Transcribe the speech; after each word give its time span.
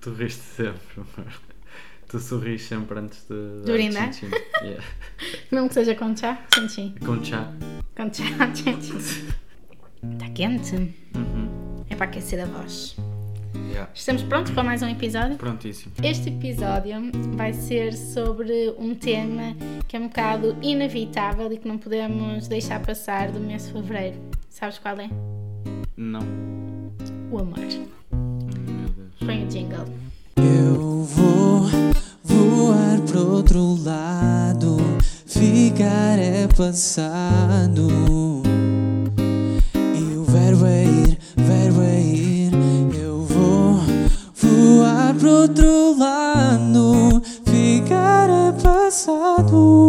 Tu 0.00 0.10
riste 0.10 0.42
sempre, 0.42 0.80
amor. 0.96 1.32
Tu 2.08 2.18
sorris 2.18 2.62
sempre 2.62 2.98
antes 2.98 3.26
de. 3.28 3.64
De 3.64 3.72
brindar? 3.72 4.10
tchim-tchim. 4.10 4.30
Yeah. 4.62 4.84
Mesmo 5.52 5.68
que 5.68 5.74
seja 5.74 5.94
com 5.94 6.16
chá, 6.16 6.40
sim, 6.54 6.68
sim. 6.68 6.94
Com 7.04 7.22
chá. 7.22 7.52
Com 7.96 8.12
chá, 8.12 8.54
sim, 8.54 8.80
sim. 8.80 9.28
Está 10.12 10.28
quente? 10.30 10.76
Uhum. 10.76 11.84
É 11.90 11.96
para 11.96 12.06
aquecer 12.06 12.40
a 12.40 12.46
voz. 12.46 12.96
Yeah. 13.70 13.90
Estamos 13.92 14.22
prontos 14.22 14.52
para 14.52 14.62
mais 14.62 14.82
um 14.82 14.88
episódio? 14.88 15.36
Prontíssimo. 15.36 15.92
Este 16.02 16.30
episódio 16.30 16.94
vai 17.36 17.52
ser 17.52 17.92
sobre 17.94 18.74
um 18.78 18.94
tema 18.94 19.54
que 19.86 19.96
é 19.96 20.00
um 20.00 20.08
bocado 20.08 20.56
inevitável 20.62 21.52
e 21.52 21.58
que 21.58 21.68
não 21.68 21.76
podemos 21.76 22.48
deixar 22.48 22.80
passar 22.80 23.30
do 23.30 23.40
mês 23.40 23.66
de 23.66 23.72
fevereiro. 23.72 24.16
Sabes 24.48 24.78
qual 24.78 24.98
é? 24.98 25.10
Não. 25.96 26.20
O 27.30 27.38
amor. 27.38 27.58
Jingle. 29.48 29.86
Eu 30.36 31.02
vou 31.04 31.66
voar 32.22 33.00
pro 33.06 33.32
outro 33.32 33.82
lado, 33.82 34.76
ficar 35.26 36.18
é 36.18 36.46
passado. 36.48 37.88
E 39.74 40.16
o 40.16 40.24
verbo 40.24 40.66
é 40.66 40.84
ir, 40.84 41.18
verbo 41.36 41.82
é 41.82 42.00
ir. 42.00 42.52
Eu 42.94 43.22
vou 43.22 43.80
voar 44.34 45.14
pro 45.14 45.30
outro 45.30 45.98
lado, 45.98 47.22
ficar 47.44 48.28
é 48.30 48.52
passado. 48.52 49.87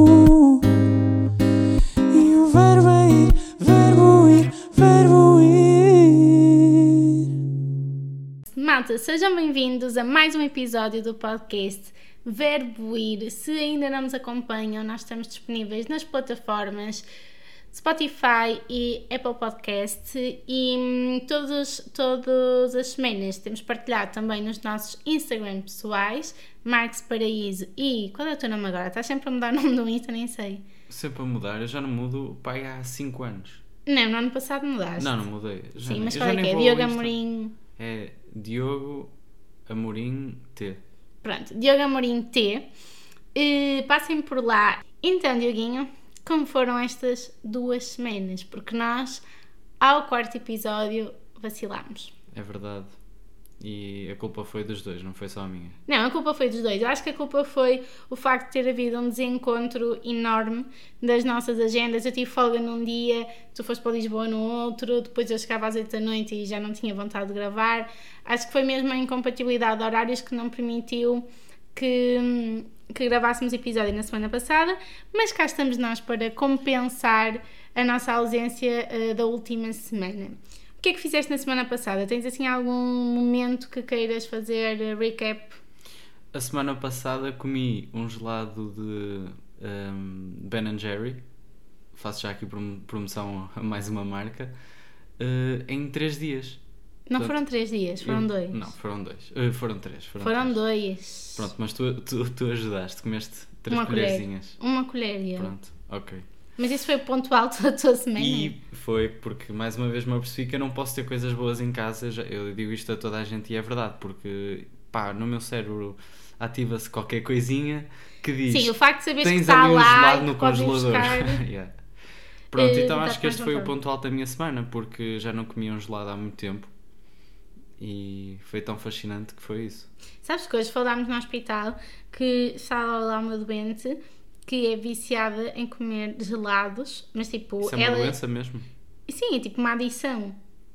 Malta, 8.90 8.98
sejam 8.98 9.36
bem-vindos 9.36 9.98
a 9.98 10.04
mais 10.04 10.34
um 10.34 10.42
episódio 10.42 11.04
do 11.04 11.14
podcast 11.14 11.94
Verbo 12.26 12.98
Ir. 12.98 13.30
Se 13.30 13.52
ainda 13.52 13.88
não 13.88 14.02
nos 14.02 14.16
acompanham, 14.16 14.84
nós 14.84 15.02
estamos 15.02 15.28
disponíveis 15.28 15.86
nas 15.86 16.04
plataformas 16.04 17.06
Spotify 17.72 18.60
e 18.68 19.06
Apple 19.14 19.36
Podcast 19.36 20.18
e 20.18 20.76
hum, 20.76 21.22
todos, 21.28 21.88
todas 21.94 22.74
as 22.74 22.88
semanas 22.88 23.38
temos 23.38 23.62
partilhado 23.62 24.12
também 24.12 24.42
nos 24.42 24.60
nossos 24.64 25.00
Instagram 25.06 25.62
pessoais, 25.62 26.34
Marcos 26.64 27.02
Paraíso 27.02 27.68
e... 27.78 28.12
Qual 28.16 28.28
é 28.28 28.34
o 28.34 28.38
teu 28.38 28.50
nome 28.50 28.66
agora? 28.70 28.88
Estás 28.88 29.06
sempre 29.06 29.30
a 29.30 29.32
mudar 29.32 29.54
o 29.54 29.56
nome 29.56 29.76
do 29.76 29.88
Insta, 29.88 30.12
nem 30.12 30.26
sei. 30.26 30.64
Sempre 30.90 31.22
a 31.22 31.26
mudar. 31.26 31.62
Eu 31.62 31.68
já 31.68 31.80
não 31.80 31.90
mudo 31.90 32.40
pai 32.42 32.66
há 32.66 32.84
5 32.84 33.24
anos. 33.24 33.64
Não, 33.86 34.10
no 34.10 34.18
ano 34.18 34.32
passado 34.32 34.66
mudaste. 34.66 35.04
Não, 35.04 35.16
não 35.16 35.26
mudei. 35.26 35.66
Já 35.76 35.90
Sim, 35.90 35.94
nem- 35.94 36.04
mas 36.06 36.18
qual 36.18 36.30
é 36.30 36.36
que 36.36 36.48
é? 36.48 36.56
Diogo. 36.56 36.82
Amorim... 36.82 37.54
É 37.82 38.10
Diogo 38.34 39.10
Amorim 39.68 40.38
T. 40.56 40.78
Pronto, 41.22 41.54
Diogo 41.56 41.82
Amorim 41.82 42.24
T. 42.24 42.70
Eh, 43.36 43.84
passem 43.88 44.22
por 44.22 44.44
lá. 44.44 44.84
Então, 45.02 45.38
Dioguinho, 45.38 45.90
como 46.26 46.46
foram 46.46 46.78
estas 46.78 47.38
duas 47.44 47.86
semanas? 47.86 48.44
Porque 48.44 48.76
nós, 48.76 49.22
ao 49.80 50.08
quarto 50.08 50.36
episódio, 50.36 51.14
vacilámos. 51.40 52.14
É 52.36 52.42
verdade. 52.42 52.88
E 53.62 54.10
a 54.10 54.16
culpa 54.16 54.46
foi 54.46 54.64
dos 54.64 54.82
dois, 54.82 55.04
não 55.04 55.14
foi 55.14 55.28
só 55.28 55.42
a 55.42 55.48
minha. 55.48 55.70
Não, 55.86 56.06
a 56.06 56.10
culpa 56.10 56.34
foi 56.34 56.48
dos 56.48 56.62
dois. 56.62 56.82
Eu 56.82 56.88
acho 56.88 57.04
que 57.04 57.10
a 57.10 57.14
culpa 57.14 57.44
foi 57.44 57.84
o 58.10 58.16
facto 58.16 58.46
de 58.48 58.54
ter 58.54 58.70
havido 58.70 58.98
um 58.98 59.10
desencontro 59.10 60.00
enorme 60.04 60.66
das 61.04 61.26
nossas 61.26 61.60
agendas. 61.60 62.06
Eu 62.06 62.12
tive 62.14 62.30
folga 62.30 62.58
num 62.60 62.86
dia, 62.86 63.28
tu 63.54 63.62
foste 63.62 63.82
para 63.82 63.92
Lisboa 63.92 64.30
no 64.30 64.40
outro, 64.40 65.02
depois 65.02 65.30
eu 65.30 65.38
chegava 65.38 65.68
às 65.68 65.76
8 65.76 65.92
da 65.92 66.00
noite 66.00 66.36
e 66.36 66.46
já 66.46 66.58
não 66.58 66.72
tinha 66.72 66.96
vontade 66.96 67.28
de 67.28 67.34
gravar. 67.34 67.92
Acho 68.24 68.48
que 68.48 68.54
foi 68.54 68.64
mesmo 68.64 68.94
a 68.94 68.96
incompatibilidade 68.96 69.80
de 69.80 69.84
horários 69.84 70.22
que 70.22 70.34
não 70.34 70.50
permitiu 70.50 71.28
que, 71.76 72.64
que 72.96 73.10
gravássemos 73.10 73.52
episódio 73.52 73.94
na 73.94 74.04
semana 74.04 74.30
passada, 74.30 74.78
mas 75.14 75.34
cá 75.34 75.44
estamos 75.44 75.78
nós 75.78 76.00
para 76.00 76.32
compensar 76.32 77.44
a 77.76 77.84
nossa 77.84 78.14
ausência 78.14 78.88
eh, 78.90 79.14
da 79.14 79.26
última 79.26 79.72
semana. 79.74 80.32
O 80.80 80.82
que 80.82 80.90
é 80.90 80.94
que 80.94 81.00
fizeste 81.00 81.30
na 81.30 81.38
semana 81.38 81.66
passada? 81.66 82.08
Tens 82.08 82.26
assim 82.26 82.48
algum 82.48 82.72
momento 83.14 83.70
que 83.70 83.82
queiras 83.84 84.26
fazer 84.26 84.80
eh, 84.82 84.96
recap? 84.96 85.42
A 86.34 86.40
semana 86.40 86.74
passada 86.74 87.34
comi 87.34 87.90
um 87.94 88.08
gelado 88.08 88.74
de 88.74 89.66
um, 89.68 90.34
Ben 90.42 90.78
Jerry. 90.80 91.18
Faço 91.96 92.22
já 92.22 92.30
aqui 92.30 92.46
prom- 92.46 92.80
promoção 92.88 93.50
a 93.54 93.62
mais 93.62 93.90
uma 93.90 94.06
marca. 94.06 94.54
eh, 95.20 95.66
em 95.68 95.90
3 95.90 96.18
dias. 96.18 96.58
Não 97.10 97.20
Portanto, 97.20 97.28
foram 97.28 97.46
três 97.46 97.70
dias, 97.72 98.02
foram 98.02 98.22
Eu- 98.22 98.28
dois. 98.28 98.50
Não, 98.52 98.72
foram 98.72 99.04
dois. 99.04 99.34
Eh, 99.36 99.52
foram 99.52 99.80
três. 99.80 100.06
Foram, 100.06 100.24
foram 100.24 100.42
três. 100.44 100.56
dois. 100.56 101.34
Pronto, 101.36 101.56
mas 101.58 101.74
tu, 101.74 101.94
tu, 102.02 102.30
tu 102.30 102.46
ajudaste, 102.52 103.02
comeste 103.02 103.48
três 103.64 103.78
Uma 103.78 103.86
colher. 103.86 104.06
colherzinhas. 104.06 104.56
Uma 104.62 104.86
colher. 104.86 105.40
Pronto, 105.40 105.68
ok. 105.90 106.20
Mas 106.60 106.72
isso 106.72 106.86
foi 106.86 106.96
o 106.96 107.00
ponto 107.00 107.34
alto 107.34 107.62
da 107.64 107.72
tua 107.72 107.96
semana? 107.96 108.20
E 108.20 108.62
foi 108.74 109.08
porque 109.10 109.52
mais 109.54 109.78
uma 109.78 109.88
vez 109.90 110.06
me 110.06 110.14
apercebi 110.14 110.50
que 110.50 110.56
eu 110.56 110.60
não 110.60 110.70
posso 110.70 110.94
ter 110.94 111.06
coisas 111.06 111.32
boas 111.34 111.62
em 111.62 111.72
casa. 111.72 112.10
Eu 112.30 112.54
digo 112.54 112.72
isto 112.74 112.92
a 112.92 112.98
toda 112.98 113.18
a 113.18 113.24
gente 113.24 113.54
e 113.54 113.56
é 113.56 113.62
verdade, 113.62 113.96
porque 114.00 114.68
pá, 114.92 115.14
no 115.14 115.26
meu 115.26 115.40
cérebro 115.40 115.96
ativa-se 116.40 116.90
qualquer 116.90 117.22
coisinha 117.22 117.88
que 118.22 118.34
diz 118.34 118.54
Sim, 118.54 118.70
o 118.70 118.74
facto 118.74 119.00
de 119.00 119.06
saberes 119.06 119.32
que 119.32 119.40
está 119.40 119.64
ali 119.64 119.72
um 119.72 119.76
lá 119.76 119.84
gelado 119.84 120.26
no 120.26 120.36
congelador. 120.36 120.94
Yeah. 121.48 121.72
Pronto, 122.52 122.78
Eh, 122.78 122.84
então 122.84 122.98
dá 122.98 123.06
acho 123.06 123.20
que 123.20 123.28
este 123.28 123.44
foi 123.44 123.56
o 123.56 123.64
ponto 123.64 123.90
alto 123.90 124.04
da 124.04 124.12
minha 124.12 124.26
semana, 124.26 124.68
porque 124.70 125.20
já 125.20 125.32
não 125.32 125.46
comia 125.46 125.72
um 125.74 125.80
gelado 125.80 126.10
há 126.10 126.18
muito 126.18 126.36
tempo. 126.36 126.68
E 127.82 128.38
foi 128.42 128.62
tão 128.62 128.78
fascinante 128.78 129.34
que 129.34 129.42
foi 129.42 129.66
isso. 129.66 129.90
Sabes 130.22 130.48
que 130.48 130.58
hoje 130.58 130.72
falámos 130.72 131.08
no 131.08 131.16
hospital 131.16 131.80
que 132.12 132.54
está 132.56 132.98
lá 133.00 133.20
uma 133.20 133.38
doente 133.38 133.98
que 134.50 134.74
é 134.74 134.76
viciada 134.76 135.54
em 135.56 135.68
comer 135.68 136.16
gelados, 136.20 137.08
mas 137.14 137.30
tipo, 137.30 137.60
Isso 137.62 137.76
é 137.76 137.78
uma 137.78 137.86
ela. 137.86 137.98
doença 137.98 138.28
mesmo? 138.28 138.60
Sim, 139.08 139.36
é 139.36 139.40
tipo 139.40 139.62
uma 139.62 139.74
adição. 139.74 140.34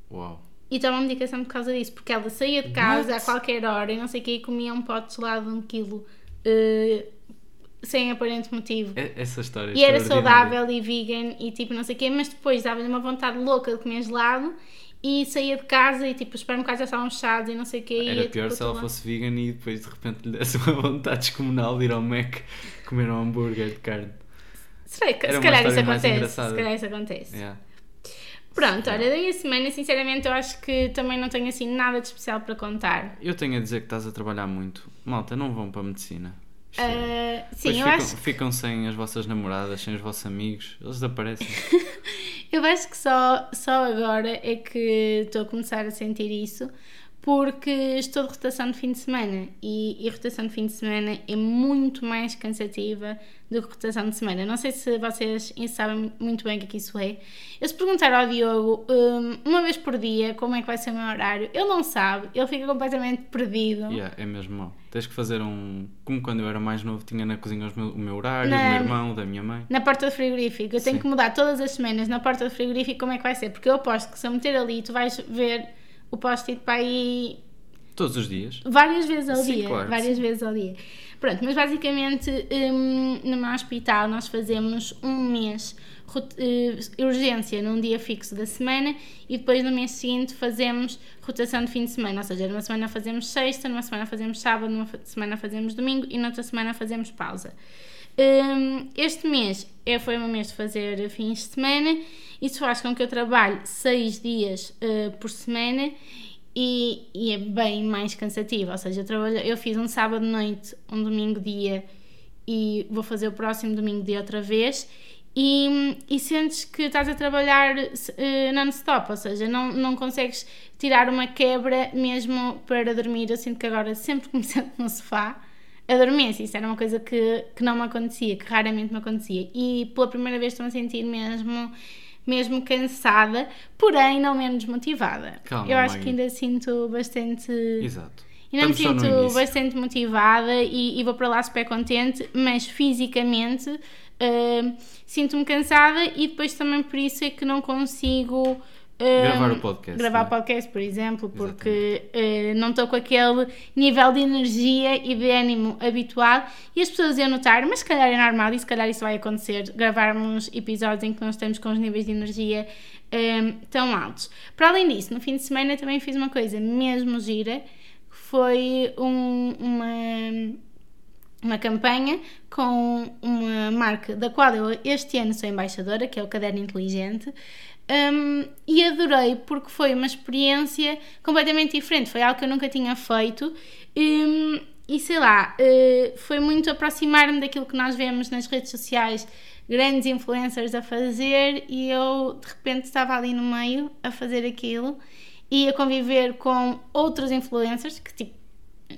Uau. 0.09 0.41
E 0.71 0.79
toma 0.79 1.01
medicação 1.01 1.43
por 1.43 1.51
causa 1.53 1.73
disso, 1.77 1.93
porque 1.93 2.13
ela 2.13 2.31
saía 2.31 2.63
de 2.63 2.71
casa 2.71 3.11
What? 3.13 3.23
a 3.23 3.25
qualquer 3.25 3.65
hora 3.65 3.93
e 3.93 3.97
não 3.97 4.07
sei 4.07 4.21
o 4.21 4.25
que 4.25 4.31
e 4.37 4.41
comia 4.41 4.73
um 4.73 4.81
pote 4.83 5.09
de 5.09 5.17
gelado 5.17 5.51
de 5.51 5.57
um 5.57 5.61
quilo 5.63 6.07
eh, 6.45 7.07
sem 7.83 8.13
aparente 8.13 8.55
motivo. 8.55 8.93
É- 8.97 9.13
Essa 9.17 9.41
história 9.41 9.73
é 9.73 9.75
E 9.77 9.83
era 9.85 9.99
saudável 9.99 10.71
e 10.71 10.81
vegan 10.81 11.35
e 11.41 11.51
tipo 11.51 11.75
não 11.75 11.83
sei 11.83 11.97
o 11.97 11.99
quê, 11.99 12.09
mas 12.11 12.29
depois 12.29 12.63
dava-lhe 12.63 12.87
uma 12.89 13.01
vontade 13.01 13.39
louca 13.39 13.73
de 13.77 13.83
comer 13.83 14.03
gelado 14.03 14.55
e 15.07 15.27
saía 15.27 15.59
de 15.59 15.65
casa 15.65 16.09
e 16.09 16.15
tipo 16.15 16.35
os 16.35 16.41
supermercados 16.41 16.79
já 16.79 16.85
estavam 16.87 17.11
fechados 17.11 17.51
e 17.53 17.55
não 17.55 17.67
sei 17.67 17.81
o 17.81 17.83
quê. 17.85 18.03
e 18.05 18.09
Era 18.09 18.23
ia, 18.23 18.29
pior 18.31 18.45
tipo, 18.45 18.57
se 18.57 18.63
ela 18.63 18.81
fosse 18.81 19.07
vegan 19.07 19.39
e 19.39 19.53
depois 19.53 19.81
de 19.83 19.87
repente 19.91 20.27
lhe 20.29 20.39
desse 20.39 20.57
uma 20.57 20.73
vontade 20.81 21.19
descomunal 21.19 21.79
de 21.79 21.85
ir 21.85 21.93
ao 21.93 22.01
Mac 22.01 22.37
comer 22.87 23.11
um 23.11 23.21
hambúrguer 23.23 23.69
de 23.69 23.77
carne. 23.81 24.09
Será 24.87 25.13
que- 25.13 25.31
se 25.33 25.41
calhar 25.41 25.67
isso 25.67 25.79
acontece. 25.81 26.29
Se 26.29 26.55
calhar 26.55 26.75
isso 26.75 26.87
acontece. 26.87 27.37
Yeah. 27.37 27.59
Pronto, 28.55 28.89
olha, 28.89 29.11
daí 29.11 29.29
a 29.29 29.33
semana, 29.33 29.69
sinceramente, 29.71 30.29
eu 30.29 30.33
acho 30.33 30.61
que 30.61 30.89
também 30.91 31.19
não 31.19 31.29
tenho 31.29 31.49
assim 31.49 31.69
nada 31.75 32.01
de 32.01 32.07
especial 32.07 32.41
para 32.41 32.55
contar. 32.55 33.19
Eu 33.21 33.35
tenho 33.35 33.57
a 33.57 33.61
dizer 33.61 33.81
que 33.81 33.87
estás 33.87 34.07
a 34.07 34.13
trabalhar 34.13 34.47
muito. 34.47 34.89
Malta, 35.05 35.35
não 35.35 35.53
vão 35.53 35.71
para 35.73 35.81
a 35.81 35.85
medicina. 35.85 36.35
Ah, 36.77 37.47
sim, 37.53 37.69
eu 37.69 37.75
ficam, 37.75 37.93
acho, 37.93 38.17
ficam 38.17 38.53
sem 38.53 38.89
as 38.89 38.95
vossas 38.95 39.27
namoradas, 39.27 39.81
sem 39.81 39.95
os 39.95 40.01
vossos 40.01 40.27
amigos, 40.27 40.77
eles 40.81 40.95
desaparecem. 40.95 41.47
eu 42.51 42.65
acho 42.65 42.89
que 42.89 42.97
só, 42.97 43.49
só 43.53 43.85
agora 43.85 44.41
é 44.43 44.57
que 44.57 45.23
estou 45.25 45.43
a 45.43 45.45
começar 45.45 45.87
a 45.87 45.91
sentir 45.91 46.31
isso, 46.31 46.69
porque 47.25 47.71
estou 47.71 48.25
de 48.25 48.29
rotação 48.29 48.71
de 48.71 48.77
fim 48.77 48.93
de 48.93 48.99
semana 48.99 49.49
e, 49.63 49.97
e 50.07 50.11
rotação 50.11 50.47
de 50.47 50.53
fim 50.53 50.67
de 50.67 50.73
semana 50.73 51.19
é 51.27 51.35
muito 51.35 52.05
mais 52.05 52.35
cansativa 52.35 53.19
do 53.51 53.63
que 53.63 53.69
rotação 53.69 54.11
de 54.11 54.15
semana. 54.15 54.45
Não 54.45 54.59
sei 54.59 54.73
se 54.73 54.99
vocês 54.99 55.55
sabem 55.69 56.13
muito 56.21 56.45
bem 56.45 56.59
o 56.59 56.61
que 56.61 56.67
é 56.67 56.69
que 56.69 56.77
isso 56.77 56.99
é. 56.99 57.17
Eu 57.59 57.67
se 57.67 57.73
perguntar 57.73 58.13
ao 58.13 58.29
Diogo 58.29 58.85
hum, 58.91 59.39
uma 59.43 59.63
vez 59.63 59.79
por 59.79 59.97
dia 59.97 60.35
como 60.35 60.55
é 60.55 60.61
que 60.61 60.67
vai 60.67 60.77
ser 60.77 60.91
o 60.91 60.95
meu 60.95 61.07
horário, 61.07 61.49
ele 61.55 61.65
não 61.65 61.83
sabe, 61.83 62.29
ele 62.35 62.47
fica 62.47 62.67
completamente 62.67 63.23
perdido. 63.31 63.91
yeah, 63.91 64.15
é 64.19 64.27
mesmo 64.27 64.55
mau. 64.59 64.77
Tens 64.91 65.07
que 65.07 65.15
fazer 65.15 65.41
um. 65.41 65.89
Como 66.05 66.21
quando 66.21 66.41
eu 66.41 66.49
era 66.49 66.61
mais 66.61 66.83
novo, 66.85 67.03
tinha 67.07 67.25
na 67.25 67.39
cozinha 67.39 67.73
meu- 67.75 67.89
o 67.93 67.99
meu 67.99 68.17
horário, 68.17 68.51
Não. 68.51 68.59
do 68.59 68.65
meu 68.65 68.75
irmão, 68.75 69.15
da 69.15 69.25
minha 69.25 69.43
mãe. 69.43 69.65
Na 69.71 69.81
porta 69.81 70.05
do 70.07 70.13
frigorífico, 70.13 70.77
eu 70.77 70.81
tenho 70.83 70.97
Sim. 70.97 71.03
que 71.03 71.09
mudar 71.09 71.31
todas 71.33 71.59
as 71.59 71.71
semanas 71.71 72.07
na 72.07 72.21
porta 72.21 72.45
do 72.45 72.51
frigorífico 72.51 73.01
como 73.01 73.13
é 73.13 73.17
que 73.17 73.23
vai 73.23 73.35
ser, 73.35 73.49
porque 73.49 73.67
eu 73.69 73.77
aposto 73.77 74.13
que 74.13 74.19
se 74.19 74.27
eu 74.27 74.31
meter 74.31 74.55
ali, 74.55 74.83
tu 74.83 74.93
vais 74.93 75.17
ver 75.27 75.69
o 76.15 76.17
post-it 76.17 76.61
para 76.65 76.75
aí 76.75 77.39
Todos 77.95 78.17
os 78.17 78.29
dias. 78.29 78.61
várias 78.65 79.07
vezes 79.07 79.31
ao 79.31 79.37
Sim, 79.37 79.55
dia. 79.55 79.69
claro 79.69 79.89
várias 79.89 80.19
vezes 80.19 80.43
ao 80.43 80.53
dia. 80.53 80.75
Pronto, 81.21 81.45
mas 81.45 81.55
basicamente 81.55 82.31
hum, 82.73 83.21
no 83.25 83.37
meu 83.37 83.51
hospital 83.53 84.09
nós 84.09 84.27
fazemos 84.29 84.95
um 85.03 85.31
mês 85.31 85.77
eh, 86.37 87.03
urgência 87.03 87.63
num 87.63 87.81
dia 87.81 87.99
fixo 87.99 88.35
da 88.35 88.47
semana 88.47 88.95
e 89.29 89.39
depois 89.39 89.65
no 89.65 89.71
mês 89.73 89.93
seguinte 89.93 90.35
fazemos 90.35 90.99
rotação 91.23 91.65
de 91.65 91.71
fim 91.71 91.85
de 91.85 91.91
semana, 91.93 92.19
ou 92.21 92.25
seja, 92.25 92.47
numa 92.47 92.61
semana 92.61 92.89
fazemos 92.89 93.27
sexta, 93.27 93.69
numa 93.69 93.83
semana 93.83 94.07
fazemos 94.07 94.39
sábado, 94.41 94.71
numa 94.71 94.87
semana 95.05 95.37
fazemos 95.37 95.75
domingo 95.75 96.07
e 96.11 96.19
noutra 96.19 96.43
semana 96.43 96.75
fazemos 96.75 97.11
pausa. 97.11 97.55
Hum, 98.19 98.89
este 98.97 99.27
mês 99.27 99.67
é, 99.85 99.99
foi 99.99 100.17
o 100.17 100.21
meu 100.21 100.29
mês 100.29 100.49
de 100.49 100.55
fazer 100.55 101.09
fins 101.09 101.39
de 101.39 101.55
semana. 101.55 101.99
Isso 102.45 102.59
faz 102.59 102.83
com 102.83 102.95
que 102.95 103.03
eu 103.03 103.09
trabalhe 103.09 103.59
seis 103.65 104.21
dias 104.21 104.77
eh, 104.79 105.09
por 105.19 105.31
semana 105.31 105.91
e, 106.55 107.09
e 107.15 107.33
é 107.33 107.39
bem 107.39 107.83
mais 107.85 108.15
cansativo. 108.15 108.71
Ou 108.71 108.77
seja, 108.77 109.01
eu, 109.01 109.05
trabalho, 109.07 109.39
eu 109.39 109.57
fiz 109.57 109.79
um 109.79 109.89
sábado 109.89 110.23
noite, 110.23 110.77
um 110.93 111.03
domingo 111.03 111.41
dia 111.41 111.83
e 112.47 112.87
vou 112.91 113.03
fazer 113.03 113.29
o 113.29 113.33
próximo 113.33 113.75
domingo 113.75 114.05
dia 114.05 114.19
outra 114.19 114.43
vez. 114.43 114.87
E, 115.35 115.97
e 116.07 116.19
sentes 116.19 116.67
que 116.67 116.83
estás 116.83 117.09
a 117.09 117.15
trabalhar 117.15 117.77
uh, 117.79 118.53
non-stop, 118.53 119.11
ou 119.11 119.17
seja, 119.17 119.49
não, 119.49 119.73
não 119.73 119.97
consegues 119.97 120.47
tirar 120.79 121.09
uma 121.09 121.27
quebra 121.27 121.91
mesmo 121.95 122.61
para 122.67 122.95
dormir. 122.95 123.31
Eu 123.31 123.39
sinto 123.39 123.59
que 123.59 123.67
agora, 123.67 123.95
sempre 123.95 124.29
que 124.29 124.37
me 124.37 124.45
sento 124.45 124.71
no 124.77 124.91
sofá, 124.91 125.43
adormeço. 125.89 126.43
Isso 126.43 126.59
era 126.59 126.67
uma 126.67 126.77
coisa 126.77 127.01
que, 127.01 127.47
que 127.57 127.65
não 127.65 127.75
me 127.75 127.83
acontecia, 127.85 128.37
que 128.37 128.45
raramente 128.45 128.93
me 128.93 128.99
acontecia. 128.99 129.51
E 129.55 129.91
pela 129.95 130.09
primeira 130.09 130.39
vez 130.39 130.53
estou 130.53 130.67
a 130.67 130.71
sentir 130.71 131.05
mesmo 131.05 131.73
mesmo 132.27 132.63
cansada, 132.63 133.49
porém 133.77 134.21
não 134.21 134.35
menos 134.35 134.65
motivada. 134.65 135.41
Calma, 135.45 135.71
eu 135.71 135.79
acho 135.79 135.99
que 136.01 136.09
ainda 136.09 136.29
sinto 136.31 136.89
bastante. 136.89 137.53
Exato. 137.53 138.25
Ainda 138.53 138.69
me 138.69 138.75
sinto 138.75 139.33
bastante 139.35 139.77
motivada 139.77 140.63
e, 140.63 141.01
e 141.01 141.03
vou 141.03 141.15
para 141.15 141.27
lá 141.27 141.43
super 141.43 141.65
contente, 141.65 142.29
mas 142.33 142.67
fisicamente 142.67 143.81
ah, 144.21 144.75
sinto-me 145.07 145.45
cansada 145.45 146.05
e 146.05 146.29
depois 146.29 146.55
também 146.55 146.83
por 146.83 146.99
isso 146.99 147.25
é 147.25 147.31
que 147.31 147.45
não 147.45 147.61
consigo. 147.61 148.61
Gravar 148.99 149.51
o 149.53 149.59
podcast, 149.61 149.99
Gravar 149.99 150.19
não 150.21 150.25
o 150.25 150.27
é? 150.27 150.31
podcast, 150.31 150.71
por 150.71 150.81
exemplo, 150.81 151.29
porque 151.29 152.03
ah, 152.15 152.55
não 152.55 152.71
estou 152.71 152.87
com 152.87 152.95
aquele 152.97 153.49
nível 153.75 154.13
de 154.13 154.21
energia 154.21 154.97
e 154.97 155.15
de 155.15 155.31
ânimo 155.31 155.77
habitual 155.81 156.45
e 156.77 156.81
as 156.81 156.89
pessoas 156.91 157.19
iam 157.19 157.29
notar, 157.29 157.67
mas 157.67 157.81
se 157.81 157.85
calhar 157.85 158.09
é 158.09 158.17
normal 158.17 158.53
e 158.55 158.59
se 158.59 158.65
calhar 158.67 158.89
isso 158.89 159.01
vai 159.01 159.17
acontecer, 159.17 159.73
gravarmos 159.75 160.49
episódios 160.55 161.03
em 161.03 161.13
que 161.13 161.21
nós 161.21 161.35
estamos 161.35 161.59
com 161.59 161.71
os 161.71 161.79
níveis 161.79 162.07
de 162.07 162.13
energia 162.13 162.67
ah, 163.13 163.53
tão 163.71 163.95
altos. 163.97 164.31
Para 164.57 164.69
além 164.69 164.89
disso, 164.89 165.13
no 165.13 165.21
fim 165.21 165.37
de 165.37 165.43
semana 165.43 165.77
também 165.77 165.99
fiz 165.99 166.15
uma 166.15 166.29
coisa 166.29 166.61
mesmo 166.61 167.19
gira, 167.19 167.61
que 168.11 168.17
foi 168.17 168.95
um- 168.97 169.55
uma 169.59 170.55
uma 171.45 171.59
campanha 171.59 172.19
com 172.51 173.15
uma 173.21 173.71
marca 173.71 174.17
da 174.17 174.31
qual 174.31 174.55
eu 174.55 174.81
este 174.83 175.19
ano 175.19 175.35
sou 175.35 175.49
embaixadora, 175.49 176.09
que 176.09 176.19
é 176.19 176.23
o 176.23 176.27
Caderno 176.27 176.59
Inteligente, 176.59 177.33
um, 177.91 178.49
e 178.67 178.83
adorei 178.83 179.37
porque 179.37 179.69
foi 179.69 179.95
uma 179.95 180.07
experiência 180.07 180.99
completamente 181.23 181.73
diferente, 181.73 182.09
foi 182.09 182.23
algo 182.23 182.39
que 182.39 182.45
eu 182.45 182.49
nunca 182.49 182.69
tinha 182.69 182.97
feito. 182.97 183.53
um, 183.97 184.75
e 184.87 185.01
sei 185.01 185.19
lá, 185.19 185.57
uh, 185.59 186.19
foi 186.19 186.41
muito 186.41 186.71
aproximar-me 186.71 187.41
daquilo 187.41 187.65
que 187.65 187.77
nós 187.77 187.97
vemos 187.97 188.29
nas 188.29 188.47
redes 188.47 188.71
sociais, 188.71 189.27
grandes 189.67 190.07
influencers 190.07 190.75
a 190.75 190.83
fazer, 190.83 191.65
e 191.69 191.91
eu 191.91 192.39
de 192.41 192.49
repente 192.49 192.85
estava 192.85 193.15
ali 193.15 193.33
no 193.33 193.43
meio 193.43 193.91
a 194.03 194.11
fazer 194.11 194.47
aquilo 194.47 194.99
e 195.51 195.69
a 195.69 195.73
conviver 195.73 196.35
com 196.35 196.79
outros 196.93 197.31
influencers 197.31 197.99
que, 197.99 198.13
tipo, 198.13 198.35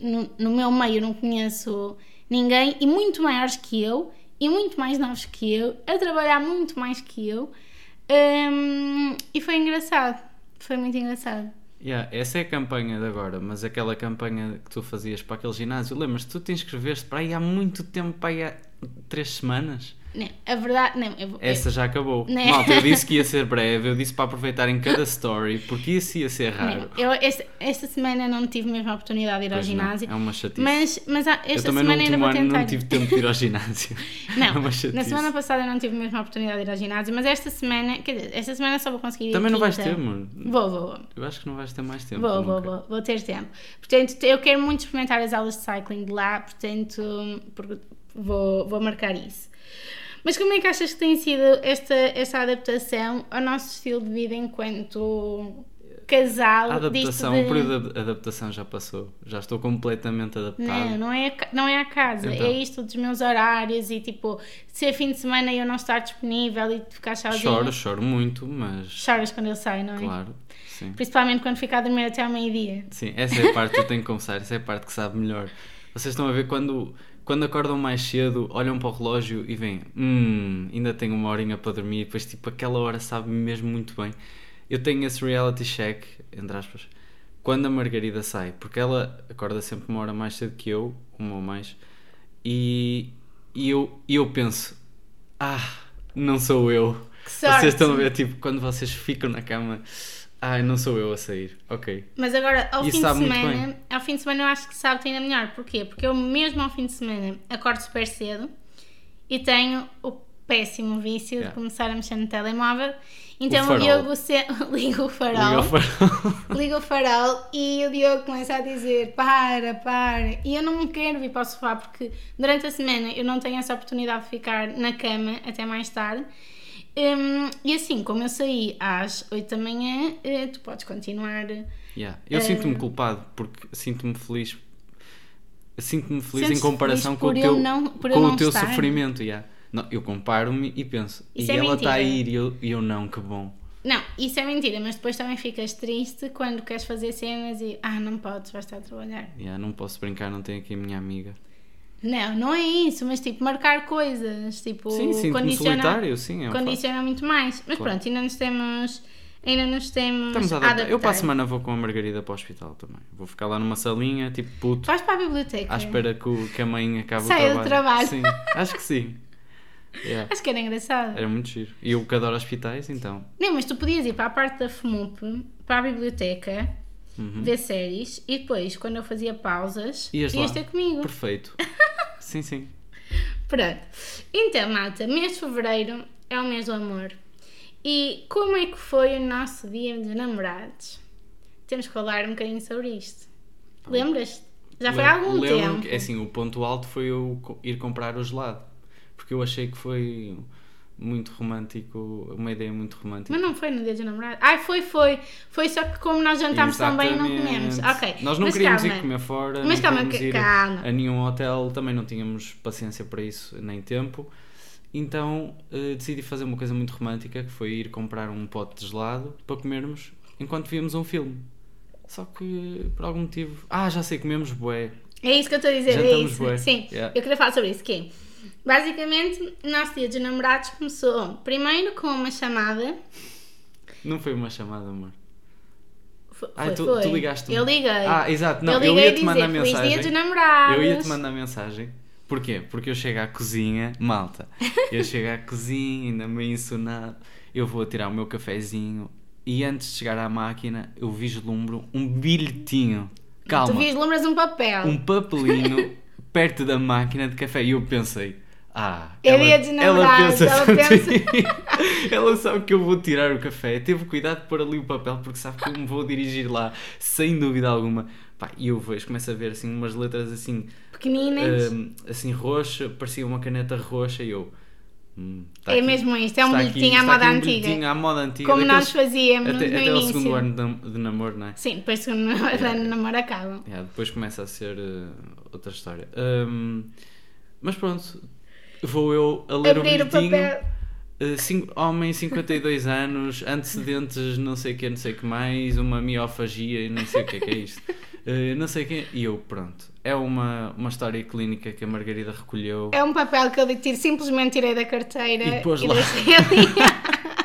no, 0.00 0.28
no 0.38 0.56
meu 0.56 0.70
meio 0.72 1.00
não 1.00 1.14
conheço 1.14 1.96
ninguém 2.28 2.76
e 2.80 2.86
muito 2.86 3.22
maiores 3.22 3.56
que 3.56 3.82
eu 3.82 4.12
e 4.38 4.48
muito 4.48 4.78
mais 4.78 4.98
novos 4.98 5.24
que 5.24 5.54
eu, 5.54 5.76
a 5.86 5.98
trabalhar 5.98 6.40
muito 6.40 6.78
mais 6.78 7.00
que 7.00 7.28
eu. 7.28 7.50
Hum, 8.10 9.16
e 9.32 9.40
foi 9.40 9.56
engraçado. 9.56 10.22
Foi 10.58 10.76
muito 10.76 10.96
engraçado. 10.96 11.50
Yeah, 11.80 12.08
essa 12.10 12.38
é 12.38 12.40
a 12.40 12.44
campanha 12.44 12.98
de 12.98 13.06
agora, 13.06 13.38
mas 13.38 13.62
aquela 13.62 13.94
campanha 13.94 14.60
que 14.64 14.70
tu 14.70 14.82
fazias 14.82 15.22
para 15.22 15.36
aquele 15.36 15.52
ginásio, 15.52 15.96
lembras 15.96 16.24
tu 16.24 16.40
te 16.40 16.52
inscreveste 16.52 17.04
para 17.04 17.18
aí 17.18 17.34
há 17.34 17.40
muito 17.40 17.84
tempo, 17.84 18.18
para 18.18 18.30
aí 18.30 18.42
há 18.44 18.56
três 19.08 19.34
semanas? 19.34 19.94
Não, 20.16 20.28
a 20.46 20.54
verdade, 20.56 20.98
não, 20.98 21.12
eu, 21.18 21.36
Essa 21.40 21.70
já 21.70 21.84
acabou. 21.84 22.24
Né? 22.28 22.50
Malta, 22.50 22.72
eu 22.74 22.82
disse 22.82 23.04
que 23.04 23.14
ia 23.14 23.24
ser 23.24 23.44
breve, 23.46 23.88
eu 23.90 23.94
disse 23.94 24.14
para 24.14 24.24
aproveitar 24.24 24.68
em 24.68 24.80
cada 24.80 25.02
story, 25.02 25.58
porque 25.58 25.92
isso 25.92 26.16
ia 26.18 26.28
ser 26.28 26.52
raro. 26.54 26.88
não, 26.96 27.04
eu 27.04 27.12
esta, 27.12 27.44
esta 27.60 27.86
semana 27.86 28.26
não 28.26 28.46
tive 28.46 28.70
mesmo 28.70 28.90
a 28.90 28.94
oportunidade 28.94 29.40
de 29.40 29.46
ir 29.46 29.52
ao 29.52 29.58
Pois 29.58 29.68
não, 29.68 29.74
ginásio. 29.74 30.10
é 30.10 30.14
uma 30.14 30.32
chatice. 30.32 30.60
Mas, 30.60 31.00
mas 31.06 31.26
eu 31.26 31.32
esta 31.32 31.72
no 31.72 31.78
semana 31.80 32.02
ainda 32.02 32.16
vou 32.16 32.26
ano 32.28 32.36
tentar. 32.38 32.58
não 32.60 32.66
tive 32.66 32.84
tempo 32.86 33.06
de 33.06 33.14
ir 33.16 33.26
ao 33.26 33.34
ginásio. 33.34 33.96
Não, 34.36 34.46
é 34.46 34.50
uma 34.50 34.70
na 34.92 35.04
semana 35.04 35.32
passada 35.32 35.62
eu 35.62 35.66
não 35.66 35.78
tive 35.78 35.96
mesmo 35.96 36.16
a 36.18 36.20
oportunidade 36.20 36.58
de 36.58 36.64
ir 36.64 36.70
ao 36.70 36.76
ginásio, 36.76 37.14
mas 37.14 37.24
esta 37.24 37.48
semana, 37.48 37.98
quer 37.98 38.16
dizer, 38.16 38.30
esta 38.34 38.54
semana 38.54 38.78
só 38.78 38.90
vou 38.90 39.00
conseguir 39.00 39.28
ir 39.30 39.32
Também 39.32 39.50
não 39.50 39.58
vais 39.58 39.76
ter, 39.76 39.94
amor. 39.94 40.26
Vou, 40.34 40.70
vou, 40.70 40.80
vou. 40.88 40.98
Eu 41.16 41.24
acho 41.24 41.40
que 41.40 41.46
não 41.48 41.56
vais 41.56 41.72
ter 41.72 41.80
mais 41.82 42.04
tempo. 42.04 42.20
Vou, 42.20 42.42
vou, 42.42 42.60
vou, 42.62 42.84
vou 42.88 43.02
ter 43.02 43.22
tempo. 43.22 43.46
Portanto, 43.78 44.22
eu 44.24 44.38
quero 44.38 44.60
muito 44.60 44.80
experimentar 44.80 45.20
as 45.22 45.32
aulas 45.32 45.56
de 45.56 45.62
cycling 45.62 46.04
de 46.04 46.12
lá, 46.12 46.40
portanto, 46.40 47.40
por- 47.54 47.78
vou, 48.14 48.68
vou 48.68 48.80
marcar 48.80 49.14
isso. 49.14 49.48
Mas 50.26 50.36
como 50.36 50.52
é 50.54 50.58
que 50.60 50.66
achas 50.66 50.92
que 50.92 50.98
tem 50.98 51.14
sido 51.16 51.40
esta, 51.62 51.94
esta 51.94 52.40
adaptação 52.40 53.24
ao 53.30 53.40
nosso 53.40 53.74
estilo 53.76 54.00
de 54.00 54.10
vida 54.10 54.34
enquanto 54.34 55.64
casal? 56.04 56.70
A 56.72 56.74
adaptação, 56.74 57.32
de- 57.32 57.40
o 57.42 57.46
período 57.46 57.92
de 57.92 57.98
adaptação 58.00 58.50
já 58.50 58.64
passou. 58.64 59.14
Já 59.24 59.38
estou 59.38 59.60
completamente 59.60 60.36
adaptado. 60.36 60.66
Não, 60.90 60.98
não 60.98 61.12
é, 61.12 61.28
a 61.28 61.48
não 61.52 61.68
é 61.68 61.78
a 61.80 61.84
casa, 61.84 62.32
Então. 62.32 62.44
é 62.44 62.50
isto 62.50 62.82
dos 62.82 62.96
meus 62.96 63.20
horários 63.20 63.88
e 63.90 64.00
tipo, 64.00 64.40
se 64.66 64.84
é 64.86 64.92
fim 64.92 65.12
de 65.12 65.18
semana 65.18 65.54
eu 65.54 65.64
não 65.64 65.76
estar 65.76 66.00
disponível 66.00 66.72
e 66.72 66.82
ficar 66.90 67.16
sozinha. 67.16 67.42
Choro, 67.42 67.72
choro 67.72 68.02
muito, 68.02 68.46
mas 68.48 68.88
Choras 68.88 69.30
quando 69.30 69.46
eu 69.46 69.54
saio, 69.56 69.84
não 69.84 69.94
é? 69.94 69.98
claro, 69.98 70.34
sim. 70.66 70.92
Principalmente 70.92 71.40
quando 71.40 71.56
fico 71.56 71.74
a 71.76 71.80
dormir 71.80 72.06
até 72.06 72.22
ao 72.24 72.30
meio-dia. 72.30 72.84
Sim, 72.90 73.14
essa 73.16 73.40
é 73.40 73.50
a 73.50 73.52
parte 73.54 73.74
que 73.74 73.80
eu 73.80 73.86
tenho 73.86 74.00
que 74.00 74.06
confessar, 74.08 74.38
essa 74.38 74.54
é 74.54 74.56
a 74.56 74.60
parte 74.60 74.86
que 74.86 74.92
sabe 74.92 75.16
melhor. 75.18 75.48
Vocês 75.94 76.12
estão 76.12 76.26
a 76.28 76.32
ver 76.32 76.46
quando, 76.46 76.94
quando 77.26 77.44
acordam 77.44 77.76
mais 77.76 78.02
cedo, 78.02 78.46
olham 78.50 78.78
para 78.78 78.88
o 78.88 78.92
relógio 78.92 79.44
e 79.48 79.56
veem, 79.56 79.82
hum, 79.96 80.68
ainda 80.72 80.94
tenho 80.94 81.12
uma 81.12 81.28
horinha 81.28 81.58
para 81.58 81.72
dormir, 81.72 82.02
e 82.02 82.04
depois 82.04 82.24
tipo 82.24 82.48
aquela 82.48 82.78
hora 82.78 83.00
sabe 83.00 83.28
mesmo 83.28 83.68
muito 83.68 84.00
bem. 84.00 84.14
Eu 84.70 84.80
tenho 84.80 85.04
esse 85.04 85.24
reality 85.24 85.64
check, 85.64 86.04
entre 86.32 86.56
aspas, 86.56 86.88
quando 87.42 87.66
a 87.66 87.70
Margarida 87.70 88.22
sai, 88.22 88.54
porque 88.60 88.78
ela 88.78 89.24
acorda 89.28 89.60
sempre 89.60 89.86
uma 89.88 90.00
hora 90.00 90.14
mais 90.14 90.34
cedo 90.34 90.54
que 90.56 90.70
eu, 90.70 90.94
uma 91.18 91.34
ou 91.34 91.42
mais, 91.42 91.76
e, 92.44 93.10
e 93.52 93.70
eu, 93.70 94.00
e 94.06 94.14
eu 94.14 94.30
penso, 94.30 94.80
ah, 95.40 95.68
não 96.14 96.38
sou 96.38 96.70
eu. 96.70 96.96
Vocês 97.26 97.74
estão 97.74 97.92
a 97.92 97.96
ver, 97.96 98.12
tipo, 98.12 98.36
quando 98.36 98.60
vocês 98.60 98.92
ficam 98.92 99.28
na 99.28 99.42
cama, 99.42 99.82
ah, 100.54 100.62
não 100.62 100.76
sou 100.76 100.98
eu 100.98 101.12
a 101.12 101.16
sair, 101.16 101.58
ok. 101.68 102.04
Mas 102.16 102.34
agora, 102.34 102.68
ao 102.70 102.82
Isso 102.86 102.98
fim 102.98 103.02
de 103.02 103.12
semana, 103.14 103.76
ao 103.90 104.00
fim 104.00 104.14
de 104.16 104.22
semana 104.22 104.42
eu 104.42 104.46
acho 104.46 104.68
que 104.68 104.76
sabe 104.76 105.00
ainda 105.04 105.20
melhor. 105.20 105.52
Porquê? 105.54 105.84
Porque 105.84 106.06
eu 106.06 106.14
mesmo 106.14 106.62
ao 106.62 106.70
fim 106.70 106.86
de 106.86 106.92
semana 106.92 107.36
acordo 107.48 107.80
super 107.80 108.06
cedo 108.06 108.48
e 109.28 109.38
tenho 109.38 109.88
o 110.02 110.12
péssimo 110.46 111.00
vício 111.00 111.38
Yeah. 111.38 111.48
de 111.48 111.54
começar 111.54 111.90
a 111.90 111.94
mexer 111.94 112.14
no 112.14 112.26
telemóvel. 112.26 112.94
Então 113.40 113.64
o, 113.64 113.66
farol. 113.66 113.80
Diogo 113.80 114.16
se... 114.16 114.34
liga 114.72 115.04
o 115.04 115.08
farol. 115.08 115.48
Liga 115.48 115.60
o 115.60 115.62
farol. 115.64 116.34
liga 116.56 116.78
o 116.78 116.80
farol 116.80 117.48
e 117.52 117.84
o 117.86 117.90
Diogo 117.90 118.22
começa 118.22 118.54
a 118.54 118.60
dizer 118.60 119.12
para, 119.14 119.74
para. 119.74 120.38
E 120.44 120.54
eu 120.54 120.62
não 120.62 120.86
quero 120.86 121.18
vir 121.18 121.30
para 121.30 121.42
o 121.42 121.44
sofá 121.44 121.76
porque 121.76 122.12
durante 122.38 122.66
a 122.66 122.70
semana 122.70 123.10
eu 123.10 123.24
não 123.24 123.40
tenho 123.40 123.58
essa 123.58 123.74
oportunidade 123.74 124.24
de 124.24 124.30
ficar 124.30 124.68
na 124.68 124.92
cama 124.92 125.40
até 125.44 125.66
mais 125.66 125.88
tarde. 125.88 126.24
Hum, 126.98 127.50
e 127.64 127.74
assim, 127.74 128.02
como 128.02 128.22
eu 128.22 128.28
saí 128.28 128.74
às 128.80 129.26
8 129.30 129.50
da 129.54 129.62
manhã, 129.62 130.14
eh, 130.24 130.46
tu 130.46 130.60
podes 130.60 130.84
continuar. 130.84 131.46
Yeah. 131.96 132.18
Eu 132.28 132.38
Eh, 132.38 132.40
sinto-me 132.40 132.74
culpado 132.76 133.24
porque 133.36 133.68
sinto-me 133.72 134.14
feliz. 134.14 134.56
Sinto-me 135.78 136.22
feliz 136.22 136.50
em 136.50 136.60
comparação 136.60 137.16
feliz 137.16 137.20
com 137.20 137.38
o 137.38 137.42
teu, 137.42 137.56
eu 137.56 137.62
não- 137.62 137.86
com 137.88 138.08
o 138.08 138.36
teu 138.36 138.48
estar? 138.48 138.66
sofrimento. 138.68 139.22
yeah. 139.22 139.46
Não, 139.72 139.86
eu 139.90 140.00
comparo-me 140.00 140.72
e 140.74 140.84
penso, 140.84 141.22
Isso 141.34 141.52
e 141.52 141.54
é 141.54 141.58
ela 141.58 141.74
está 141.74 141.94
a 141.94 142.00
ir 142.02 142.28
e 142.28 142.34
eu, 142.34 142.56
eu 142.62 142.80
não, 142.80 143.08
que 143.08 143.20
bom. 143.20 143.52
Não, 143.84 144.00
isso 144.18 144.40
é 144.40 144.44
mentira, 144.46 144.80
mas 144.80 144.94
depois 144.94 145.16
também 145.16 145.36
ficas 145.36 145.74
triste 145.74 146.30
quando 146.30 146.62
queres 146.62 146.84
fazer 146.84 147.12
cenas 147.12 147.60
e 147.60 147.78
ah, 147.82 148.00
não 148.00 148.16
podes, 148.16 148.50
vais 148.52 148.64
estar 148.64 148.78
a 148.78 148.80
trabalhar. 148.80 149.28
Yeah, 149.38 149.58
não 149.58 149.72
posso 149.72 150.00
brincar, 150.00 150.30
não 150.30 150.40
tenho 150.40 150.60
aqui 150.60 150.72
a 150.74 150.76
minha 150.76 150.96
amiga. 150.96 151.34
Não, 152.02 152.34
não 152.36 152.54
é 152.54 152.60
isso, 152.60 153.04
mas 153.06 153.20
tipo, 153.20 153.42
marcar 153.42 153.86
coisas, 153.86 154.60
tipo, 154.62 154.90
sim, 154.90 155.12
sinto-me 155.12 155.32
condiciona, 155.42 155.82
solitário, 155.82 156.16
sim. 156.16 156.44
É 156.44 156.48
um 156.48 156.52
condiciona 156.52 157.02
muito 157.02 157.24
mais. 157.24 157.62
Mas 157.66 157.76
Claro. 157.78 157.92
pronto, 157.92 158.06
ainda 158.08 158.22
nos 158.22 158.36
temos, 158.36 159.02
ainda 159.44 159.66
nos 159.66 159.90
temos 159.90 160.26
Estamos 160.28 160.52
a 160.52 160.56
adaptar. 160.58 160.90
Eu 160.90 160.98
para 161.00 161.10
a 161.10 161.14
semana 161.14 161.44
vou 161.44 161.58
com 161.60 161.70
a 161.72 161.76
Margarida 161.76 162.22
para 162.22 162.32
o 162.32 162.34
hospital 162.34 162.74
também. 162.78 163.00
Vou 163.12 163.26
ficar 163.26 163.46
lá 163.46 163.58
numa 163.58 163.76
salinha, 163.76 164.30
tipo 164.30 164.48
puto, 164.60 164.86
Vais 164.86 165.00
para 165.02 165.14
a 165.14 165.16
biblioteca. 165.16 165.72
à 165.74 165.76
espera 165.78 166.14
que, 166.14 166.28
o- 166.28 166.48
que 166.54 166.62
a 166.62 166.66
mãe 166.66 167.00
acabe 167.00 167.24
Saia 167.24 167.54
o 167.54 167.58
do 167.58 167.64
trabalho. 167.64 168.06
trabalho. 168.06 168.08
Sim, 168.08 168.22
acho 168.54 168.74
que 168.74 168.82
sim. 168.82 169.16
Yeah. 170.04 170.28
Acho 170.30 170.42
que 170.42 170.50
era 170.50 170.60
engraçado. 170.60 171.16
Era 171.16 171.26
muito 171.26 171.48
giro. 171.48 171.70
E 171.82 171.92
eu 171.92 172.04
que 172.04 172.14
adoro 172.14 172.36
hospitais, 172.36 172.90
então. 172.90 173.24
Não, 173.40 173.54
mas 173.54 173.64
tu 173.64 173.74
podias 173.74 174.04
ir 174.04 174.12
para 174.12 174.26
a 174.26 174.30
parte 174.30 174.58
da 174.58 174.68
FMUP, 174.68 175.42
para 175.66 175.78
a 175.78 175.82
biblioteca, 175.82 176.68
Uhum. 177.18 177.42
ver 177.42 177.56
séries 177.56 178.22
e 178.28 178.38
depois, 178.38 178.76
quando 178.76 178.96
eu 178.96 179.02
fazia 179.02 179.32
pausas, 179.32 180.10
Ias 180.12 180.34
ias, 180.34 180.50
ter 180.50 180.64
comigo. 180.64 181.00
Perfeito. 181.02 181.54
sim, 182.20 182.42
sim. 182.42 182.68
Pronto. 183.48 183.80
Então, 184.32 184.68
malta, 184.68 185.06
mês 185.06 185.32
de 185.32 185.40
fevereiro 185.40 186.04
é 186.28 186.40
o 186.40 186.44
mês 186.44 186.66
do 186.66 186.72
amor. 186.72 187.12
E 187.84 188.24
como 188.28 188.56
é 188.56 188.66
que 188.66 188.76
foi 188.76 189.16
o 189.16 189.20
nosso 189.20 189.68
dia 189.68 189.96
dos 189.96 190.14
namorados? 190.14 190.98
Temos 191.66 191.86
que 191.86 191.92
falar 191.92 192.24
um 192.24 192.30
bocadinho 192.30 192.60
sobre 192.60 192.88
isto. 192.88 193.28
Lembras? 193.88 194.42
Já 194.80 194.92
foi 194.92 195.04
há 195.04 195.14
algum 195.14 195.40
tempo. 195.40 195.80
que, 195.82 195.88
é 195.88 195.96
assim, 195.96 196.20
o 196.20 196.26
ponto 196.26 196.64
alto 196.64 196.86
foi 196.86 197.04
eu 197.04 197.40
ir 197.62 197.78
comprar 197.78 198.16
o 198.16 198.24
gelado. 198.24 198.62
Porque 199.16 199.32
eu 199.32 199.42
achei 199.42 199.68
que 199.68 199.76
foi 199.76 200.36
muito 200.98 201.30
romântico, 201.32 202.34
uma 202.36 202.50
ideia 202.52 202.72
muito 202.72 202.94
romântica. 203.02 203.32
Mas 203.32 203.42
não 203.42 203.54
foi 203.54 203.70
no 203.70 203.82
dia 203.84 203.92
dos 203.94 204.04
namorados. 204.04 204.38
Ai, 204.40 204.58
foi, 204.58 204.80
foi. 204.82 205.18
Foi 205.50 205.68
só 205.68 205.84
que 205.84 205.98
como 205.98 206.22
nós 206.22 206.40
jantámos 206.40 206.76
tão 206.76 206.96
bem, 206.96 207.16
não 207.16 207.28
comemos. 207.28 207.78
Ok. 207.78 208.14
Nós 208.22 208.38
não 208.38 208.46
mas 208.46 208.54
queríamos 208.54 208.82
calma. 208.82 208.96
ir 208.96 209.00
comer 209.02 209.18
fora, 209.18 209.64
Mas 209.64 209.80
calma, 209.80 210.02
ir 210.02 210.32
calma. 210.32 210.80
a 210.86 210.92
nenhum 210.92 211.20
hotel, 211.22 211.70
também 211.74 211.94
não 211.94 212.04
tínhamos 212.04 212.54
paciência 212.62 213.04
para 213.04 213.20
isso, 213.22 213.56
nem 213.60 213.82
tempo. 213.82 214.26
Então 214.94 215.54
eh, 215.70 215.94
decidi 215.96 216.22
fazer 216.22 216.44
uma 216.44 216.56
coisa 216.56 216.72
muito 216.72 216.92
romântica, 216.94 217.42
que 217.42 217.50
foi 217.50 217.70
ir 217.72 217.90
comprar 217.90 218.30
um 218.30 218.46
pote 218.46 218.82
de 218.82 218.90
gelado 218.90 219.34
para 219.46 219.56
comermos 219.56 220.12
enquanto 220.40 220.68
víamos 220.68 220.94
um 220.94 221.04
filme. 221.04 221.36
Só 222.06 222.24
que, 222.24 222.86
por 222.94 223.04
algum 223.04 223.22
motivo... 223.22 223.66
Ah, 223.68 223.90
já 223.90 224.00
sei, 224.02 224.16
comemos 224.18 224.52
bué. 224.52 224.92
É 225.22 225.32
isso 225.40 225.48
que 225.48 225.56
eu 225.56 225.58
estou 225.58 225.70
a 225.72 225.74
dizer, 225.74 225.98
é 225.98 226.18
isso. 226.20 226.38
bué. 226.38 226.56
Sim, 226.56 226.86
Yeah. 226.92 227.12
eu 227.16 227.20
queria 227.20 227.36
falar 227.36 227.50
sobre 227.52 227.70
isso. 227.70 227.82
Que 227.82 227.92
é, 227.92 228.06
basicamente, 228.64 229.54
o 229.64 229.70
nosso 229.70 229.94
dia 229.94 230.08
dos 230.08 230.20
namorados 230.20 230.70
começou 230.70 231.34
primeiro 231.44 231.92
com 231.94 232.06
uma 232.08 232.30
chamada. 232.30 232.96
Não 234.04 234.18
foi 234.18 234.34
uma 234.34 234.50
chamada, 234.50 234.88
amor. 234.88 235.10
Foi, 236.30 236.48
Ah, 236.56 236.66
foi, 236.66 236.74
tu, 236.74 236.84
foi. 236.84 237.02
tu 237.02 237.08
ligaste 237.14 237.52
Eu 237.52 237.64
liguei. 237.64 237.90
Ah, 237.90 238.30
exato. 238.30 238.64
Não, 238.64 238.74
eu 238.74 238.80
eu, 238.82 238.94
liguei 238.94 239.04
ia 239.04 239.08
a 239.10 239.12
te 239.12 239.14
dizer 239.14 239.26
mandar 239.26 239.48
Feliz 239.50 239.62
mensagem. 239.72 239.88
dia 239.92 240.02
dos 240.02 240.12
namorados. 240.12 240.76
Eu 240.76 240.82
ia 240.84 240.96
te 240.98 241.08
mandar 241.08 241.30
mensagem. 241.30 241.90
Porquê? 242.28 242.60
Porque 242.70 242.90
eu 242.90 242.94
chego 242.94 243.20
à 243.20 243.26
cozinha, 243.26 243.92
malta. 243.98 244.48
Eu 244.92 245.02
chego 245.04 245.28
à 245.30 245.38
cozinha, 245.38 246.10
ainda 246.10 246.28
meio 246.28 246.52
ensonado. 246.52 247.16
Eu 247.54 247.66
vou 247.66 247.86
tirar 247.86 248.08
o 248.08 248.12
meu 248.12 248.26
cafezinho 248.26 249.10
e 249.46 249.64
antes 249.64 249.92
de 249.92 249.98
chegar 249.98 250.18
à 250.18 250.28
máquina, 250.28 250.92
eu 250.96 251.10
vislumbro 251.10 251.84
um 251.94 252.06
bilhetinho. 252.06 253.10
Calma. 253.48 253.72
Tu 253.72 253.78
vislumbras 253.78 254.26
um 254.26 254.34
papel. 254.34 254.86
Um 254.86 254.98
papelinho 254.98 255.96
perto 256.36 256.66
da 256.66 256.78
máquina 256.78 257.26
de 257.26 257.34
café. 257.34 257.64
E 257.64 257.70
eu 257.70 257.80
pensei. 257.80 258.36
Ah, 258.74 259.12
ela, 259.22 259.42
dia 259.42 259.58
dos 259.58 259.68
ela 259.68 260.16
pensa 260.18 260.44
ela 260.44 260.82
assim. 260.82 261.24
ela 262.12 262.36
sabe 262.36 262.64
que 262.66 262.74
eu 262.74 262.84
vou 262.84 263.00
tirar 263.00 263.32
o 263.34 263.38
café. 263.38 263.80
Teve 263.80 264.04
cuidado 264.04 264.42
de 264.42 264.46
pôr 264.48 264.60
ali 264.60 264.76
o 264.76 264.84
papel 264.84 265.18
porque 265.24 265.38
sabe 265.38 265.56
que 265.56 265.70
eu 265.70 265.72
me 265.72 265.86
vou 265.86 266.04
dirigir 266.04 266.52
lá, 266.52 266.74
sem 266.98 267.38
dúvida 267.38 267.70
alguma. 267.70 268.06
E 268.58 268.68
eu 268.68 268.78
vejo, 268.78 269.06
começo 269.06 269.30
a 269.30 269.34
ver 269.34 269.52
assim 269.52 269.74
umas 269.74 269.94
letras 269.94 270.30
assim, 270.30 270.66
Pequeninas. 270.92 271.72
hum, 271.72 271.92
assim 272.06 272.32
roxa, 272.32 272.86
parecia 272.86 273.26
uma 273.26 273.38
caneta 273.38 273.76
roxa 273.76 274.22
e 274.22 274.28
eu. 274.28 274.52
Hum, 275.18 275.44
tá 275.64 275.72
é 275.72 275.78
aqui- 275.78 275.86
mesmo 275.86 276.16
isto, 276.16 276.38
é 276.38 276.44
um 276.46 276.56
bilhetinho 276.56 277.00
à 277.00 277.02
moda 277.02 277.24
um 277.24 277.28
antiga. 277.30 277.90
à 277.90 277.94
moda 277.94 278.20
antiga. 278.20 278.52
Como 278.52 278.64
nós 278.64 278.86
daqueles- 278.86 279.10
fazíamos 279.12 279.48
até, 279.56 279.68
no 279.68 279.76
até 279.76 279.84
o 279.92 279.96
início. 279.96 280.06
segundo 280.20 280.34
ano 280.34 280.54
de, 280.82 280.90
de 280.90 280.98
namoro, 280.98 281.38
não 281.38 281.46
é? 281.48 281.52
Sim, 281.56 281.76
depois 281.76 282.04
que 282.04 282.10
no 282.12 282.30
ano 282.46 282.82
de 282.82 282.88
namoro 282.88 283.18
acaba. 283.18 283.62
Yeah, 283.66 283.82
depois 283.84 284.10
começa 284.10 284.42
a 284.42 284.46
ser 284.46 284.76
uh, 284.78 285.08
outra 285.52 285.70
história. 285.72 286.08
Um, 286.16 286.84
mas 287.62 287.74
pronto, 287.76 288.22
vou 288.82 289.12
eu 289.14 289.44
a 289.48 289.56
ler 289.56 289.76
Abrir 289.78 290.00
o 290.00 290.04
o 290.04 290.08
bilhetinho. 290.08 290.30
papel. 290.30 290.76
Uh, 291.18 291.38
cin- 291.38 291.66
homem, 291.74 292.12
52 292.12 292.86
anos, 292.86 293.42
antecedentes, 293.46 294.36
não 294.36 294.54
sei 294.54 294.74
o 294.74 294.76
que, 294.76 294.90
não 294.90 294.96
sei 294.98 295.12
o 295.12 295.16
que 295.16 295.24
mais, 295.24 295.78
uma 295.78 296.00
miofagia 296.00 296.80
e 296.82 296.90
não 296.90 297.06
sei 297.06 297.22
o 297.22 297.26
que 297.26 297.36
é 297.36 297.40
que 297.40 297.50
é 297.50 297.54
isto. 297.58 297.80
Uh, 298.26 298.56
não 298.56 298.66
sei 298.66 298.82
o 298.84 298.86
que. 298.86 299.06
E 299.12 299.24
eu, 299.24 299.38
pronto. 299.48 299.84
É 300.02 300.14
uma, 300.14 300.74
uma 300.76 300.88
história 300.88 301.22
clínica 301.22 301.70
que 301.72 301.84
a 301.84 301.86
Margarida 301.86 302.32
recolheu. 302.32 302.90
É 302.92 303.02
um 303.04 303.12
papel 303.12 303.50
que 303.50 303.60
eu 303.60 303.76
tiro, 303.80 303.96
simplesmente 303.96 304.52
tirei 304.54 304.74
da 304.74 304.84
carteira 304.84 305.44
E 305.58 305.60
pôs 305.62 305.80
lá. 305.82 305.94
deixei 305.94 306.34
ali. 306.34 306.66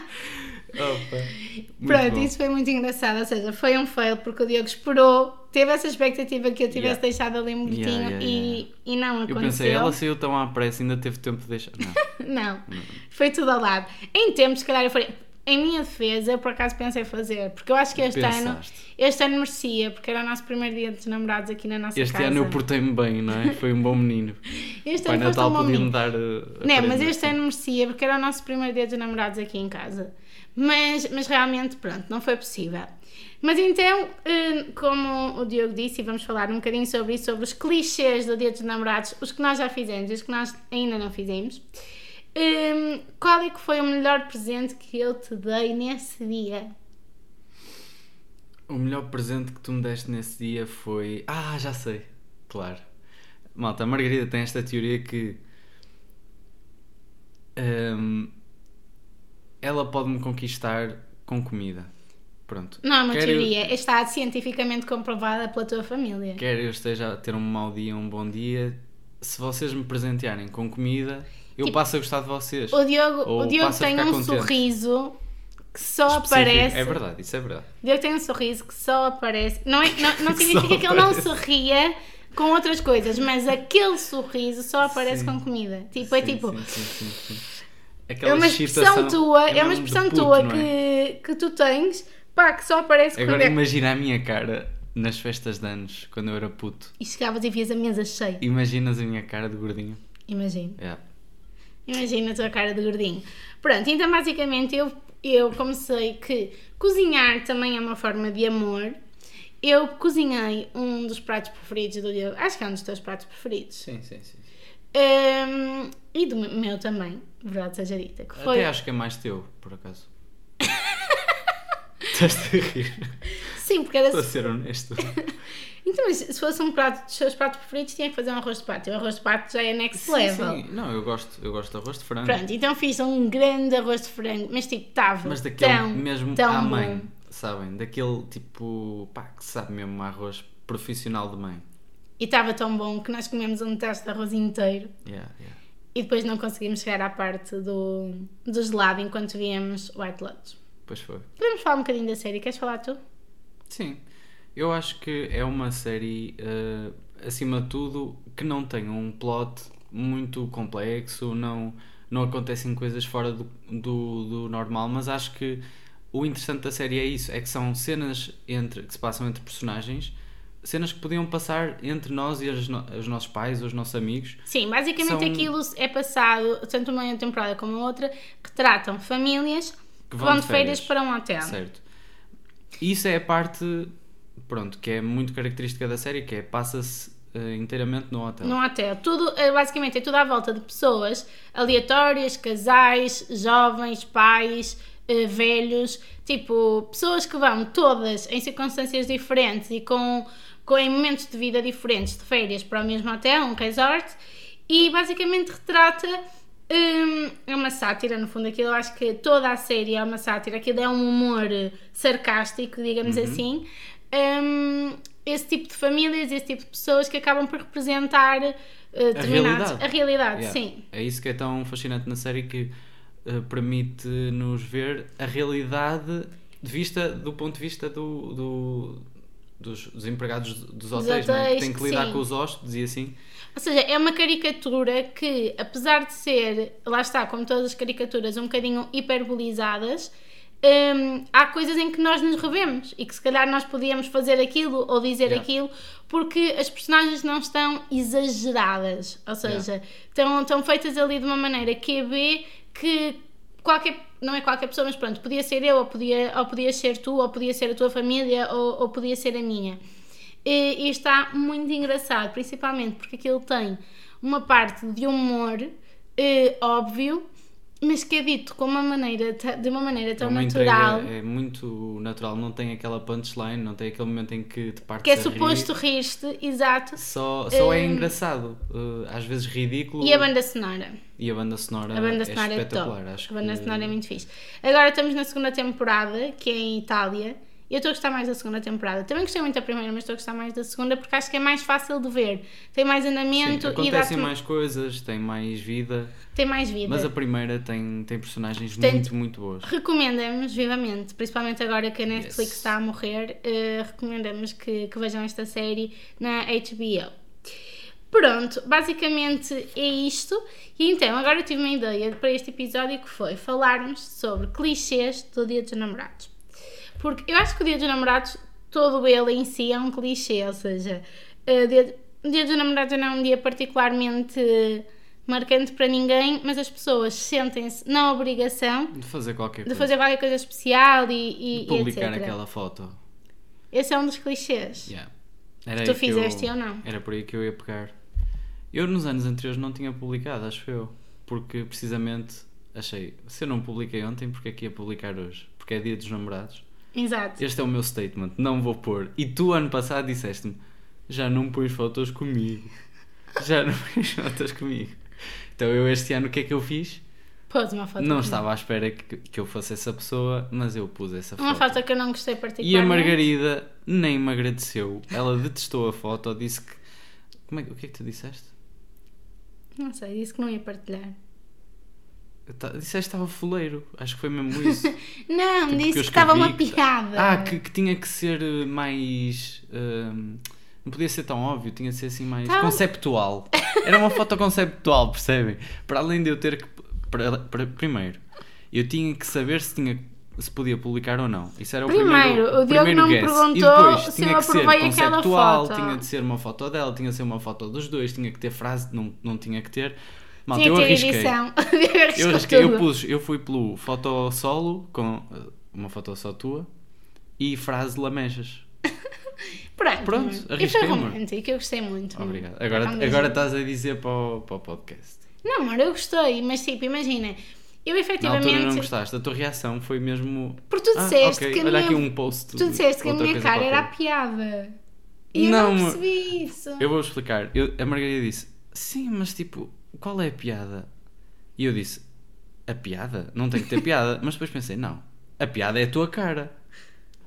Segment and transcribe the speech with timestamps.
[1.85, 2.23] Pronto, bom.
[2.23, 3.19] isso foi muito engraçado.
[3.19, 6.81] Ou seja, foi um fail porque o Diogo esperou, teve essa expectativa que eu tivesse
[6.99, 7.01] Yeah.
[7.01, 9.41] deixado ali um Yeah, yeah, e, e não Eu aconteceu.
[9.41, 11.71] pensei, ela saiu tão à pressa, ainda teve tempo de deixar.
[11.77, 11.91] Não.
[12.33, 12.61] Não,
[13.09, 13.85] foi tudo ao lado.
[14.13, 15.09] Em tempos, se calhar, eu falei.
[15.43, 18.93] Em minha defesa, eu por acaso pensei fazer, porque eu acho que este ano, Pensaste.
[18.95, 22.13] este ano merecia, porque era o nosso primeiro dia dos namorados aqui na nossa Este
[22.13, 22.27] casa.
[22.27, 23.51] ano eu portei-me bem, não é?
[23.53, 24.35] Foi um bom menino.
[24.85, 26.09] Este Pai ano Natal um podia-me dar.
[26.09, 29.57] a Não, mas este ano merecia, porque era o nosso primeiro dia dos namorados aqui
[29.57, 30.13] em casa.
[30.55, 32.83] Mas, mas realmente, pronto, não foi possível.
[33.41, 37.43] Mas então, eh, como o Diogo disse, e vamos falar um bocadinho sobre isso, sobre
[37.43, 40.55] os clichês do dia dos namorados, os que nós já fizemos e os que nós
[40.71, 41.61] ainda não fizemos.
[42.33, 46.71] Eh, qual é que foi o melhor presente que eu te dei nesse dia?
[48.67, 51.23] O melhor presente que tu me deste nesse dia foi.
[51.27, 52.05] Ah, já sei.
[52.47, 52.79] Claro.
[53.53, 55.37] Malta, a Margarida tem esta teoria que.
[57.57, 58.29] hum,
[59.61, 61.85] ela pode-me conquistar com comida.
[62.47, 62.79] Pronto.
[62.83, 66.35] Não é uma Quer eu- teoria, está cientificamente comprovada pela tua família.
[66.35, 68.77] quer eu esteja a ter um mau dia, um bom dia,
[69.21, 71.25] se vocês me presentearem com comida,
[71.57, 72.71] eu Tipo, passo a gostar de vocês.
[72.73, 74.25] O Diogo, Ou o Diogo tem um contente.
[74.25, 75.13] sorriso
[75.73, 76.33] que só Específico.
[76.35, 76.77] aparece.
[76.77, 77.65] É verdade, isso é verdade.
[77.81, 79.61] O Diogo tem um sorriso que só aparece.
[79.65, 81.21] Não, é, não, não Que significa que ele não aparece.
[81.29, 81.95] se ria
[82.35, 85.25] com outras coisas, mas aquele sorriso só aparece Sim.
[85.25, 85.85] com comida.
[85.91, 86.57] Tipo, é Sim, tipo.
[86.67, 87.37] sim.
[88.07, 90.47] É uma expressão tua, é, uma de expressão puto, tua é?
[91.13, 92.05] que, que tu tens,
[92.35, 93.47] pá, que só aparece Agora é...
[93.47, 96.87] imagina a minha cara nas festas de anos, quando eu era puto.
[96.99, 98.37] E chegavas e vias a mesa cheia.
[98.41, 99.97] Imaginas a minha cara de gordinho?
[100.27, 100.73] Imagina.
[100.77, 100.97] É.
[101.87, 103.23] Imagina a tua cara de gordinho.
[103.61, 104.91] Pronto, então basicamente eu,
[105.23, 108.93] eu comecei que cozinhar também é uma forma de amor.
[109.61, 112.35] Eu cozinhei um dos pratos preferidos do Diogo.
[112.37, 113.75] Acho que é um dos teus pratos preferidos.
[113.75, 114.37] Sim, sim, sim.
[114.95, 118.25] Hum, e do meu também, verdade seja dita.
[118.25, 118.59] Que foi...
[118.59, 120.09] Até acho que é mais teu, por acaso.
[122.01, 123.09] Estás-te a rir?
[123.71, 124.07] Sim, porque era.
[124.07, 124.95] Estou a ser honesto.
[125.83, 128.59] Então, mas se fosse um prato dos seus pratos preferidos, tinha que fazer um arroz
[128.59, 128.87] de pato.
[128.87, 130.55] E o arroz de pato já é next Sim, level.
[130.57, 130.67] sim.
[130.71, 132.27] Não, eu gosto, eu gosto de arroz de frango.
[132.27, 136.35] Pronto, então fiz um grande arroz de frango, mas tipo, estava Mas daquele tão, mesmo
[136.35, 136.69] tão à bom.
[136.69, 137.01] mãe,
[137.31, 137.77] sabem?
[137.77, 141.61] Daquele tipo, pá, que sabe mesmo arroz profissional de mãe.
[142.19, 145.57] E estava tão bom que nós comemos um teste de arroz inteiro Yeah, yeah.
[145.95, 148.13] e depois não conseguimos chegar à parte do,
[148.45, 150.57] do gelado enquanto víamos White Lotus.
[150.85, 151.17] Pois foi.
[151.35, 152.95] Podemos falar um bocadinho da série, queres falar tu?
[153.71, 153.97] Sim,
[154.53, 156.91] eu acho que é uma série, eh,
[157.25, 161.73] acima de tudo, que não tem um plot muito complexo, não,
[162.09, 165.61] não acontecem coisas fora do, do, do normal, mas acho que
[166.11, 169.41] o interessante da série é isso, é que são cenas entre, que se passam entre
[169.41, 170.13] personagens,
[170.61, 174.35] cenas que podiam passar entre nós e as no- os nossos pais, os nossos amigos.
[174.43, 178.11] Sim, basicamente São- aquilo é passado, tanto uma temporada como a outra,
[178.43, 179.71] que tratam famílias
[180.09, 181.41] que vão, de férias, para um hotel.
[181.41, 181.81] Certo.
[182.81, 183.87] Isso é a parte,
[184.47, 188.45] pronto, que é muito característica da série, que é passa-se eh, inteiramente no hotel.
[188.45, 188.97] num hotel.
[188.97, 195.99] Tudo, eh, basicamente, é tudo à volta de pessoas aleatórias, casais, jovens, pais, eh, velhos,
[196.25, 200.25] tipo, pessoas que vão todas em circunstâncias diferentes e com,
[200.65, 204.05] com em momentos de vida diferentes de férias para o mesmo hotel, um resort,
[204.67, 206.07] e basicamente retrata.
[206.71, 210.17] Hum, é uma sátira, no fundo, aquilo eu acho que toda a série é uma
[210.17, 211.47] sátira, aquilo é um humor
[211.93, 213.65] sarcástico, digamos assim.
[214.13, 214.93] Hum,
[215.25, 218.53] esse tipo de famílias, esse tipo de pessoas que acabam por representar uh,
[219.13, 219.29] determinados-
[219.69, 219.83] realidade.
[219.83, 220.51] a realidade, Yeah.
[220.59, 220.83] sim.
[220.91, 222.71] É isso que é tão fascinante na série que
[223.25, 226.23] eh, permite-nos ver a realidade
[226.61, 229.01] de vista do ponto de vista do, do-
[229.61, 231.39] dos, dos empregados dos hotéis, não é?
[231.39, 232.11] que hotéis, têm que lidar sim.
[232.13, 233.15] com os hóspedes e assim.
[233.55, 238.37] Ou seja, é uma caricatura que, apesar de ser, lá está, como todas as caricaturas,
[238.37, 240.11] um bocadinho hiperbolizadas,
[240.63, 244.39] hum, há coisas em que nós nos revemos e que se calhar nós podíamos fazer
[244.39, 245.41] aquilo ou dizer Yeah.
[245.41, 245.69] aquilo
[246.11, 249.17] porque as personagens não estão exageradas.
[249.25, 253.15] Ou seja, estão, estão feitas ali de uma maneira QB que
[253.63, 254.10] qualquer.
[254.21, 257.15] Não é qualquer pessoa, mas pronto, podia ser eu, ou podia, ou podia ser tu,
[257.17, 259.79] ou podia ser a tua família, ou, ou podia ser a minha.
[260.45, 263.77] E, e está muito engraçado, principalmente porque aquilo tem
[264.21, 265.59] uma parte de humor
[266.17, 267.23] eh, óbvio,
[267.83, 271.21] mas que é dito com uma maneira, de uma maneira É tão uma natural é
[271.21, 275.09] muito natural, não tem aquela punchline, não tem aquele momento em que te partes que
[275.09, 275.23] é a rir.
[275.23, 276.97] suposto rir-te, exato.
[276.97, 277.91] Só, só é Hum.
[277.93, 280.05] engraçado, eh, às vezes ridículo.
[280.05, 280.91] E a banda sonora?
[281.17, 283.07] E a banda sonora, A banda é sonora é, espetacular.
[283.07, 284.27] Acho a banda que- sonora é muito fixe.
[284.61, 287.35] Agora estamos na segunda temporada, que é em Itália.
[287.71, 289.03] Eu estou a gostar mais da segunda temporada.
[289.05, 291.37] Também gostei muito da primeira, mas estou a gostar mais da segunda porque acho que
[291.37, 292.45] é mais fácil de ver.
[292.73, 296.89] Tem mais Sim, andamento e acontecem mais coisas, tem mais vida, tem mais vida.
[296.89, 299.63] mas a primeira tem, tem personagens Portanto, muito, muito boas.
[299.63, 302.57] Recomendamos vivamente, principalmente agora que a Netflix Yes.
[302.57, 307.11] está a morrer, eh, recomendamos que, que vejam esta série na HBO.
[308.09, 310.35] Pronto, basicamente é isto.
[310.77, 315.23] E então, agora eu tive uma ideia para este episódio que foi falarmos sobre clichês
[315.33, 316.30] do Dia dos Namorados.
[316.99, 318.37] Porque eu acho que o Dia dos Namorados,
[318.69, 321.01] todo ele em si é um clichê, ou seja,
[321.45, 324.39] eh, dia, o dia dos Namorados não é um dia particularmente
[325.25, 329.79] marcante para ninguém, mas as pessoas sentem-se na obrigação De fazer qualquer de coisa.
[329.79, 332.23] fazer qualquer coisa especial e, e, De e publicar etc.
[332.23, 332.89] aquela foto.
[333.71, 334.87] Esse é um dos clichês.
[334.89, 335.09] Yeah.
[335.63, 336.81] Que tu fizeste eu, ou não?
[336.83, 337.91] Era por aí que eu ia pegar.
[338.73, 340.91] Eu nos anos anteriores não tinha publicado, acho eu.
[341.25, 342.41] Porque precisamente
[342.73, 345.47] achei, se eu não publiquei ontem, porque é que ia publicar hoje?
[345.57, 346.63] Porque é dia dos namorados.
[346.95, 347.43] Exato.
[347.43, 349.11] Este é o meu statement, não vou pôr.
[349.17, 350.57] E tu ano passado disseste-me,
[351.07, 352.69] já não pões fotos comigo.
[353.45, 354.91] Já não pões fotos comigo.
[355.55, 357.01] Então eu este ano o que é que eu fiz?
[357.47, 358.01] Pôs uma foto.
[358.01, 358.19] Não comigo.
[358.25, 361.45] estava à espera que, que eu fosse essa pessoa, mas eu pus essa foto.
[361.45, 362.87] Uma foto que eu não gostei E a particularmente.
[362.89, 365.01] Margarida nem me agradeceu.
[365.09, 366.73] Ela detestou a foto, disse que.
[367.47, 368.43] Como é, que- o que é que tu disseste?
[369.77, 371.13] Não sei, disse que não ia partilhar.
[372.73, 373.85] Disseste que estava fuleiro.
[373.97, 374.87] Acho que foi mesmo isso.
[375.29, 377.15] Não, Tipo, que disse que estava uma que- piada.
[377.31, 379.63] Ah, que, que tinha que ser eh, mais.
[379.71, 380.35] ehm,
[380.83, 382.59] não podia ser tão óbvio, tinha de ser assim mais Tá.
[382.61, 383.47] conceptual.
[383.85, 385.57] Era uma foto conceptual, percebem?
[385.87, 386.65] Para além de eu ter que.
[387.09, 388.19] Para, para- primeiro,
[388.73, 389.99] eu tinha que saber se tinha
[390.39, 391.51] se podia publicar ou não.
[391.59, 392.43] Isso era o Primeiro, primeiro.
[392.43, 393.31] o Diogo primeiro não me guess.
[393.31, 396.93] perguntou e depois se tinha eu que ser conceptual, tinha de ser uma foto dela,
[396.95, 399.69] tinha de ser uma foto dos dois, tinha que ter frase, não, não tinha que
[399.69, 399.95] ter.
[400.45, 401.09] Malta, eu que arrisquei.
[401.11, 401.53] edição.
[402.17, 405.39] Eu, arrisquei, eu, pus, eu fui pelo foto solo, com eh,
[405.73, 406.67] uma foto só tua,
[407.39, 408.65] e frase lamechas.
[409.77, 410.45] Pronto, Pronto.
[410.49, 412.21] E arrisquei, foi romântico, eu gostei muito.
[412.21, 412.55] Obrigado.
[412.61, 415.19] Agora, agora estás a dizer para o, para o podcast.
[415.43, 417.35] Não, amor, eu gostei, mas tipo, imagina,
[417.85, 418.45] eu Na efetivamente.
[418.47, 420.55] altura não gostaste, a tua reação foi mesmo.
[420.69, 422.55] Porque tu Ah, disseste ok, que a Olha minha- aqui um post.
[422.57, 424.73] Tu disseste que a minha cara era a piada.
[425.33, 426.69] E eu Não, não percebi isso.
[426.79, 427.49] Eu vou explicar.
[427.55, 429.69] Eu- a Margarida disse: Sim, mas tipo,
[430.01, 430.87] qual é a piada?
[431.57, 432.01] E eu disse:
[432.67, 433.31] A piada?
[433.33, 434.19] Não tem que ter piada.
[434.21, 435.01] mas depois pensei: Não,
[435.39, 436.51] a piada é a tua cara.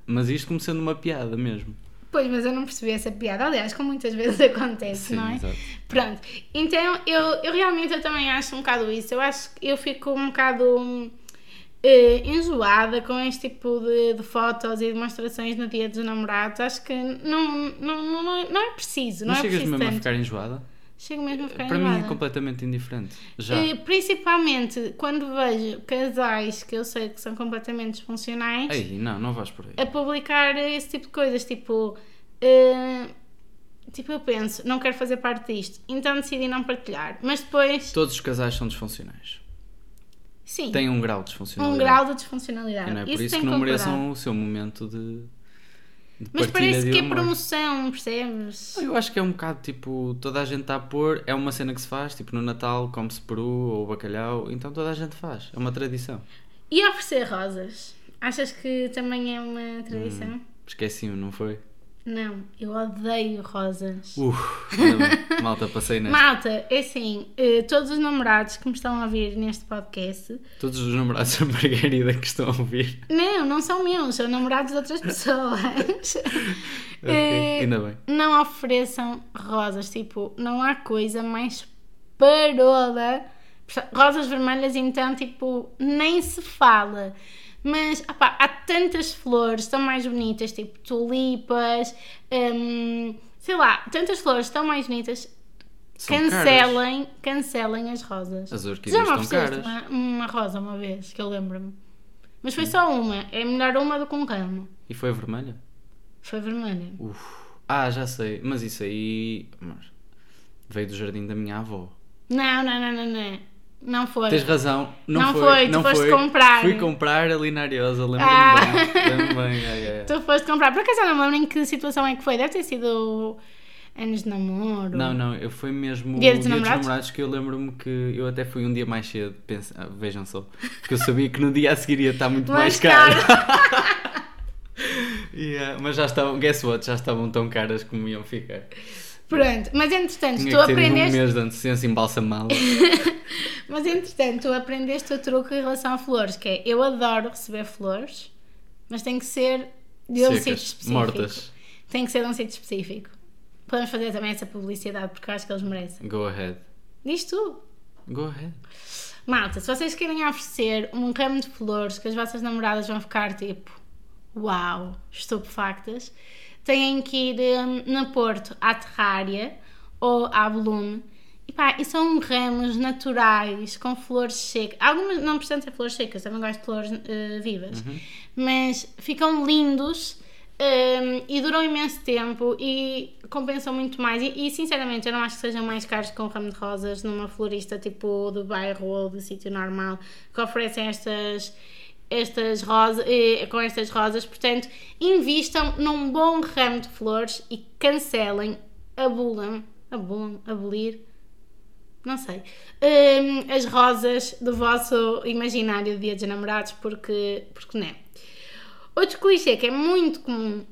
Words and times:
Mas 0.07 0.29
isto 0.29 0.49
como 0.49 0.61
sendo 0.61 0.81
uma 0.81 0.95
piada 0.95 1.35
mesmo. 1.37 1.75
Pois, 2.13 2.29
mas 2.31 2.45
eu 2.45 2.53
não 2.53 2.65
percebi 2.65 2.93
essa 2.93 3.11
piada. 3.11 3.47
Aliás, 3.47 3.73
como 3.73 3.89
muitas 3.89 4.15
vezes 4.15 4.39
acontece, 4.43 5.09
Sim, 5.09 5.17
não 5.17 5.29
é? 5.29 5.35
exato. 5.37 5.57
Pronto. 5.89 6.21
Então, 6.53 7.01
eu, 7.07 7.21
eu 7.43 7.53
realmente 7.53 7.93
eu 7.93 8.01
também 8.03 8.31
acho 8.31 8.55
um 8.55 8.59
bocado 8.59 8.91
isso. 8.93 9.15
Eu 9.15 9.21
acho 9.21 9.55
que 9.55 9.67
eu 9.67 9.77
fico 9.77 10.11
um 10.13 10.27
bocado 10.27 11.11
eh, 11.83 12.19
enjoada 12.25 13.01
com 13.03 13.19
este 13.21 13.49
tipo 13.49 13.81
de, 13.81 14.15
de 14.15 14.23
fotos 14.23 14.81
e 14.81 14.93
demonstrações 14.93 15.57
no 15.57 15.67
dia 15.67 15.89
dos 15.89 16.05
namorados. 16.05 16.61
Acho 16.61 16.85
que 16.85 16.95
não, 16.95 17.71
não, 17.81 18.03
não, 18.03 18.23
não 18.23 18.37
é, 18.37 18.49
não 18.51 18.75
preciso. 18.75 19.25
Não 19.25 19.35
Mas 19.35 19.39
é 19.39 19.43
chegas 19.43 19.57
preciso 19.61 19.71
mesmo 19.73 19.85
a 19.85 19.91
tanto. 19.91 19.99
ficar 19.99 20.15
enjoada? 20.15 20.63
Chego 21.07 21.23
mesmo 21.23 21.45
a 21.45 21.49
ficar 21.49 21.67
Para 21.67 21.79
mim 21.79 21.99
é 21.99 22.03
completamente 22.05 22.65
indiferente. 22.65 23.15
Já. 23.37 23.57
Eh, 23.57 23.75
principalmente 23.75 24.95
quando 24.97 25.35
vejo 25.35 25.81
casais 25.83 26.63
que 26.63 26.75
eu 26.77 26.83
sei 26.85 27.11
que 27.11 27.21
são 27.21 27.35
completamente 27.37 27.97
disfuncionais 27.97 28.71
Ei, 28.71 28.99
não, 28.99 29.19
não 29.19 29.33
vais 29.35 29.51
por 29.51 29.67
aí. 29.67 29.75
a 29.77 29.85
publicar 29.85 30.57
esse 30.57 30.89
tipo 30.89 31.05
de 31.07 31.13
coisas, 31.13 31.45
tipo, 31.45 31.95
eh, 32.41 33.09
tipo 33.93 34.13
eu 34.13 34.21
penso, 34.21 34.67
não 34.67 34.79
quero 34.79 34.95
fazer 34.97 35.19
parte 35.19 35.53
disto, 35.53 35.79
então 35.87 36.15
decidi 36.17 36.49
não 36.49 36.65
partilhar, 36.65 37.19
mas 37.23 37.41
depois, 37.43 37.93
Todos 37.93 38.15
os 38.15 38.21
casais 38.21 38.55
são 38.55 38.67
disfuncionais. 38.67 39.41
sim, 40.43 40.73
Têm 40.73 40.89
um 40.89 41.01
grau 41.03 41.19
de 41.19 41.23
um 41.23 41.25
disfuncionalidade. 41.25 41.79
grau 41.85 42.05
de 42.07 42.15
disfuncionalidade. 42.15 42.91
E 42.91 42.95
não 42.95 43.01
é 43.03 43.05
por 43.05 43.21
isso 43.21 43.37
que 43.39 43.45
não 43.45 43.53
concordar. 43.53 43.67
mereçam 43.67 44.11
o 44.11 44.17
seu 44.17 44.33
momento 44.33 44.89
de. 44.89 45.23
Mas 46.33 46.51
parece 46.51 46.91
que 46.91 46.99
é 46.99 47.09
promoção, 47.09 47.91
percebes? 47.91 48.77
Eu 48.77 48.97
acho 48.97 49.13
que 49.13 49.19
é 49.19 49.23
um 49.23 49.33
bocado 49.33 49.61
tipo, 49.63 50.17
toda 50.21 50.41
a 50.41 50.45
gente 50.45 50.63
está 50.63 50.77
a 50.77 50.81
pôr, 50.81 51.23
é 51.27 51.35
uma 51.35 51.51
cena 51.51 51.75
que 51.75 51.81
se 51.81 51.89
faz, 51.89 52.15
tipo 52.15 52.35
no 52.35 52.43
Natal 52.43 52.91
come-se 52.93 53.21
peru 53.21 53.47
ou 53.47 53.87
bacalhau, 53.87 54.51
então 54.51 54.73
toda 54.73 54.91
a 54.91 54.95
gente 54.95 55.17
faz, 55.17 55.51
é 55.53 55.59
uma 55.59 55.73
tradição. 55.73 56.21
E 56.71 56.87
oferecer 56.89 57.25
rosas? 57.25 57.95
Achas 58.21 58.53
que 58.53 58.89
também 58.91 59.37
é 59.37 59.41
uma 59.41 59.83
tradição? 59.83 60.29
Hum. 60.29 60.41
Esqueci-me, 60.67 61.17
não 61.17 61.31
foi? 61.31 61.59
Não, 62.07 62.43
eu 62.61 62.71
odeio 62.75 63.41
rosas. 63.41 64.15
Uf, 64.19 64.77
malta, 65.43 65.67
passei 65.67 66.01
nesta. 66.01 66.19
Malta, 66.19 66.67
é 66.69 66.79
assim, 66.81 67.27
eh, 67.35 67.63
todos 67.63 67.91
os 67.91 67.99
namorados 67.99 68.59
que 68.59 68.69
me 68.69 68.75
estão 68.75 69.01
a 69.01 69.05
ouvir 69.05 69.37
neste 69.39 69.65
podcast, 69.65 70.39
Todos 70.61 70.79
os 70.81 70.95
namorados 70.95 71.37
da 71.41 71.47
Margarida 71.47 72.13
que 72.13 72.27
estão 72.27 72.45
a 72.45 72.49
ouvir. 72.49 73.01
não, 73.09 73.47
não 73.47 73.61
são 73.63 73.83
meus, 73.83 74.17
são 74.17 74.29
namorados 74.29 74.73
de 74.73 74.77
outras 74.79 75.01
pessoas. 75.01 75.61
Ok, 77.05 77.13
Eh, 77.13 77.61
ainda 77.61 77.79
bem. 77.81 77.97
não 78.07 78.41
ofereçam 78.41 79.23
rosas, 79.37 79.91
tipo, 79.91 80.33
não 80.39 80.63
há 80.63 80.75
coisa 80.75 81.23
mais 81.23 81.67
parola. 82.17 83.23
Rosas 83.95 84.27
vermelhas, 84.27 84.75
então, 84.77 85.15
tipo, 85.15 85.71
nem 85.79 86.21
se 86.23 86.41
fala. 86.41 87.15
Mas, 87.65 88.01
opá, 88.03 88.37
há 88.39 88.47
tantas 88.47 89.15
flores 89.15 89.67
tão 89.67 89.81
mais 89.81 90.07
bonitas, 90.07 90.53
tipo 90.53 90.79
tulipas, 90.81 91.97
hum, 92.31 93.17
sei 93.39 93.57
lá, 93.57 93.79
tantas 93.91 94.21
flores 94.21 94.51
tão 94.51 94.67
mais 94.67 94.87
bonitas. 94.87 95.35
São 95.97 96.17
caras. 96.17 96.33
cancelem, 96.33 97.09
cancelem 97.23 97.91
as 97.91 98.03
rosas. 98.03 98.53
As 98.53 98.67
orquídeas 98.67 99.07
já 99.07 99.11
me 99.11 99.19
ofereceste 99.19 99.61
uma, 99.61 99.89
uma 99.89 100.27
rosa 100.27 100.61
uma 100.61 100.77
vez, 100.77 101.13
que 101.13 101.23
eu 101.23 101.29
lembro-me. 101.29 101.73
Mas 102.43 102.55
foi 102.55 102.67
só 102.67 102.93
uma. 102.93 103.25
É 103.33 103.43
melhor 103.43 103.75
uma 103.79 103.99
do 103.99 104.07
que 104.07 104.15
um 104.15 104.27
ramo. 104.27 104.69
E 104.89 104.93
foi 104.93 105.11
vermelha? 105.13 105.57
Foi 106.21 106.41
vermelha. 106.41 106.93
Uf. 106.99 107.45
Ah, 107.67 107.89
já 107.89 108.07
sei, 108.07 108.43
mas 108.43 108.63
isso 108.63 108.83
aí 108.83 109.49
mas, 109.59 109.91
veio 110.69 110.87
do 110.87 110.95
jardim 110.95 111.27
da 111.27 111.35
minha 111.35 111.59
avó. 111.59 111.91
Não, 112.29 112.63
não, 112.63 112.79
não, 112.79 112.93
não, 112.93 113.07
não. 113.07 113.54
Não 113.85 114.07
foi. 114.07 114.31
Tens 114.31 114.43
razão, 114.45 114.95
não, 115.07 115.21
Não 115.21 115.33
foi. 115.35 115.43
foi, 115.43 115.67
tu 115.67 115.73
não 115.73 115.83
foste 115.83 115.99
foi. 115.99 116.11
comprar. 116.11 116.61
Fui 116.63 116.75
comprar 116.75 117.31
ali 117.31 117.51
na 117.51 117.63
Ariosa, 117.63 118.03
lembro-me 118.07 118.25
Ah. 118.33 118.55
bem. 118.55 119.35
Bem, 119.35 119.37
ai, 119.37 119.67
ai, 119.67 119.99
ai. 119.99 120.05
Tu 120.07 120.21
foste 120.23 120.47
comprar. 120.47 120.73
Por 120.73 120.81
acaso 120.81 121.01
eu 121.01 121.07
não 121.09 121.15
me 121.17 121.21
lembro 121.21 121.37
em 121.37 121.47
que 121.47 121.67
situação 121.67 122.07
é 122.07 122.17
que 122.17 122.23
foi. 122.23 122.39
Deve 122.39 122.49
ter 122.49 122.63
sido 122.63 123.37
anos 123.97 124.23
de 124.23 124.29
namoro. 124.31 124.97
Não, 124.97 125.13
não, 125.13 125.35
eu 125.37 125.51
fui 125.51 125.71
mesmo 125.71 126.19
Dia 126.19 126.33
dos 126.35 126.41
dia 126.47 126.49
namorados? 126.51 126.79
dos 126.79 126.87
namorados 126.87 127.11
que 127.11 127.23
eu 127.23 127.29
lembro-me 127.29 127.73
que 127.73 128.15
eu 128.17 128.27
até 128.27 128.45
fui 128.45 128.65
um 128.65 128.73
dia 128.73 128.87
mais 128.87 129.07
cedo, 129.07 129.35
pensa, 129.47 129.75
ah, 129.79 129.87
vejam 129.99 130.25
só, 130.25 130.47
porque 130.81 130.95
eu 130.95 130.99
sabia 130.99 131.29
que 131.29 131.39
no 131.41 131.53
dia 131.53 131.71
a 131.73 131.77
seguir 131.77 132.01
ia 132.01 132.11
estar 132.11 132.29
muito 132.31 132.51
mais, 132.51 132.81
Mais 132.81 132.81
caro. 132.81 133.15
Yeah, 135.37 135.79
mas 135.81 135.97
já 135.97 136.05
estavam, 136.07 136.39
guess 136.39 136.65
what, 136.65 136.85
já 136.87 136.95
estavam 136.95 137.31
tão 137.31 137.49
caras 137.49 137.83
como 137.85 138.09
iam 138.09 138.23
ficar. 138.23 138.63
Pronto, 139.29 139.71
mas 139.73 139.91
entretanto, 139.93 140.39
Tinha 140.39 140.51
tu 140.51 140.67
ter 140.67 140.73
um 140.73 140.77
aprendeste. 140.77 141.17
mês 141.17 141.33
de 141.33 141.41
antecedência 141.41 141.87
embalsamá-la. 141.87 142.49
Mas 143.67 143.87
entretanto, 143.87 144.43
tu 144.43 144.53
aprendeste 144.53 145.13
o 145.15 145.19
truque 145.19 145.55
em 145.55 145.61
relação 145.61 145.95
a 145.95 145.99
flores, 145.99 146.37
que 146.37 146.49
é 146.49 146.63
eu 146.67 146.83
adoro 146.83 147.31
receber 147.31 147.65
flores, 147.65 148.31
mas 148.89 149.01
tem 149.01 149.19
que 149.19 149.25
ser 149.25 149.69
de 150.09 150.21
um 150.21 150.27
Secas, 150.27 150.39
sítio 150.45 150.53
específico. 150.55 150.93
mortas. 150.93 151.53
Tem 151.89 152.05
que 152.05 152.13
ser 152.13 152.21
de 152.23 152.27
um 152.29 152.33
sítio 152.35 152.53
específico. 152.53 153.09
Podemos 153.67 153.91
fazer 153.91 154.13
também 154.13 154.31
essa 154.31 154.45
publicidade 154.45 155.13
porque 155.13 155.31
eu 155.31 155.35
acho 155.35 155.47
que 155.47 155.53
eles 155.53 155.63
merecem. 155.63 156.07
Go 156.07 156.27
ahead. 156.27 156.59
Diz 157.05 157.25
tu. 157.25 157.63
Go 158.07 158.27
ahead. 158.27 158.53
Malta, 159.27 159.59
se 159.59 159.67
vocês 159.67 159.95
querem 159.95 160.25
oferecer 160.29 160.91
um 160.93 161.11
ramo 161.13 161.41
de 161.41 161.49
flores 161.49 161.99
que 161.99 162.07
as 162.07 162.15
vossas 162.15 162.43
namoradas 162.43 162.87
vão 162.87 163.01
ficar 163.01 163.33
tipo 163.35 163.73
uau, 164.37 164.95
estupefactas, 165.11 166.13
têm 166.65 167.03
que 167.03 167.31
ir 167.31 167.59
hum, 167.61 167.83
no 167.87 168.07
Porto 168.07 168.57
à 168.61 168.75
Terrária 168.75 169.55
ou 170.01 170.27
à 170.27 170.49
Volume. 170.49 171.03
E 171.47 171.53
pá, 171.53 171.77
e 171.79 171.85
são 171.85 172.19
ramos 172.21 172.77
naturais 172.77 173.77
com 173.77 173.95
flores 173.95 174.35
secas. 174.35 174.79
Algumas 174.81 175.23
não 175.23 175.37
precisam 175.37 175.61
ser 175.61 175.71
flores 175.73 175.95
secas, 175.95 176.23
também 176.23 176.41
gosto 176.41 176.59
de 176.59 176.65
flores 176.65 176.93
eh, 177.07 177.39
vivas. 177.41 177.85
Mas 178.35 178.93
ficam 178.97 179.45
lindos 179.45 180.19
hum, 180.59 181.23
e 181.29 181.41
duram 181.43 181.63
imenso 181.63 182.01
tempo 182.01 182.57
e 182.59 183.15
compensam 183.29 183.75
muito 183.75 184.01
mais. 184.01 184.23
E, 184.23 184.47
e, 184.47 184.51
sinceramente, 184.51 185.07
eu 185.07 185.13
não 185.13 185.23
acho 185.23 185.37
que 185.37 185.43
sejam 185.43 185.65
mais 185.65 185.85
caros 185.85 186.11
que 186.11 186.23
um 186.23 186.29
ramo 186.29 186.51
de 186.51 186.57
rosas 186.57 187.03
numa 187.03 187.29
florista 187.29 187.79
tipo 187.79 188.31
do 188.31 188.43
bairro 188.43 188.87
ou 188.87 189.11
do 189.11 189.21
sítio 189.21 189.51
normal 189.51 189.99
que 190.33 190.41
oferecem 190.41 190.89
estas. 190.89 191.55
Estas 192.11 192.63
rosas, 192.63 193.05
com 193.51 193.61
estas 193.61 193.91
rosas, 193.91 194.25
portanto, 194.25 194.69
invistam 195.01 195.75
num 195.79 196.13
bom 196.13 196.41
ramo 196.41 196.81
de 196.81 196.89
flores 196.89 197.43
e 197.51 197.65
cancelem, 197.79 198.59
abulam, 198.97 199.65
abulam, 199.91 200.41
abolir, 200.47 201.01
não 202.05 202.19
sei, 202.19 202.43
hum, 202.83 203.51
as 203.51 203.65
rosas 203.65 204.37
do 204.41 204.55
vosso 204.55 205.23
imaginário 205.25 205.95
de 205.95 205.99
Dia 205.99 206.15
dos 206.15 206.25
Namorados, 206.25 206.73
porque, 206.73 207.45
porque 207.55 207.79
não 207.79 207.87
é. 207.87 207.97
Outro 208.95 209.19
clichê 209.19 209.57
que 209.57 209.67
é 209.67 209.71
muito 209.71 210.21
comum 210.21 210.65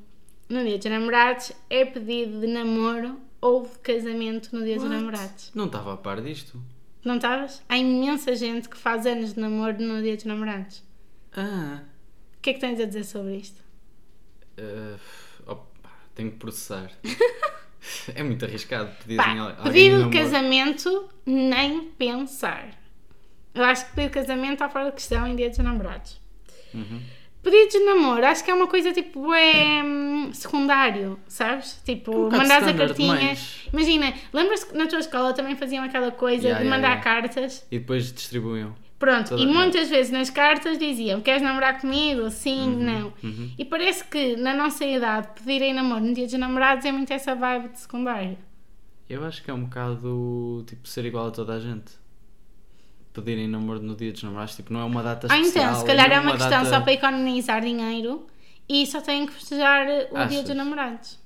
no 0.47 0.63
Dia 0.63 0.77
dos 0.77 0.89
Namorados 0.89 1.51
é 1.69 1.83
pedido 1.83 2.39
de 2.39 2.47
namoro 2.47 3.19
ou 3.41 3.63
de 3.63 3.77
casamento 3.79 4.55
no 4.55 4.63
Dia 4.63 4.75
dos 4.75 4.83
What? 4.85 4.95
Namorados. 4.95 5.51
Não 5.53 5.65
estava 5.65 5.93
a 5.93 5.97
par 5.97 6.21
disto. 6.21 6.61
Não 7.03 7.15
estavas? 7.15 7.61
Há 7.67 7.77
imensa 7.77 8.33
gente 8.35 8.69
que 8.69 8.77
faz 8.77 9.05
anos 9.05 9.33
de 9.33 9.39
namoro 9.39 9.81
no 9.81 10.01
Dia 10.01 10.15
dos 10.15 10.25
Namorados. 10.25 10.83
Ah. 11.35 11.79
O 12.37 12.41
que 12.41 12.49
é 12.51 12.53
que 12.53 12.59
tens 12.59 12.79
a 12.79 12.85
dizer 12.85 13.03
sobre 13.05 13.37
isto? 13.37 13.61
Uh, 14.57 14.99
opa, 15.47 15.89
tenho 16.13 16.31
que 16.31 16.37
processar. 16.37 16.91
é 18.13 18.23
muito 18.23 18.45
arriscado 18.45 18.91
pedir 19.01 19.17
Pá, 19.17 19.29
em 19.31 19.63
pedido 19.63 20.09
de 20.09 20.17
casamento, 20.17 21.09
nem 21.25 21.85
pensar. 21.91 22.69
Eu 23.53 23.63
acho 23.63 23.85
que 23.85 23.95
pedido 23.95 24.13
de 24.13 24.19
casamento 24.19 24.53
está 24.53 24.69
fora 24.69 24.85
de 24.85 24.91
questão 24.93 25.25
em 25.27 25.35
Dia 25.35 25.49
dos 25.49 25.57
Namorados. 25.59 26.19
Uhum. 26.73 27.01
Pedidos 27.43 27.73
de 27.73 27.79
namoro, 27.83 28.25
acho 28.25 28.41
que 28.41 28.49
é 28.49 28.53
uma 28.53 28.67
coisa 28.67 28.93
tipo 28.93 29.33
é 29.33 29.81
secundário, 30.31 31.19
sabes? 31.27 31.81
Tipo, 31.83 32.27
um 32.27 32.31
mandares 32.31 32.65
a 32.67 32.73
cartinha. 32.73 33.15
mas- 33.15 33.67
Imagina, 33.71 34.13
lembras 34.31 34.63
que 34.63 34.75
na 34.77 34.87
tua 34.87 34.99
escola 34.99 35.33
também 35.33 35.53
faziam 35.57 35.83
aquela 35.83 36.09
coisa 36.09 36.43
Yeah, 36.47 36.59
de 36.63 36.65
yeah, 36.67 36.69
mandar 36.69 36.95
yeah. 36.97 37.03
cartas? 37.03 37.65
E 37.69 37.79
depois 37.79 38.13
distribuíam. 38.13 38.73
Pronto, 39.03 39.29
Toda- 39.29 39.41
e 39.41 39.45
muitas 39.45 39.89
vezes 39.89 40.11
nas 40.11 40.29
cartas 40.29 40.77
diziam: 40.77 41.19
Queres 41.21 41.41
namorar 41.41 41.79
comigo? 41.81 42.29
Sim, 42.29 42.69
Uhum, 42.75 42.79
não. 42.83 43.13
E 43.57 43.65
parece 43.65 44.03
que 44.05 44.35
na 44.37 44.53
nossa 44.53 44.85
idade 44.85 45.27
pedirem 45.35 45.73
namoro 45.73 46.03
no 46.05 46.13
dia 46.13 46.25
dos 46.25 46.33
namorados 46.35 46.85
é 46.85 46.91
muito 46.91 47.11
essa 47.11 47.35
vibe 47.35 47.69
de 47.69 47.79
secundário. 47.81 48.37
Eu 49.09 49.25
acho 49.25 49.43
que 49.43 49.51
é 49.51 49.53
um 49.53 49.65
bocado 49.65 50.63
tipo 50.67 50.87
ser 50.87 51.03
igual 51.05 51.27
a 51.27 51.31
toda 51.31 51.53
a 51.53 51.59
gente. 51.59 51.91
Pedirem 53.13 53.47
namoro 53.47 53.79
no 53.81 53.95
dia 53.95 54.11
dos 54.11 54.23
namorados, 54.23 54.55
tipo, 54.55 54.73
não 54.73 54.79
é 54.79 54.83
uma 54.85 55.03
data 55.03 55.27
Ah, 55.29 55.37
especial. 55.37 55.65
então, 55.65 55.79
se 55.81 55.85
calhar 55.85 56.05
é 56.07 56.09
mesmo 56.15 56.23
uma 56.23 56.31
questão 56.37 56.63
data- 56.63 56.69
só 56.69 56.81
para 56.81 56.93
economizar 56.93 57.61
dinheiro 57.61 58.25
e 58.67 58.85
só 58.87 59.01
têm 59.01 59.27
que 59.27 59.33
festejar 59.33 59.85
o 59.85 60.13
dia 60.15 60.39
Achas? 60.39 60.43
dos 60.45 60.55
namorados. 60.55 61.19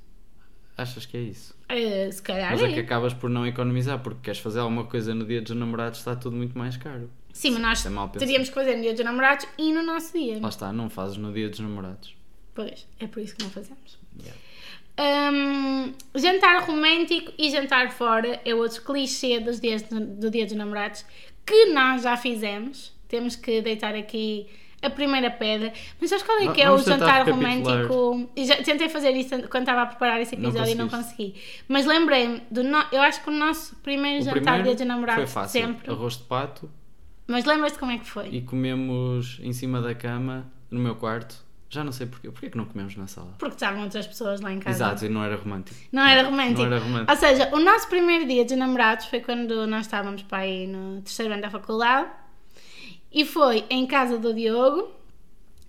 Achas 0.77 1.05
que 1.05 1.15
é 1.15 1.21
isso? 1.21 1.55
Eh, 1.69 2.09
se 2.11 2.21
calhar 2.21 2.51
Mas 2.51 2.61
é. 2.61 2.65
é 2.69 2.73
que 2.73 2.79
acabas 2.81 3.13
por 3.13 3.29
não 3.29 3.47
economizar, 3.47 3.99
porque 3.99 4.19
queres 4.21 4.39
fazer 4.39 4.59
alguma 4.59 4.83
coisa 4.83 5.13
no 5.15 5.25
dia 5.25 5.41
dos 5.41 5.55
namorados, 5.55 5.99
está 5.99 6.15
tudo 6.15 6.35
muito 6.35 6.57
mais 6.57 6.75
caro. 6.75 7.09
Sim, 7.37 7.51
mas 7.51 7.61
nós 7.61 7.85
é 7.85 8.17
teríamos 8.17 8.49
que 8.49 8.55
fazer 8.55 8.75
no 8.77 8.81
dia 8.81 8.93
dos 8.95 9.05
namorados 9.05 9.45
e 9.59 9.71
no 9.71 9.83
nosso 9.83 10.17
dia. 10.17 10.39
Lá 10.41 10.49
está, 10.49 10.73
não 10.73 10.89
fazes 10.89 11.17
no 11.17 11.31
dia 11.31 11.47
dos 11.47 11.59
namorados. 11.59 12.15
Pois, 12.55 12.87
é 12.99 13.05
por 13.05 13.21
isso 13.21 13.35
que 13.35 13.43
não 13.43 13.51
fazemos. 13.51 13.99
Yeah. 14.19 15.31
Hum, 15.31 15.93
jantar 16.15 16.63
romântico 16.63 17.31
e 17.37 17.51
jantar 17.51 17.91
fora 17.91 18.41
é 18.43 18.55
outro 18.55 18.81
clichê 18.81 19.39
dos 19.39 19.59
dias 19.59 19.83
do, 19.83 19.99
do 19.99 20.31
dia 20.31 20.47
dos 20.47 20.55
namorados 20.55 21.05
que 21.45 21.67
nós 21.67 22.01
já 22.01 22.17
fizemos. 22.17 22.91
Temos 23.07 23.35
que 23.35 23.61
deitar 23.61 23.93
aqui 23.93 24.47
a 24.81 24.89
primeira 24.89 25.29
pedra. 25.29 25.71
Mas 26.01 26.09
sabes 26.09 26.25
qual 26.25 26.39
é 26.39 26.51
que 26.51 26.59
é 26.59 26.71
o 26.71 26.71
vamos 26.71 26.87
jantar 26.87 27.29
romântico? 27.29 28.31
Já, 28.35 28.55
tentei 28.63 28.89
fazer 28.89 29.11
isso 29.11 29.47
quando 29.47 29.61
estava 29.61 29.83
a 29.83 29.85
preparar 29.85 30.19
esse 30.19 30.35
Não 30.35 30.49
episódio 30.49 30.71
e 30.71 30.75
não 30.75 30.89
consegui. 30.89 31.35
Mas 31.67 31.85
lembrei-me. 31.85 32.41
No... 32.49 32.83
Eu 32.91 33.01
acho 33.03 33.21
que 33.23 33.29
o 33.29 33.33
nosso 33.33 33.75
primeiro 33.75 34.21
O 34.21 34.25
jantar 34.25 34.41
primeiro 34.41 34.63
dia 34.63 34.75
dos 34.75 34.87
namorados 34.87 35.31
foi 35.31 35.31
fácil. 35.31 35.61
sempre. 35.61 35.91
Arroz 35.91 36.17
de 36.17 36.23
pato 36.23 36.67
Mas 37.27 37.45
lembras-te 37.45 37.77
como 37.77 37.91
é 37.91 37.97
que 37.97 38.05
foi? 38.05 38.29
e 38.29 38.41
comemos 38.41 39.39
em 39.41 39.51
cima 39.51 39.81
da 39.81 39.93
cama, 39.93 40.49
no 40.71 40.79
meu 40.79 40.95
quarto. 40.95 41.45
Já 41.69 41.83
não 41.83 41.91
sei 41.91 42.07
porquê. 42.07 42.31
Porquê 42.31 42.49
que 42.49 42.57
não 42.57 42.63
comemos 42.63 42.95
na 42.95 43.07
sala? 43.07 43.35
Porque 43.37 43.55
estavam 43.55 43.83
outras 43.83 44.07
pessoas 44.07 44.39
lá 44.39 44.53
em 44.53 44.59
casa. 44.59 44.77
Exato, 44.77 45.05
e 45.05 45.09
não 45.09 45.21
era 45.21 45.35
romântico. 45.35 45.77
Não 45.91 46.01
era 46.05 46.23
romântico. 46.23 46.59
Não 46.61 46.67
era 46.67 46.79
romântico. 46.79 47.11
Ou 47.11 47.17
seja, 47.17 47.49
o 47.53 47.59
nosso 47.59 47.89
primeiro 47.89 48.25
dia 48.25 48.45
de 48.45 48.55
namorados 48.55 49.07
foi 49.07 49.19
quando 49.19 49.67
nós 49.67 49.85
estávamos 49.85 50.23
para 50.23 50.39
aí 50.39 50.65
no 50.65 51.01
terceiro 51.01 51.33
ano 51.33 51.41
da 51.41 51.49
faculdade 51.49 52.09
e 53.11 53.25
foi 53.25 53.65
em 53.69 53.85
casa 53.85 54.17
do 54.17 54.33
Diogo. 54.33 54.91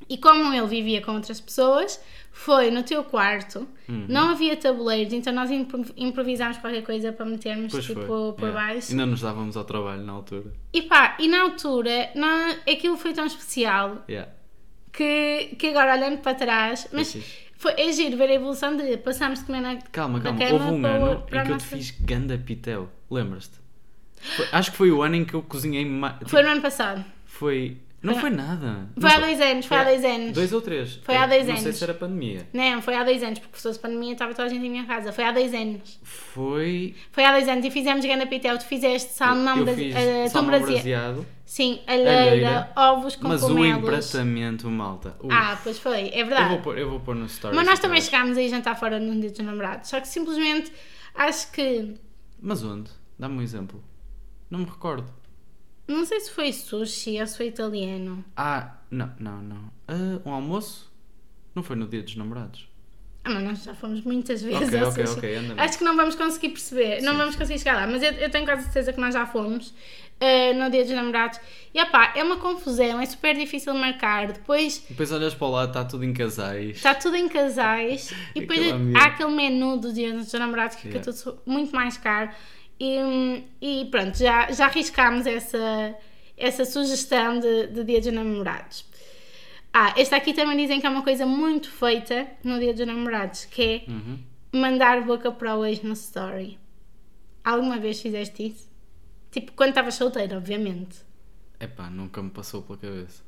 E 0.09 0.17
como 0.17 0.55
ele 0.55 0.67
vivia 0.69 1.03
com 1.03 1.13
outras 1.17 1.41
pessoas, 1.41 2.01
foi 2.41 2.71
no 2.71 2.83
teu 2.85 3.03
quarto, 3.03 3.67
Uhum. 3.89 4.07
não 4.09 4.29
havia 4.31 4.57
tabuleiros, 4.57 5.13
então 5.13 5.33
nós 5.33 5.51
impro- 5.51 5.85
improvisámos 5.97 6.57
qualquer 6.59 6.83
coisa 6.85 7.13
para 7.13 7.27
metermos 7.27 7.73
Pois 7.73 7.85
tipo 7.85 8.01
foi. 8.01 8.07
por 8.07 8.35
Yeah. 8.47 8.53
baixo. 8.75 8.91
Ainda 8.93 9.07
nos 9.07 9.21
dávamos 9.23 9.57
ao 9.57 9.65
trabalho 9.65 10.03
na 10.05 10.13
altura. 10.13 10.53
E 10.73 10.83
pá, 10.83 11.17
e 11.19 11.27
na 11.27 11.43
altura 11.43 12.11
não, 12.15 12.51
aquilo 12.73 12.97
foi 12.97 13.13
tão 13.13 13.27
especial 13.27 14.05
Yeah. 14.09 14.31
que, 14.93 15.57
que 15.59 15.67
agora 15.69 15.95
olhando 15.97 16.19
para 16.19 16.35
trás, 16.35 16.89
mas. 16.93 17.17
Foi, 17.61 17.73
é 17.77 17.91
giro 17.91 18.17
ver 18.17 18.31
a 18.31 18.35
evolução 18.35 18.77
de 18.77 18.97
passarmos 18.99 19.41
de 19.41 19.47
comer 19.47 19.61
na, 19.61 19.77
Calma, 19.91 20.21
calma. 20.21 20.39
Houve 20.53 20.65
um 20.71 20.81
para, 20.81 20.95
ano 20.95 21.23
para 21.29 21.43
em 21.43 21.47
que 21.47 21.53
eu 21.53 21.59
te 21.59 21.65
fiz 21.65 21.91
ganda 21.91 22.39
pitel. 22.39 22.89
Lembras-te? 23.11 23.59
Acho 24.53 24.71
que 24.71 24.77
foi 24.77 24.93
o 24.93 25.03
ano 25.03 25.17
em 25.17 25.25
que 25.25 25.35
eu 25.35 25.43
cozinhei 25.43 25.85
mais. 25.85 26.15
Foi 26.29 26.41
no 26.45 26.51
ano 26.51 26.63
passado. 26.63 27.05
Foi. 27.27 27.77
Não 28.01 28.13
Foi- 28.13 28.21
foi 28.23 28.31
nada. 28.31 28.89
Foi 28.97 29.11
Não 29.11 29.17
há 29.17 29.21
dois 29.21 29.41
anos, 29.41 29.67
foi 29.67 29.77
há 29.77 29.85
dois 29.85 30.05
anos. 30.05 30.33
Dois 30.33 30.53
ou 30.53 30.61
três. 30.61 31.01
Foi 31.03 31.17
há 31.17 31.27
dois 31.27 31.47
Não 31.49 31.57
sei 31.57 31.65
anos. 31.65 31.77
se 31.79 31.83
era 31.85 31.95
pandemia. 31.95 32.49
Não, 32.53 32.81
foi 32.81 32.95
há 32.95 33.03
dois 33.03 33.23
anos, 33.25 33.41
porque 33.41 33.57
se 33.57 33.63
fosse 33.65 33.79
pandemia 33.81 34.13
estava 34.13 34.33
toda 34.33 34.45
a 34.47 34.49
gente 34.49 34.65
em 34.65 34.71
minha 34.71 34.85
casa. 34.87 35.11
Foi 35.11 35.25
há 35.25 35.33
dois 35.33 35.53
anos. 35.53 35.99
Foi. 36.05 36.95
Foi 37.11 37.25
há 37.25 37.33
dois 37.33 37.49
anos 37.49 37.65
e 37.65 37.71
fizemos 37.73 38.05
ganda 38.05 38.25
pitel. 38.27 38.57
Tu 38.57 38.67
fizeste 38.67 39.13
salmão, 39.15 39.65
brasi- 39.65 39.93
fiz 39.93 39.95
tom 39.95 40.29
salmão 40.45 40.61
braseado, 40.61 41.27
Sim, 41.45 41.81
alheira, 41.89 42.21
Alheira, 42.31 42.73
ovos 42.77 43.17
com 43.17 43.27
mas 43.27 43.43
o 43.43 43.65
empratamento, 43.65 44.71
malta. 44.71 45.17
Ui. 45.21 45.31
Ah, 45.33 45.59
pois 45.65 45.79
foi, 45.79 46.09
é 46.11 46.21
eu, 46.23 46.27
verdade. 46.27 46.49
vou 46.51 46.59
pôr, 46.61 46.79
eu 46.79 46.91
vou 46.91 47.01
pôr 47.01 47.15
no 47.17 47.27
story. 47.27 47.57
Mas 47.57 47.67
nós 47.67 47.79
também 47.81 48.01
chegámos 48.01 48.37
a 48.37 48.43
ir 48.43 48.49
jantar 48.49 48.79
fora 48.79 49.01
no 49.01 49.19
dia 49.21 49.31
dos 49.31 49.41
namorados. 49.41 49.89
Só 49.89 49.99
que 50.01 50.07
simplesmente 50.07 50.71
acho 51.17 51.51
que. 51.51 51.95
Mas 52.41 52.63
onde? 52.63 52.91
Dá-me 53.19 53.39
um 53.39 53.43
exemplo. 53.43 53.83
Não 54.51 54.61
me 54.61 54.67
recordo. 54.67 55.13
Não 55.89 56.05
sei 56.05 56.21
se 56.21 56.31
foi 56.31 56.53
sushi 56.53 57.19
ou 57.21 57.27
se 57.27 57.37
foi 57.37 57.47
italiano. 57.49 58.25
Ah, 58.37 58.75
não, 58.91 59.11
não, 59.19 59.43
não. 59.43 59.71
Ah, 59.89 60.21
um 60.25 60.33
almoço? 60.33 60.93
Não 61.55 61.63
foi 61.63 61.75
no 61.77 61.89
dia 61.89 62.03
dos 62.03 62.15
namorados. 62.15 62.69
Ah, 63.25 63.31
mas 63.31 63.43
nós 63.43 63.65
já 63.65 63.75
fomos 63.75 64.03
muitas 64.03 64.43
vezes 64.43 64.69
Ok, 64.69 64.79
ao 64.81 64.89
ok, 64.91 65.07
sushi. 65.07 65.19
ok, 65.19 65.37
anda 65.37 65.55
bem. 65.55 65.65
Acho 65.65 65.79
que 65.79 65.85
não 65.85 65.97
vamos 65.97 66.15
conseguir 66.15 66.51
perceber, 66.51 67.03
não 67.03 67.13
Sim. 67.13 67.19
vamos 67.19 67.37
conseguir 67.37 67.59
chegar 67.59 67.75
lá, 67.77 67.87
mas 67.87 68.03
eu, 68.03 68.13
eu 68.13 68.31
tenho 68.31 68.45
quase 68.45 68.63
certeza 68.65 68.93
que 68.93 69.01
nós 69.01 69.13
já 69.13 69.27
fomos 69.27 69.75
eh, 70.21 70.53
no 70.55 70.71
dia 70.71 70.85
dos 70.85 70.93
namorados. 70.95 71.39
E 71.75 71.83
opá, 71.83 72.13
é 72.17 72.23
uma 72.23 72.37
confusão, 72.37 73.01
é 73.01 73.07
super 73.07 73.35
difícil 73.35 73.75
marcar. 73.75 74.29
Depois 74.33 74.85
Depois 74.89 75.11
olhas 75.13 75.35
para 75.35 75.47
o 75.47 75.51
lado, 75.51 75.69
está 75.69 75.85
tudo 75.85 76.05
em 76.05 76.13
casais. 76.13 76.77
está 76.77 76.95
tudo 76.95 77.17
em 77.17 77.29
casais 77.29 78.13
e 78.35 78.41
depois 78.43 78.61
Aquele 78.61 78.97
há 78.97 79.05
aquele 79.07 79.31
menu 79.31 79.77
do 79.79 79.93
dia 79.93 80.13
dos 80.13 80.33
namorados 80.33 80.77
que 80.77 80.83
fica 80.83 80.99
Yeah. 80.99 81.13
tudo 81.23 81.39
muito 81.45 81.75
mais 81.75 81.97
caro. 81.99 82.31
E, 82.81 83.43
e 83.61 83.85
pronto, 83.91 84.17
já, 84.17 84.51
já 84.53 84.67
arriscámos 84.67 85.27
essa, 85.27 85.95
essa 86.37 86.65
sugestão 86.65 87.41
de, 87.41 87.67
de 87.69 87.85
dia 87.85 88.01
dos 88.01 88.13
namorados. 88.13 88.85
Ah, 89.73 89.93
esta 89.97 90.17
aqui 90.17 90.33
também 90.33 90.57
dizem 90.57 90.81
que 90.81 90.87
é 90.87 90.91
uma 90.91 91.03
coisa 91.03 91.27
muito 91.27 91.71
feita 91.71 92.27
no 92.43 92.59
dia 92.59 92.73
dos 92.73 92.87
namorados, 92.87 93.45
que 93.47 93.63
é 93.87 93.91
Uhum. 93.91 94.19
mandar 94.53 95.03
boca 95.05 95.31
para 95.31 95.57
o 95.57 95.65
ex 95.65 95.83
no 95.83 95.93
story. 95.93 96.59
Alguma 97.45 97.79
vez 97.79 98.01
fizeste 98.01 98.49
isso? 98.49 98.69
Tipo, 99.31 99.53
quando 99.53 99.71
estavas 99.71 99.95
solteiro, 99.95 100.37
obviamente. 100.37 100.99
Epá, 101.61 101.91
nunca 101.91 102.23
me 102.23 102.31
passou 102.31 102.63
pela 102.63 102.79
cabeça. 102.79 103.23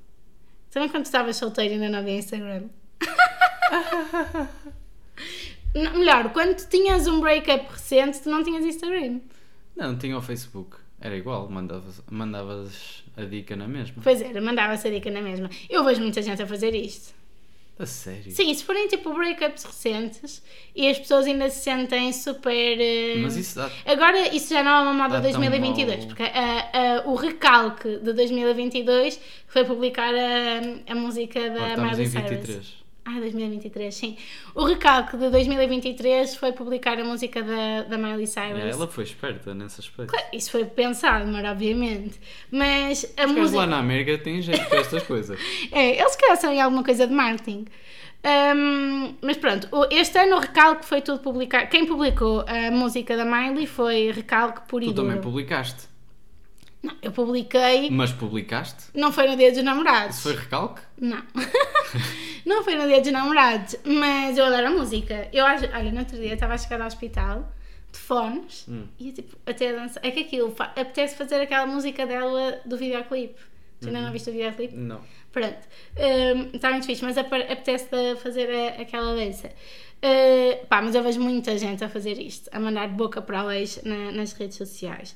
Também 0.70 0.88
quando 0.88 1.04
estavas 1.04 1.36
solteiro 1.36 1.72
e 1.72 1.74
ainda 1.74 1.88
não 1.90 1.98
havia 1.98 2.16
Instagram. 2.18 2.68
Melhor, 5.74 6.32
quando 6.32 6.56
tinhas 6.68 7.06
um 7.06 7.20
breakup 7.20 7.72
recente, 7.72 8.20
tu 8.20 8.30
não 8.30 8.42
tinhas 8.42 8.64
Instagram. 8.64 9.20
Não, 9.76 9.96
tinha 9.96 10.16
o 10.16 10.22
Facebook. 10.22 10.76
Era 11.00 11.16
igual, 11.16 11.48
mandavas, 11.48 12.02
mandavas 12.10 13.02
a 13.16 13.24
dica 13.24 13.56
na 13.56 13.66
mesma. 13.66 14.02
Pois 14.02 14.20
era, 14.20 14.40
mandava-se 14.40 14.86
a 14.86 14.90
dica 14.90 15.10
na 15.10 15.22
mesma. 15.22 15.48
Eu 15.68 15.82
vejo 15.82 16.02
muita 16.02 16.20
gente 16.20 16.42
a 16.42 16.46
fazer 16.46 16.74
isto. 16.74 17.14
A 17.78 17.86
sério? 17.86 18.30
Sim, 18.30 18.52
se 18.52 18.62
forem 18.62 18.86
tipo 18.88 19.14
breakups 19.14 19.64
recentes 19.64 20.42
e 20.76 20.86
as 20.86 20.98
pessoas 20.98 21.24
ainda 21.24 21.48
se 21.48 21.62
sentem 21.62 22.12
super. 22.12 22.78
eh, 22.78 23.16
Mas 23.22 23.36
isso 23.38 23.56
dá. 23.56 23.70
Agora, 23.86 24.36
isso 24.36 24.52
já 24.52 24.62
não 24.62 24.70
é 24.70 24.80
uma 24.82 24.92
moda 24.92 25.14
tão 25.14 25.22
2022, 25.22 25.98
mal. 26.00 26.06
porque 26.08 26.22
ah, 26.24 26.70
ah, 26.74 27.02
o 27.08 27.14
recalque 27.14 27.96
de 27.96 28.12
2022 28.12 29.18
foi 29.46 29.64
publicar 29.64 30.12
a, 30.14 30.92
a 30.92 30.94
música 30.94 31.40
da 31.48 32.02
em 32.02 32.06
Cyrus. 32.06 32.79
23. 33.04 33.16
Ah, 33.16 33.20
2023, 33.20 33.94
sim. 33.94 34.16
O 34.54 34.64
recalque 34.64 35.16
de 35.16 35.30
2023 35.30 36.36
foi 36.36 36.52
publicar 36.52 36.98
a 36.98 37.04
música 37.04 37.42
da, 37.42 37.82
da 37.82 37.98
Miley 37.98 38.26
Cyrus. 38.26 38.60
Ela 38.62 38.86
foi 38.86 39.04
esperta 39.04 39.54
nesse 39.54 39.80
aspecto. 39.80 40.10
Claro, 40.10 40.26
Isso 40.32 40.50
foi 40.50 40.64
pensado, 40.64 41.26
mas 41.26 41.44
obviamente. 41.44 42.20
Mas 42.50 43.12
a 43.16 43.26
Os 43.26 43.32
música. 43.32 43.58
lá 43.58 43.66
na 43.66 43.78
América 43.78 44.18
têm 44.18 44.42
jeito 44.42 44.68
para 44.68 44.80
estas 44.80 45.02
coisas. 45.02 45.38
É, 45.72 46.00
eles 46.00 46.16
calhar 46.16 46.36
sabem 46.36 46.60
alguma 46.60 46.82
coisa 46.82 47.06
de 47.06 47.12
marketing. 47.12 47.66
Ahm, 48.22 49.14
mas 49.22 49.36
pronto, 49.36 49.68
este 49.90 50.18
ano 50.18 50.36
o 50.36 50.40
recalque 50.40 50.84
foi 50.84 51.00
tudo 51.00 51.20
publicado. 51.20 51.68
Quem 51.68 51.86
publicou 51.86 52.44
a 52.46 52.70
música 52.70 53.16
da 53.16 53.24
Miley 53.24 53.66
foi 53.66 54.10
recalque 54.10 54.68
por 54.68 54.82
Tu 54.82 54.92
também 54.92 55.18
publicaste. 55.20 55.89
Não, 56.82 56.94
eu 57.02 57.12
publiquei. 57.12 57.90
Mas 57.90 58.10
publicaste? 58.12 58.84
Não 58.94 59.12
foi 59.12 59.28
no 59.28 59.36
dia 59.36 59.52
dos 59.52 59.62
namorados. 59.62 60.16
Isso 60.16 60.22
foi 60.22 60.36
recalque? 60.36 60.80
Não. 60.98 61.22
não 62.46 62.64
foi 62.64 62.74
no 62.74 62.86
dia 62.88 63.00
dos 63.00 63.12
namorados, 63.12 63.76
mas 63.84 64.38
eu 64.38 64.44
adoro 64.46 64.68
a 64.68 64.70
música. 64.70 65.28
Eu 65.32 65.44
olha, 65.44 65.92
no 65.92 65.98
outro 65.98 66.16
dia 66.18 66.34
estava 66.34 66.54
a 66.54 66.58
chegar 66.58 66.80
ao 66.80 66.86
hospital 66.86 67.52
de 67.92 67.98
fones 67.98 68.66
Hum. 68.68 68.86
e 68.98 69.12
tipo, 69.12 69.36
até 69.46 69.70
a 69.70 69.72
dançar. 69.72 70.04
É 70.04 70.10
que 70.10 70.20
aquilo 70.20 70.54
apetece 70.58 71.16
fazer 71.16 71.36
aquela 71.40 71.66
música 71.66 72.06
dela 72.06 72.60
do 72.64 72.76
videoclipe. 72.76 73.38
Tu 73.80 73.86
ainda 73.88 73.98
Uhum. 73.98 74.04
não 74.06 74.12
viste 74.12 74.28
o 74.30 74.32
videoclipe? 74.32 74.74
Não. 74.76 75.00
Pronto, 75.32 75.58
Hum, 75.96 76.50
está 76.54 76.70
muito 76.70 76.86
fixe, 76.86 77.04
mas 77.04 77.16
apetece 77.18 77.88
fazer 78.22 78.48
a- 78.50 78.82
aquela 78.82 79.14
dança. 79.14 79.48
Uh, 80.02 80.66
pá, 80.66 80.80
mas 80.80 80.94
eu 80.94 81.02
vejo 81.02 81.20
muita 81.20 81.56
gente 81.58 81.84
a 81.84 81.88
fazer 81.88 82.18
isto, 82.18 82.48
a 82.52 82.58
mandar 82.58 82.88
boca 82.88 83.20
para 83.20 83.44
o 83.44 83.48
na- 83.84 84.10
nas 84.12 84.32
redes 84.32 84.56
sociais. 84.56 85.14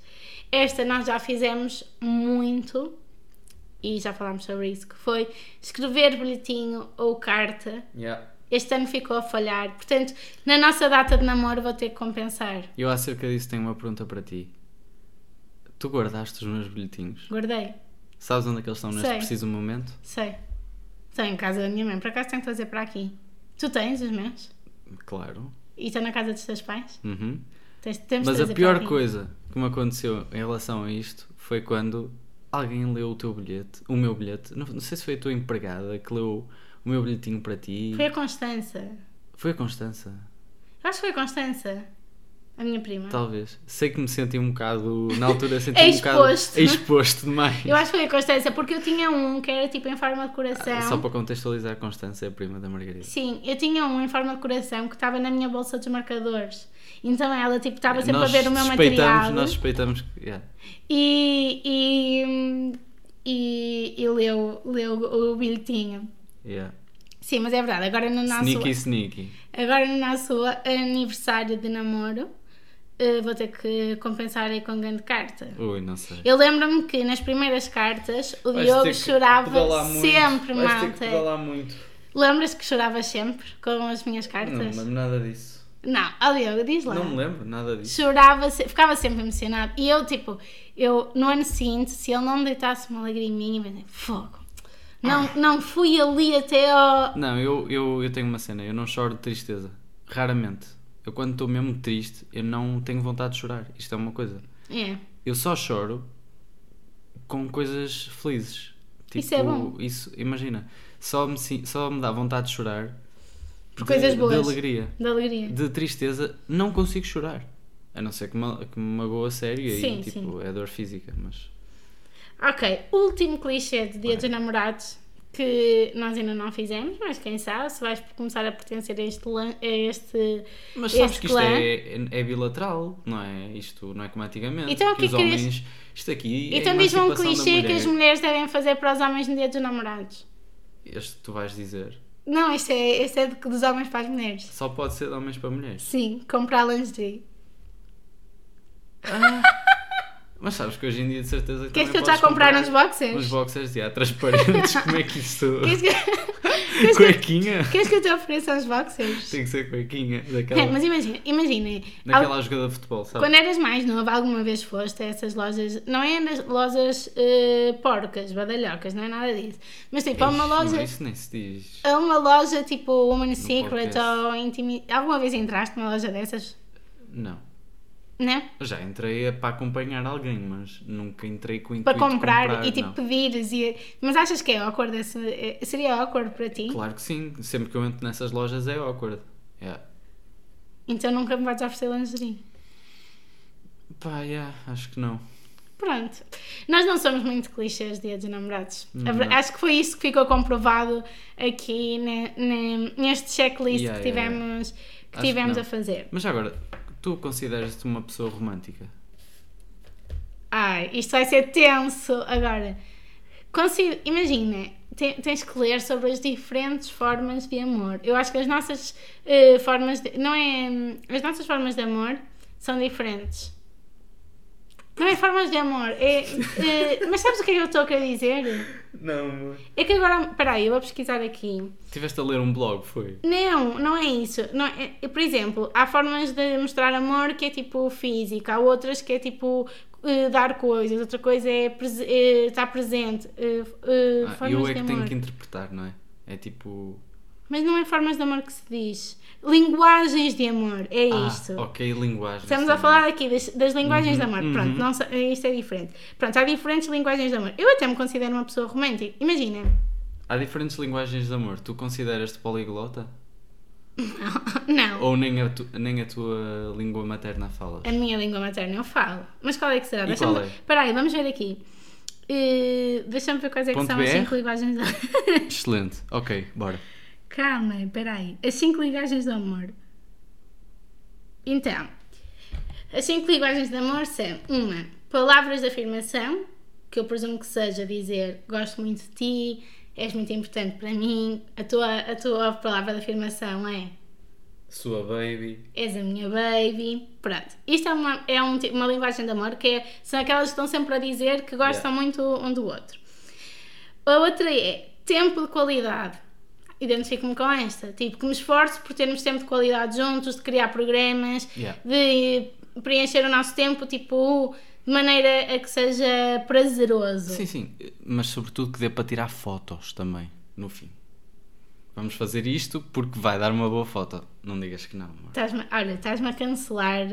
Esta 0.50 0.84
nós 0.84 1.06
já 1.06 1.18
fizemos 1.18 1.84
muito 2.00 2.92
e 3.82 3.98
já 4.00 4.12
falámos 4.14 4.44
sobre 4.44 4.68
isso, 4.70 4.88
que 4.88 4.94
foi 4.94 5.28
escrever 5.60 6.16
bilhetinho 6.16 6.88
ou 6.96 7.16
carta. 7.16 7.82
Yeah. 7.94 8.26
Este 8.50 8.74
ano 8.74 8.86
ficou 8.86 9.16
a 9.16 9.22
falhar, 9.22 9.74
portanto, 9.74 10.14
na 10.46 10.56
nossa 10.56 10.88
data 10.88 11.18
de 11.18 11.24
namoro 11.24 11.60
vou 11.60 11.74
ter 11.74 11.90
que 11.90 11.96
compensar. 11.96 12.64
Eu 12.78 12.88
acerca 12.88 13.26
disso 13.28 13.48
tenho 13.48 13.62
uma 13.62 13.74
pergunta 13.74 14.06
para 14.06 14.22
ti. 14.22 14.48
Tu 15.78 15.88
guardaste 15.88 16.44
os 16.44 16.50
meus 16.50 16.68
bilhetinhos? 16.68 17.28
Guardei, 17.28 17.74
Sabes 18.18 18.46
onde 18.46 18.60
é 18.60 18.62
que 18.62 18.68
eles 18.70 18.78
estão 18.78 18.90
neste 18.90 19.06
Sei. 19.06 19.16
preciso 19.18 19.46
momento? 19.46 19.92
sei. 20.02 20.34
Estou 21.10 21.26
em 21.26 21.36
casa 21.36 21.60
da 21.60 21.68
minha 21.68 21.84
mãe, 21.84 21.98
por 22.00 22.08
acaso 22.08 22.30
tenho 22.30 22.40
que 22.40 22.46
trazer 22.46 22.66
para 22.66 22.80
aqui. 22.80 23.12
Tu 23.58 23.68
tens 23.68 24.00
os 24.00 24.10
meus? 24.10 24.50
Claro. 25.04 25.52
E 25.76 25.88
estou 25.88 26.00
na 26.00 26.10
casa 26.10 26.32
dos 26.32 26.44
teus 26.44 26.62
pais? 26.62 26.98
Uhum. 27.04 27.38
Tens, 27.84 27.98
temos 27.98 28.26
Mas 28.26 28.40
a 28.40 28.46
pior 28.46 28.82
coisa 28.82 29.28
que 29.52 29.58
me 29.58 29.66
aconteceu 29.66 30.26
em 30.32 30.38
relação 30.38 30.84
a 30.84 30.90
isto 30.90 31.28
foi 31.36 31.60
quando 31.60 32.10
alguém 32.50 32.90
leu 32.90 33.10
o 33.10 33.14
teu 33.14 33.34
bilhete, 33.34 33.82
o 33.86 33.94
meu 33.94 34.14
bilhete. 34.14 34.56
Não, 34.56 34.64
não 34.64 34.80
sei 34.80 34.96
se 34.96 35.04
foi 35.04 35.14
a 35.14 35.18
tua 35.18 35.34
empregada 35.34 35.98
que 35.98 36.14
leu 36.14 36.48
o 36.82 36.88
meu 36.88 37.02
bilhetinho 37.02 37.42
para 37.42 37.58
ti. 37.58 37.92
Foi 37.94 38.06
a 38.06 38.10
Constança. 38.10 38.90
Foi 39.34 39.50
a 39.50 39.54
Constança. 39.54 40.14
Eu 40.82 40.88
acho 40.88 40.98
que 40.98 41.08
foi 41.08 41.10
a 41.10 41.12
Constança. 41.12 41.84
A 42.56 42.64
minha 42.64 42.80
prima. 42.80 43.10
Talvez. 43.10 43.60
Sei 43.66 43.90
que 43.90 44.00
me 44.00 44.08
senti 44.08 44.38
um 44.38 44.48
bocado. 44.48 45.08
Na 45.18 45.26
altura 45.26 45.60
senti 45.60 45.76
um 45.84 45.96
bocado. 45.96 46.30
Exposto. 46.30 46.58
Exposto 46.58 47.24
demais. 47.26 47.66
Eu 47.66 47.76
acho 47.76 47.90
que 47.90 47.98
foi 47.98 48.06
a 48.06 48.10
Constança, 48.10 48.50
porque 48.50 48.74
eu 48.74 48.80
tinha 48.80 49.10
um 49.10 49.42
que 49.42 49.50
era 49.50 49.68
tipo 49.68 49.88
em 49.88 49.96
forma 49.98 50.26
de 50.26 50.34
coração. 50.34 50.78
Ah, 50.78 50.82
Só 50.88 50.96
para 50.96 51.10
contextualizar, 51.10 51.72
a 51.72 51.76
Constança 51.76 52.24
é 52.24 52.28
a 52.28 52.30
prima 52.30 52.58
da 52.58 52.70
Margarida. 52.70 53.02
Sim, 53.02 53.42
eu 53.44 53.58
tinha 53.58 53.84
um 53.84 54.00
em 54.00 54.08
forma 54.08 54.34
de 54.36 54.40
coração 54.40 54.88
que 54.88 54.94
estava 54.94 55.18
na 55.18 55.30
minha 55.30 55.50
bolsa 55.50 55.76
dos 55.76 55.88
marcadores. 55.88 56.72
Então 57.04 57.32
ela 57.32 57.60
tipo 57.60 57.76
estava 57.76 58.00
sempre 58.00 58.20
nós 58.20 58.34
a 58.34 58.38
ver 58.38 58.48
o 58.48 58.50
meu 58.50 58.64
material 58.64 59.30
Nós 59.30 59.50
suspeitamos 59.50 60.00
que. 60.00 60.24
yeah. 60.24 60.42
e, 60.88 61.60
e, 61.62 62.72
e, 63.26 63.94
e 64.02 64.08
leu, 64.08 64.62
leu 64.64 64.94
o 64.94 65.36
bilhetinho. 65.36 66.08
Yeah. 66.44 66.72
Sim, 67.20 67.40
mas 67.40 67.52
é 67.52 67.62
verdade. 67.62 67.86
Agora 67.86 68.08
no 68.08 68.22
nosso, 68.22 68.44
Sneaky, 68.44 68.70
sneaky. 68.70 69.30
agora 69.52 69.86
no 69.86 69.98
nosso 69.98 70.34
aniversário 70.64 71.58
de 71.58 71.68
namoro 71.68 72.28
eh, 72.98 73.20
vou 73.20 73.34
ter 73.34 73.48
que 73.48 73.96
compensar 73.96 74.50
aí 74.50 74.60
com 74.60 74.80
grande 74.80 75.02
carta. 75.02 75.48
Ui, 75.58 75.80
não 75.80 75.96
sei. 75.96 76.20
Eu 76.24 76.36
lembro-me 76.36 76.84
que 76.84 77.02
nas 77.02 77.20
primeiras 77.20 77.66
cartas 77.68 78.36
o 78.44 78.52
Vais 78.52 78.66
Diogo 78.66 78.94
chorava 78.94 79.84
muito. 79.84 80.00
sempre, 80.00 80.46
que 80.46 80.54
malta. 80.54 81.36
muito. 81.36 81.74
Lembras 82.14 82.54
que 82.54 82.64
choravas 82.64 83.06
sempre 83.06 83.44
com 83.60 83.86
as 83.88 84.04
minhas 84.04 84.26
cartas? 84.26 84.58
Não 84.58 84.84
lembro 84.84 84.94
nada 84.94 85.18
disso. 85.18 85.53
Não, 85.86 86.12
ó 86.20 86.32
Diogo, 86.32 86.64
diz 86.64 86.84
lá. 86.84 86.94
Não 86.94 87.04
me 87.04 87.16
lembro 87.16 87.44
nada 87.44 87.76
disso. 87.76 88.00
Chorava, 88.00 88.50
ficava 88.50 88.96
sempre 88.96 89.20
emocionado. 89.20 89.72
E 89.76 89.88
eu, 89.88 90.04
tipo, 90.04 90.38
eu 90.76 91.10
no 91.14 91.26
ano 91.26 91.44
seguinte, 91.44 91.90
se 91.90 92.12
ele 92.12 92.24
não 92.24 92.42
deitasse 92.42 92.90
uma 92.90 93.02
lagriminha, 93.02 93.60
eu 93.60 93.64
pensei, 93.64 93.84
fogo. 93.86 94.38
Não, 95.02 95.28
não 95.36 95.60
fui 95.60 96.00
ali 96.00 96.34
até 96.34 96.70
ao. 96.70 97.16
Não, 97.16 97.38
eu, 97.38 97.68
eu, 97.68 98.02
eu 98.02 98.10
tenho 98.10 98.26
uma 98.26 98.38
cena, 98.38 98.64
eu 98.64 98.72
não 98.72 98.86
choro 98.86 99.14
de 99.14 99.20
tristeza. 99.20 99.70
Raramente. 100.06 100.66
Eu 101.04 101.12
quando 101.12 101.32
estou 101.32 101.46
mesmo 101.46 101.74
triste, 101.74 102.26
eu 102.32 102.42
não 102.42 102.80
tenho 102.80 103.02
vontade 103.02 103.34
de 103.34 103.40
chorar. 103.40 103.70
Isto 103.78 103.94
é 103.94 103.98
uma 103.98 104.12
coisa. 104.12 104.40
É. 104.70 104.96
Eu 105.24 105.34
só 105.34 105.54
choro 105.54 106.04
com 107.28 107.46
coisas 107.48 108.06
felizes. 108.06 108.74
Tipo, 109.06 109.18
Isso 109.18 109.34
é 109.34 109.42
bom. 109.42 109.76
Isso, 109.78 110.12
imagina, 110.16 110.66
só 110.98 111.26
me, 111.26 111.36
só 111.38 111.90
me 111.90 112.00
dá 112.00 112.10
vontade 112.10 112.48
de 112.48 112.54
chorar 112.54 112.96
de- 113.76 113.84
coisas 113.84 114.14
boas. 114.14 114.32
De 114.32 114.42
alegria. 114.50 114.88
De 114.98 115.06
alegria. 115.06 115.48
De 115.48 115.68
tristeza, 115.70 116.38
não 116.48 116.72
consigo 116.72 117.04
chorar. 117.06 117.44
A 117.94 118.02
não 118.02 118.10
ser 118.12 118.28
que 118.30 118.36
me, 118.36 118.66
que 118.66 118.78
me 118.78 118.96
magoa 118.98 119.28
a 119.28 119.30
sério 119.30 119.64
e 119.64 119.80
Sim, 119.80 119.96
aí, 119.96 120.02
tipo, 120.02 120.40
é 120.40 120.52
dor 120.52 120.66
física, 120.68 121.12
mas... 121.16 121.48
Ok, 122.42 122.80
último 122.92 123.38
clichê 123.38 123.86
de 123.86 123.98
Dia 123.98 124.16
dos 124.16 124.28
Namorados 124.28 124.98
que 125.32 125.92
nós 125.96 126.16
ainda 126.16 126.34
não 126.34 126.50
fizemos, 126.52 126.96
mas 127.00 127.18
quem 127.18 127.38
sabe 127.38 127.70
se 127.70 127.80
vais 127.80 128.00
começar 128.16 128.44
a 128.46 128.52
pertencer 128.52 128.98
a 129.00 129.02
este, 129.02 129.28
lan- 129.28 129.54
a 129.60 129.66
este 129.66 130.44
Mas 130.76 130.92
sabes 130.92 131.10
este 131.12 131.20
que 131.22 131.26
isto 131.26 131.38
é, 131.38 132.18
é 132.20 132.22
bilateral, 132.22 133.00
não 133.04 133.20
é? 133.20 133.50
Isto 133.56 133.94
não 133.94 134.04
é 134.04 134.08
como 134.08 134.24
antigamente. 134.24 134.72
Então, 134.72 134.92
o 134.92 134.96
que 134.96 135.06
os 135.06 135.12
é 135.12 135.16
que 135.16 135.22
querias- 135.22 135.40
homens. 135.40 135.64
Isto 135.94 136.10
aqui. 136.12 136.54
é 136.54 136.58
Então 136.58 136.72
a 136.74 136.76
diz-me 136.76 137.00
um 137.00 137.14
clichê 137.14 137.62
que 137.62 137.72
as 137.72 137.86
mulheres 137.86 138.20
devem 138.20 138.46
fazer 138.48 138.76
para 138.76 138.92
os 138.92 139.00
homens 139.00 139.26
no 139.28 139.34
dia 139.36 139.48
dos 139.48 139.60
namorados. 139.60 140.24
Este 140.84 141.16
tu 141.22 141.32
vais 141.32 141.54
dizer. 141.54 141.98
Não, 142.26 142.54
este 142.54 142.72
é, 142.72 143.02
este 143.02 143.20
é 143.20 143.26
dos 143.26 143.62
homens 143.62 143.88
para 143.88 144.00
as 144.00 144.08
mulheres. 144.08 144.44
Só 144.44 144.68
pode 144.68 144.94
ser 144.94 145.08
de 145.08 145.14
homens 145.14 145.36
para 145.36 145.50
mulheres. 145.50 145.82
Sim, 145.82 146.22
comprar 146.28 146.64
lingerie. 146.64 147.24
Mas 150.44 150.52
sabes 150.56 150.76
que 150.76 150.86
hoje 150.86 151.00
em 151.00 151.08
dia 151.08 151.22
de 151.22 151.26
certeza 151.26 151.64
que 151.64 151.70
Queres 151.72 151.88
que 151.88 151.96
também 151.96 152.10
eu 152.14 152.20
já 152.20 152.28
comprar 152.28 152.54
uns 152.54 152.68
boxers? 152.68 153.16
Uns 153.16 153.28
boxers, 153.28 153.72
já, 153.72 153.88
transparentes. 153.88 154.76
como 154.84 154.96
é 154.98 155.02
que 155.02 155.18
isto. 155.18 155.58
Queres 155.64 155.80
que, 155.80 155.88
queres, 156.80 156.96
que, 156.98 157.04
Cuequinha? 157.14 157.64
queres 157.64 157.88
que 157.88 157.94
eu 157.94 158.02
te 158.02 158.12
ofereça 158.12 158.54
uns 158.54 158.66
boxers? 158.66 159.30
Tem 159.30 159.44
que 159.44 159.48
ser 159.48 159.70
cuequinha. 159.70 160.18
É, 160.18 160.32
Daquela, 160.32 160.66
mas 160.70 160.84
imagina, 160.84 161.18
imagina. 161.24 161.80
daquela 162.04 162.42
jogada 162.42 162.68
de 162.68 162.74
futebol, 162.74 163.06
sabe? 163.06 163.24
Quando 163.24 163.34
eras 163.34 163.56
mais 163.56 163.86
novo, 163.86 164.10
alguma 164.10 164.42
vez 164.44 164.62
foste 164.62 165.02
a 165.02 165.06
essas 165.06 165.34
lojas, 165.34 165.82
não 165.86 166.02
é 166.02 166.20
nas 166.20 166.44
lojas 166.46 167.08
eh, 167.16 167.74
porcas, 167.82 168.30
badalhocas, 168.30 168.92
não 168.92 169.04
é 169.04 169.08
nada 169.08 169.32
disso. 169.32 169.58
Mas 169.90 170.04
tipo, 170.04 170.22
a 170.24 170.28
uma 170.28 170.44
Ixi, 170.44 170.54
loja, 170.54 170.76
Não, 170.76 170.82
isso 170.84 171.02
nem 171.04 171.14
se 171.14 171.30
diz. 171.30 171.80
a 171.82 171.98
uma 171.98 172.18
loja 172.18 172.62
tipo 172.62 172.92
Woman 172.92 173.34
Secret 173.34 173.94
podcast. 173.94 173.98
ou 173.98 174.36
Intimate. 174.36 174.84
Alguma 174.92 175.18
vez 175.18 175.32
entraste 175.32 175.78
numa 175.78 175.88
loja 175.92 176.08
dessas? 176.08 176.54
Não. 177.10 177.38
Não? 178.18 178.42
Já 178.60 178.80
entrei 178.80 179.32
para 179.32 179.48
acompanhar 179.56 180.06
alguém, 180.06 180.38
mas 180.38 180.80
nunca 180.86 181.26
entrei 181.26 181.58
com 181.60 181.82
Para 181.82 181.94
de 181.94 181.98
comprar, 181.98 182.64
e 182.64 182.70
tipo 182.70 182.86
não. 182.88 182.94
pedires 182.94 183.50
e. 183.52 183.76
Mas 184.00 184.14
achas 184.14 184.40
que 184.40 184.52
é 184.52 184.58
awkward? 184.58 184.96
esse- 184.96 185.18
eh, 185.28 185.58
Seria 185.64 185.94
awkward 185.96 186.30
para 186.34 186.48
ti? 186.48 186.68
Claro 186.70 186.94
que 186.94 187.02
sim. 187.02 187.34
Sempre 187.42 187.70
que 187.70 187.76
eu 187.76 187.84
entro 187.84 188.06
nessas 188.06 188.30
lojas 188.30 188.68
é 188.68 188.76
awkward. 188.76 189.20
Yeah. 189.60 189.82
Então 190.86 191.10
nunca 191.10 191.36
me 191.36 191.44
vais 191.44 191.60
oferecer 191.60 191.90
lingerie. 191.90 192.38
Pá, 194.00 194.20
yeah, 194.22 194.52
acho 194.66 194.90
que 194.90 195.00
não. 195.00 195.18
Pronto. 195.78 196.22
Nós 196.68 196.86
não 196.86 196.96
somos 196.96 197.22
muito 197.24 197.50
clichês 197.50 197.98
dia 198.00 198.16
dos 198.16 198.28
namorados. 198.28 198.86
Não. 198.94 199.12
Acho 199.32 199.52
que 199.54 199.58
foi 199.60 199.74
isso 199.74 199.96
que 199.96 200.02
ficou 200.08 200.24
comprovado 200.26 201.02
aqui 201.36 201.98
ne- 201.98 202.32
ne- 202.36 202.92
neste 202.96 203.30
checklist 203.32 203.80
Yeah, 203.82 204.00
que 204.00 204.08
yeah, 204.08 204.28
tivemos, 204.30 204.70
que 204.70 204.78
Acho 204.78 205.20
que 205.20 205.26
tivemos 205.26 205.56
não. 205.56 205.62
a 205.62 205.64
fazer. 205.64 206.08
Mas 206.10 206.24
agora, 206.24 206.54
tu 207.04 207.18
consideras-te 207.18 207.84
uma 207.84 208.00
pessoa 208.00 208.30
romântica? 208.30 208.86
Ai, 210.50 210.88
isto 210.94 211.10
vai 211.10 211.26
ser 211.26 211.50
tenso 211.50 212.14
agora. 212.26 212.78
Imagina, 214.06 214.70
te- 214.96 215.20
tens 215.20 215.42
que 215.44 215.58
ler 215.58 215.82
sobre 215.82 216.10
as 216.10 216.18
diferentes 216.18 216.88
formas 216.88 217.46
de 217.46 217.58
amor. 217.58 218.00
Eu 218.02 218.16
acho 218.16 218.32
que 218.32 218.38
as 218.38 218.46
nossas 218.46 218.94
eh, 219.26 219.58
formas 219.58 220.00
de, 220.00 220.16
não 220.16 220.34
é 220.34 220.96
as 221.14 221.20
nossas 221.20 221.46
formas 221.46 221.74
de 221.74 221.82
amor 221.82 222.18
são 222.58 222.78
diferentes. 222.78 223.52
Não 224.96 225.06
é 225.06 225.14
formas 225.14 225.50
de 225.50 225.58
amor, 225.58 225.90
é, 225.90 226.20
eh, 226.20 227.06
mas 227.10 227.20
sabes 227.20 227.40
o 227.40 227.44
que 227.44 227.50
é 227.50 227.54
que 227.54 227.60
eu 227.60 227.66
estou 227.66 227.82
a 227.82 227.86
querer 227.86 228.06
dizer? 228.08 228.83
Não, 229.00 229.28
amor. 229.30 229.56
É 229.76 229.84
que 229.84 229.92
agora, 229.92 230.28
peraí, 230.34 230.66
eu 230.66 230.72
vou 230.72 230.80
pesquisar 230.80 231.20
aqui. 231.20 231.70
Tiveste 231.90 232.20
a 232.20 232.22
ler 232.22 232.38
um 232.40 232.52
blog, 232.52 232.86
foi? 232.86 233.18
Não, 233.24 233.78
não 233.78 233.96
é 233.96 234.04
isso. 234.04 234.42
Não 234.52 234.66
é, 234.66 234.92
é- 235.02 235.08
por 235.08 235.20
exemplo, 235.20 235.70
há 235.74 235.86
formas 235.86 236.32
de 236.32 236.58
mostrar 236.58 236.92
amor 236.94 237.34
que 237.34 237.44
é 237.46 237.50
tipo 237.50 237.88
física, 237.90 238.54
há 238.54 238.58
outras 238.58 239.02
que 239.02 239.12
é 239.14 239.18
tipo 239.18 239.68
eh, 240.02 240.28
dar 240.28 240.58
coisas, 240.58 241.00
outra 241.00 241.18
coisa 241.18 241.48
é, 241.50 241.68
prese- 241.70 242.04
eh, 242.04 242.46
estar 242.46 242.66
presente. 242.70 243.28
eh, 243.36 243.62
eh, 243.84 244.24
Ah, 244.26 244.30
formas 244.32 244.52
eu 244.52 244.60
é 244.60 244.68
de 244.68 244.74
que 244.74 244.78
amor. 244.80 244.86
tenho 244.94 245.04
que 245.08 245.14
interpretar, 245.14 245.72
não 245.72 245.86
é? 245.86 245.94
É 246.26 246.36
tipo. 246.36 246.98
Mas 247.54 247.62
não 247.62 247.78
é 247.78 247.84
formas 247.84 248.16
de 248.16 248.22
amor 248.24 248.42
que 248.42 248.52
se 248.52 248.62
diz. 248.68 249.16
Linguagens 249.44 250.34
de 250.34 250.48
amor, 250.48 250.88
é 250.90 251.08
Ah, 251.12 251.28
isto. 251.28 251.52
ok, 251.56 251.92
linguagem. 251.92 252.42
Estamos 252.42 252.68
a 252.68 252.76
falar 252.76 253.06
aqui 253.06 253.28
das, 253.28 253.48
das 253.50 253.74
linguagens 253.74 254.16
de 254.16 254.22
amor. 254.24 254.42
uhum. 254.42 254.52
Pronto, 254.52 254.76
não, 254.76 254.90
isto 254.90 255.46
é 255.46 255.54
diferente. 255.54 255.92
Pronto, 256.18 256.36
há 256.36 256.42
diferentes 256.42 256.88
linguagens 256.88 257.30
de 257.30 257.36
amor. 257.36 257.54
Eu 257.56 257.70
até 257.70 257.86
me 257.86 257.94
considero 257.94 258.32
uma 258.34 258.44
pessoa 258.44 258.66
romântica. 258.66 259.14
Imagina. 259.20 259.62
Há 260.28 260.36
diferentes 260.36 260.76
linguagens 260.78 261.28
de 261.28 261.32
amor. 261.32 261.60
Tu 261.60 261.72
consideras-te 261.76 262.38
poliglota? 262.40 263.06
Não. 264.66 265.00
Ou 265.00 265.16
nem 265.16 265.40
a, 265.40 265.48
tu- 265.48 265.68
nem 265.78 266.00
a 266.00 266.06
tua 266.06 266.74
língua 266.76 267.06
materna 267.06 267.48
falas? 267.48 267.82
A 267.84 267.92
minha 267.92 268.16
língua 268.18 268.40
materna 268.40 268.74
eu 268.74 268.82
falo. 268.82 269.24
Mas 269.40 269.56
qual 269.56 269.70
é 269.70 269.78
que 269.78 269.86
será? 269.86 270.06
Deixa-me- 270.06 270.40
é? 270.40 270.92
Vamos 270.92 271.12
ver 271.12 271.24
aqui. 271.28 271.58
Eh, 272.28 273.04
Deixa-me 273.06 273.38
ver 273.38 273.50
quais 273.50 273.68
é 273.68 273.70
que 273.72 273.78
Ponto 273.78 273.86
são 273.92 274.00
as 274.00 274.10
BR? 274.10 274.18
5 274.22 274.34
linguagens 274.34 274.76
Excelente. 275.46 275.98
Ok, 276.10 276.48
bora. 276.56 276.80
Calma, 277.34 277.82
espera 277.82 278.12
aí. 278.12 278.38
As 278.44 278.54
5 278.54 278.80
linguagens 278.80 279.24
do 279.24 279.32
amor. 279.32 279.74
Então, 281.44 281.88
as 282.92 283.04
5 283.06 283.28
linguagens 283.28 283.70
do 283.70 283.76
amor 283.76 284.06
são 284.06 284.38
uma, 284.48 284.86
palavras 285.10 285.60
de 285.60 285.66
afirmação, 285.66 286.44
que 286.88 287.00
eu 287.00 287.06
presumo 287.06 287.40
que 287.40 287.46
seja 287.46 287.84
dizer 287.84 288.44
gosto 288.48 288.80
muito 288.80 289.02
de 289.02 289.08
ti, 289.08 289.64
és 289.96 290.12
muito 290.12 290.32
importante 290.32 290.78
para 290.78 290.90
mim. 290.90 291.42
A 291.56 291.64
tua, 291.64 291.98
a 291.98 292.14
tua 292.14 292.52
palavra 292.52 292.94
de 292.94 293.00
afirmação 293.00 293.66
é 293.66 293.90
Sua 294.68 295.02
baby. 295.02 295.58
És 295.74 295.96
a 295.96 296.04
minha 296.04 296.28
baby. 296.28 297.08
Pronto. 297.20 297.56
Isto 297.66 297.88
é 297.88 297.94
uma, 297.94 298.24
é 298.28 298.40
um 298.44 298.58
uma 298.72 298.86
linguagem 298.86 299.24
de 299.24 299.32
amor 299.32 299.56
que 299.56 299.68
é, 299.68 299.86
são 300.04 300.20
aquelas 300.20 300.44
que 300.44 300.50
estão 300.50 300.68
sempre 300.68 300.94
a 300.94 300.98
dizer 300.98 301.42
que 301.42 301.56
gostam 301.56 301.90
Yeah. 301.90 302.00
muito 302.00 302.22
um 302.22 302.52
do 302.52 302.64
outro. 302.66 302.96
A 304.06 304.18
outra 304.18 304.52
é 304.52 304.90
tempo 305.04 305.42
de 305.42 305.48
qualidade. 305.48 306.23
Identifico-me 306.80 307.34
com 307.34 307.50
esta. 307.50 307.92
Tipo, 307.92 308.18
que 308.18 308.26
me 308.26 308.32
esforço 308.32 308.80
por 308.82 308.92
termos 308.94 309.22
tempo 309.22 309.38
de 309.38 309.44
qualidade 309.44 309.96
juntos, 309.96 310.36
de 310.36 310.42
criar 310.42 310.68
programas, 310.68 311.48
Yeah. 311.56 311.78
de 311.84 312.50
preencher 312.82 313.24
o 313.24 313.28
nosso 313.28 313.54
tempo, 313.54 313.86
tipo, 313.86 314.54
de 314.86 314.92
maneira 314.92 315.54
a 315.54 315.58
que 315.58 315.70
seja 315.70 316.04
prazeroso. 316.46 317.34
Sim, 317.34 317.46
sim. 317.46 317.70
Mas 318.04 318.26
sobretudo 318.26 318.72
que 318.72 318.78
dê 318.78 318.90
para 318.90 319.04
tirar 319.04 319.28
fotos 319.30 319.92
também, 319.92 320.30
no 320.56 320.68
fim. 320.68 320.90
Vamos 321.96 322.14
fazer 322.14 322.44
isto 322.46 322.80
porque 322.92 323.18
vai 323.18 323.38
dar 323.38 323.52
uma 323.52 323.70
boa 323.70 323.86
foto. 323.86 324.26
Não 324.42 324.58
digas 324.58 324.84
que 324.84 324.96
não. 324.96 325.08
Estás-me- 325.28 325.64
olha, 325.70 325.92
estás-me 325.92 326.28
a 326.28 326.32
cancelar. 326.32 327.06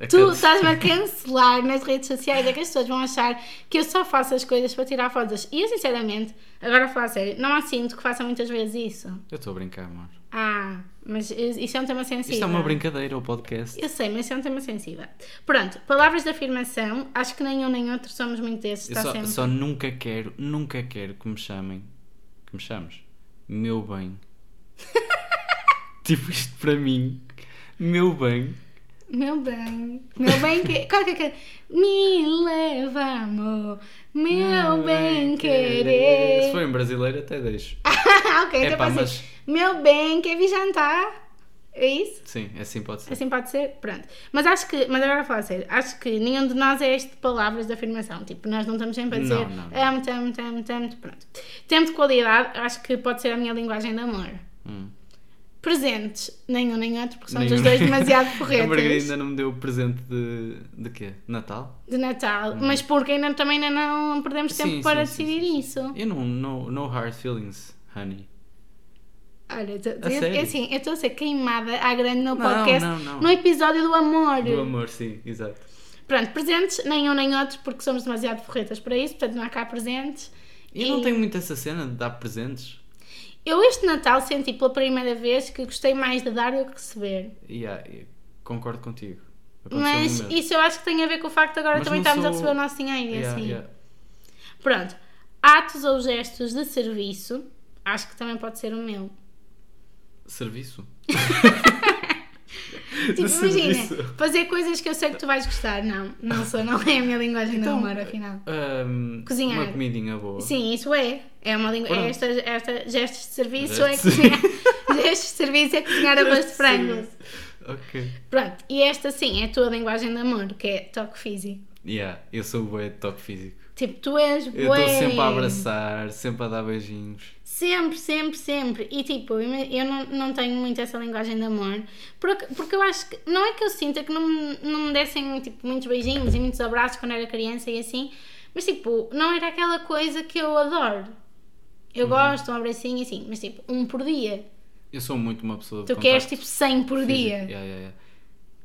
A 0.00 0.06
tu 0.06 0.32
estás-me 0.32 0.68
a 0.68 0.76
cancelar 0.76 1.62
nas 1.62 1.82
redes 1.82 2.08
sociais. 2.08 2.46
É 2.46 2.52
que 2.52 2.60
as 2.60 2.68
pessoas 2.68 2.88
vão 2.88 2.98
achar 2.98 3.40
que 3.70 3.78
eu 3.78 3.84
só 3.84 4.04
faço 4.04 4.34
as 4.34 4.44
coisas 4.44 4.74
para 4.74 4.84
tirar 4.84 5.10
fotos. 5.10 5.48
E 5.52 5.62
eu, 5.62 5.68
sinceramente, 5.68 6.34
agora 6.60 6.86
a 6.86 6.88
falar 6.88 7.08
sério, 7.08 7.40
não 7.40 7.60
sinto 7.62 7.96
que 7.96 8.02
faça 8.02 8.24
muitas 8.24 8.48
vezes 8.48 8.74
isso. 8.74 9.08
Eu 9.30 9.36
estou 9.36 9.52
a 9.52 9.54
brincar, 9.54 9.84
amor. 9.84 10.08
Ah, 10.32 10.80
mas 11.04 11.30
isso 11.30 11.76
é 11.76 11.80
um 11.80 11.84
tema 11.84 12.04
sensível. 12.04 12.34
Isto 12.34 12.44
é 12.44 12.46
uma 12.46 12.62
brincadeira, 12.62 13.16
o 13.16 13.20
podcast. 13.20 13.80
Eu 13.80 13.88
sei, 13.88 14.08
mas 14.08 14.24
isso 14.24 14.32
é 14.32 14.36
um 14.36 14.40
tema 14.40 14.60
sensível. 14.60 15.04
Pronto, 15.44 15.78
palavras 15.86 16.24
de 16.24 16.30
afirmação. 16.30 17.08
Acho 17.14 17.36
que 17.36 17.42
nem 17.42 17.64
um 17.66 17.68
nem 17.68 17.90
outro 17.92 18.10
somos 18.10 18.40
muito 18.40 18.62
desses. 18.62 18.88
Eu 18.88 19.02
só, 19.02 19.12
sempre. 19.12 19.28
só 19.28 19.46
nunca 19.46 19.90
quero, 19.92 20.32
nunca 20.38 20.82
quero 20.82 21.14
que 21.14 21.28
me 21.28 21.36
chamem. 21.36 21.84
Que 22.46 22.56
me 22.56 22.62
chames? 22.62 23.00
Meu 23.46 23.82
bem. 23.82 24.18
tipo, 26.02 26.30
isto 26.30 26.56
para 26.58 26.76
mim. 26.76 27.20
Meu 27.78 28.14
bem. 28.14 28.54
Meu 29.12 29.42
bem, 29.42 30.02
meu 30.18 30.38
bem 30.40 30.62
que. 30.62 30.86
Qual 30.86 31.04
que 31.04 31.10
é 31.10 31.14
que 31.14 31.22
é? 31.24 31.34
Me 31.68 32.26
leva, 32.44 33.02
amor, 33.02 33.78
meu 34.14 34.82
bem 34.82 35.36
querer. 35.36 36.44
Se 36.44 36.50
for 36.52 36.62
em 36.62 36.72
brasileiro, 36.72 37.18
até 37.18 37.38
deixo. 37.38 37.76
ok, 37.84 38.58
então 38.58 38.72
Epá, 38.72 38.84
pode 38.86 38.96
mas-. 38.96 39.22
Meu 39.46 39.82
bem, 39.82 40.22
quer 40.22 40.38
vir 40.38 40.48
jantar? 40.48 41.28
É 41.74 41.86
isso? 41.86 42.22
Sim, 42.24 42.50
assim 42.58 42.82
pode 42.82 43.02
ser. 43.02 43.12
Assim 43.12 43.28
pode 43.28 43.50
ser? 43.50 43.76
Pronto. 43.82 44.08
Mas 44.32 44.46
acho 44.46 44.66
que, 44.66 44.86
mas 44.88 45.02
agora 45.02 45.24
falar 45.24 45.42
sério, 45.42 45.66
acho 45.68 46.00
que 46.00 46.18
nenhum 46.18 46.46
de 46.46 46.54
nós 46.54 46.80
é 46.80 46.94
este 46.94 47.10
de 47.10 47.16
palavras 47.16 47.66
de 47.66 47.72
afirmação. 47.74 48.24
Tipo, 48.24 48.48
nós 48.48 48.66
não 48.66 48.76
estamos 48.76 48.96
sempre 48.96 49.18
a 49.18 49.22
dizer 49.22 49.36
amo-te, 49.36 50.10
amo-te, 50.10 50.40
amo-te, 50.40 50.72
amo-te. 50.72 50.96
Pronto. 50.96 51.26
Tempo 51.68 51.86
de 51.86 51.92
qualidade, 51.92 52.58
acho 52.58 52.82
que 52.82 52.96
pode 52.96 53.20
ser 53.20 53.32
a 53.32 53.36
minha 53.36 53.52
linguagem 53.52 53.94
de 53.94 54.00
amor. 54.00 54.30
Hum. 54.66 54.88
Presentes, 55.62 56.42
nenhum 56.48 56.76
nem 56.76 57.00
outro, 57.00 57.18
porque 57.20 57.30
somos 57.32 57.46
Nenhum. 57.48 57.56
os 57.56 57.62
dois 57.62 57.78
demasiado 57.80 58.26
A 58.34 58.38
Margarida 58.40 58.66
porretas 58.66 59.02
ainda 59.04 59.16
não 59.16 59.26
me 59.26 59.36
deu 59.36 59.48
o 59.50 59.52
presente 59.54 60.02
de. 60.02 60.56
de 60.76 60.90
quê? 60.90 61.12
Natal? 61.28 61.80
de 61.88 61.96
Natal. 61.96 62.56
Mas 62.60 62.82
porque 62.82 63.12
ainda, 63.12 63.32
também 63.32 63.62
ainda 63.62 63.70
não 63.70 64.20
perdemos 64.22 64.56
tempo. 64.56 64.68
Sim, 64.70 64.82
para 64.82 65.06
sim, 65.06 65.24
sim, 65.24 65.24
decidir 65.24 65.46
sim, 65.46 65.58
isso. 65.60 65.78
Eu 65.94 66.06
não. 66.08 66.24
No, 66.24 66.68
no 66.70 66.86
hard 66.88 67.14
feelings, 67.14 67.76
honey. 67.96 68.28
Olha, 69.48 69.78
tô- 69.78 69.90
A 69.90 70.10
eu, 70.10 70.20
sério? 70.20 70.36
é 70.36 70.40
assim, 70.40 70.68
eu 70.70 70.78
estou 70.78 70.94
a 70.94 70.96
ser 70.96 71.10
queimada 71.10 71.78
à 71.78 71.94
grande 71.94 72.22
no 72.22 72.34
Não, 72.34 72.36
podcast, 72.38 72.80
não, 72.88 72.98
não. 72.98 73.20
no 73.20 73.30
episódio 73.30 73.82
do 73.82 73.94
amor. 73.94 74.42
Do 74.42 74.60
amor, 74.60 74.88
sim, 74.88 75.20
exato. 75.24 75.60
Pronto, 76.08 76.30
presentes, 76.32 76.82
nem 76.84 77.08
um 77.08 77.14
nem 77.14 77.34
outro, 77.36 77.58
porque 77.62 77.82
somos 77.82 78.02
demasiado 78.02 78.42
forretas 78.44 78.80
para 78.80 78.96
isso, 78.96 79.14
portanto 79.14 79.36
não 79.36 79.44
há 79.44 79.48
cá 79.48 79.64
presentes. 79.64 80.32
E 80.74 80.88
não 80.88 81.00
tenho 81.02 81.18
muito 81.18 81.36
essa 81.36 81.54
cena 81.54 81.84
de 81.86 81.92
dar 81.92 82.10
presentes. 82.10 82.80
Eu 83.44 83.62
este 83.64 83.84
Natal 83.86 84.20
senti 84.20 84.52
pela 84.52 84.70
primeira 84.70 85.14
vez 85.14 85.50
que 85.50 85.64
gostei 85.64 85.94
mais 85.94 86.22
de 86.22 86.30
dar 86.30 86.52
do 86.52 86.64
que 86.66 86.72
receber. 86.72 87.36
Yeah, 87.48 87.82
concordo 88.44 88.78
contigo. 88.80 89.20
Mas 89.70 90.20
isso 90.30 90.54
eu 90.54 90.60
acho 90.60 90.78
que 90.80 90.84
tem 90.84 91.02
a 91.04 91.06
ver 91.06 91.18
com 91.18 91.26
o 91.28 91.30
facto 91.30 91.54
de 91.54 91.60
agora 91.60 91.78
Mas 91.78 91.84
também 91.86 92.00
estamos 92.00 92.24
a 92.24 92.28
sou- 92.28 92.32
receber 92.32 92.50
o 92.50 92.54
nosso 92.62 92.76
dinheiro 92.76 93.10
Yeah, 93.14 93.32
assim. 93.32 93.46
yeah. 93.48 93.68
Pronto. 94.62 94.96
Atos 95.42 95.84
ou 95.84 96.00
gestos 96.00 96.52
de 96.54 96.64
serviço. 96.64 97.44
acho 97.84 98.08
que 98.08 98.16
também 98.16 98.36
pode 98.36 98.58
ser 98.60 98.72
o 98.72 98.76
meu. 98.78 99.10
Serviço? 100.26 100.86
Tipo, 103.06 103.20
imagina, 103.28 104.04
fazer 104.16 104.44
coisas 104.46 104.80
que 104.80 104.88
eu 104.88 104.94
sei 104.94 105.10
que 105.10 105.16
tu 105.18 105.26
vais 105.26 105.44
gostar. 105.46 105.82
Não, 105.82 106.10
não 106.22 106.44
sou, 106.44 106.62
não 106.64 106.80
é 106.82 106.98
a 106.98 107.02
minha 107.02 107.18
linguagem 107.18 107.56
Então, 107.56 107.80
de 107.80 107.86
amor, 107.88 108.00
afinal. 108.02 108.40
Ahm, 108.46 109.22
Cozinhar. 109.26 109.58
Uma 109.62 109.72
comidinha 109.72 110.16
boa. 110.16 110.40
Sim, 110.40 110.72
isso 110.72 110.92
é. 110.94 111.20
É 111.42 111.56
uma 111.56 111.70
língua. 111.72 111.96
É 111.96 112.08
esta, 112.08 112.26
esta 112.26 112.88
gestos 112.88 113.28
de 113.28 113.34
serviço 113.34 113.74
Gestos. 113.74 114.18
é 114.18 114.30
cozinhar. 114.30 114.40
gestos 115.02 115.30
de 115.30 115.36
serviço 115.36 115.76
é 115.76 115.82
cozinhar 115.82 116.18
arroz 116.18 116.46
de 116.46 116.52
frango. 116.52 117.06
Ok. 117.66 118.10
Pronto, 118.30 118.64
e 118.68 118.82
esta 118.82 119.10
sim 119.10 119.42
é 119.42 119.46
a 119.46 119.48
tua 119.48 119.68
linguagem 119.68 120.10
de 120.12 120.20
amor, 120.20 120.48
que 120.54 120.66
é 120.68 120.78
toque 120.92 121.18
físico. 121.18 121.60
Yeah, 121.86 122.20
eu 122.32 122.42
sou 122.44 122.64
bué 122.64 122.88
de 122.88 122.96
toque 122.96 123.20
físico. 123.20 123.56
Tipo, 123.74 123.94
tu 124.00 124.18
és 124.18 124.46
Eu 124.46 124.68
bué. 124.68 124.80
estou 124.84 124.98
sempre 125.00 125.20
a 125.20 125.28
abraçar, 125.28 126.10
sempre 126.10 126.44
a 126.44 126.48
dar 126.48 126.62
beijinhos. 126.62 127.22
Sempre, 127.62 127.98
sempre, 127.98 128.36
sempre. 128.38 128.88
E 128.90 129.04
tipo, 129.04 129.34
eu 129.38 129.84
não, 129.84 130.04
não 130.06 130.32
tenho 130.32 130.56
muito 130.56 130.80
essa 130.80 130.98
linguagem 130.98 131.36
de 131.36 131.42
amor. 131.44 131.80
Porque, 132.18 132.46
porque 132.56 132.74
eu 132.74 132.82
acho 132.82 133.08
que. 133.08 133.18
Não 133.24 133.44
é 133.46 133.52
que 133.52 133.62
eu 133.62 133.70
sinta 133.70 134.02
que 134.02 134.12
não, 134.12 134.26
me- 134.26 134.58
não 134.64 134.80
me 134.88 134.92
dessem 134.92 135.38
tipo, 135.40 135.64
muitos 135.66 135.86
beijinhos 135.86 136.34
e 136.34 136.40
muitos 136.40 136.60
abraços 136.60 136.98
quando 136.98 137.12
era 137.12 137.26
criança 137.26 137.70
e 137.70 137.78
assim. 137.78 138.10
Mas 138.54 138.64
tipo, 138.66 139.08
não 139.12 139.32
era 139.32 139.46
aquela 139.48 139.78
coisa 139.78 140.24
que 140.24 140.38
eu 140.38 140.58
adoro. 140.58 141.06
Eu 141.94 142.08
gosto, 142.08 142.50
um 142.50 142.54
abracinho 142.54 142.98
e 142.98 143.02
assim. 143.02 143.26
Mas 143.28 143.38
tipo, 143.38 143.62
um 143.72 143.86
por 143.86 144.02
dia. 144.02 144.44
Eu 144.92 145.00
sou 145.00 145.16
muito 145.16 145.42
uma 145.44 145.56
pessoa 145.58 145.84
de 145.84 145.94
Tu 145.94 146.00
queres 146.00 146.26
tipo 146.26 146.44
100 146.44 146.82
por 146.84 146.98
físico. 146.98 147.16
dia. 147.16 147.36
Yeah, 147.36 147.48
yeah, 147.60 147.76
yeah. 147.76 147.96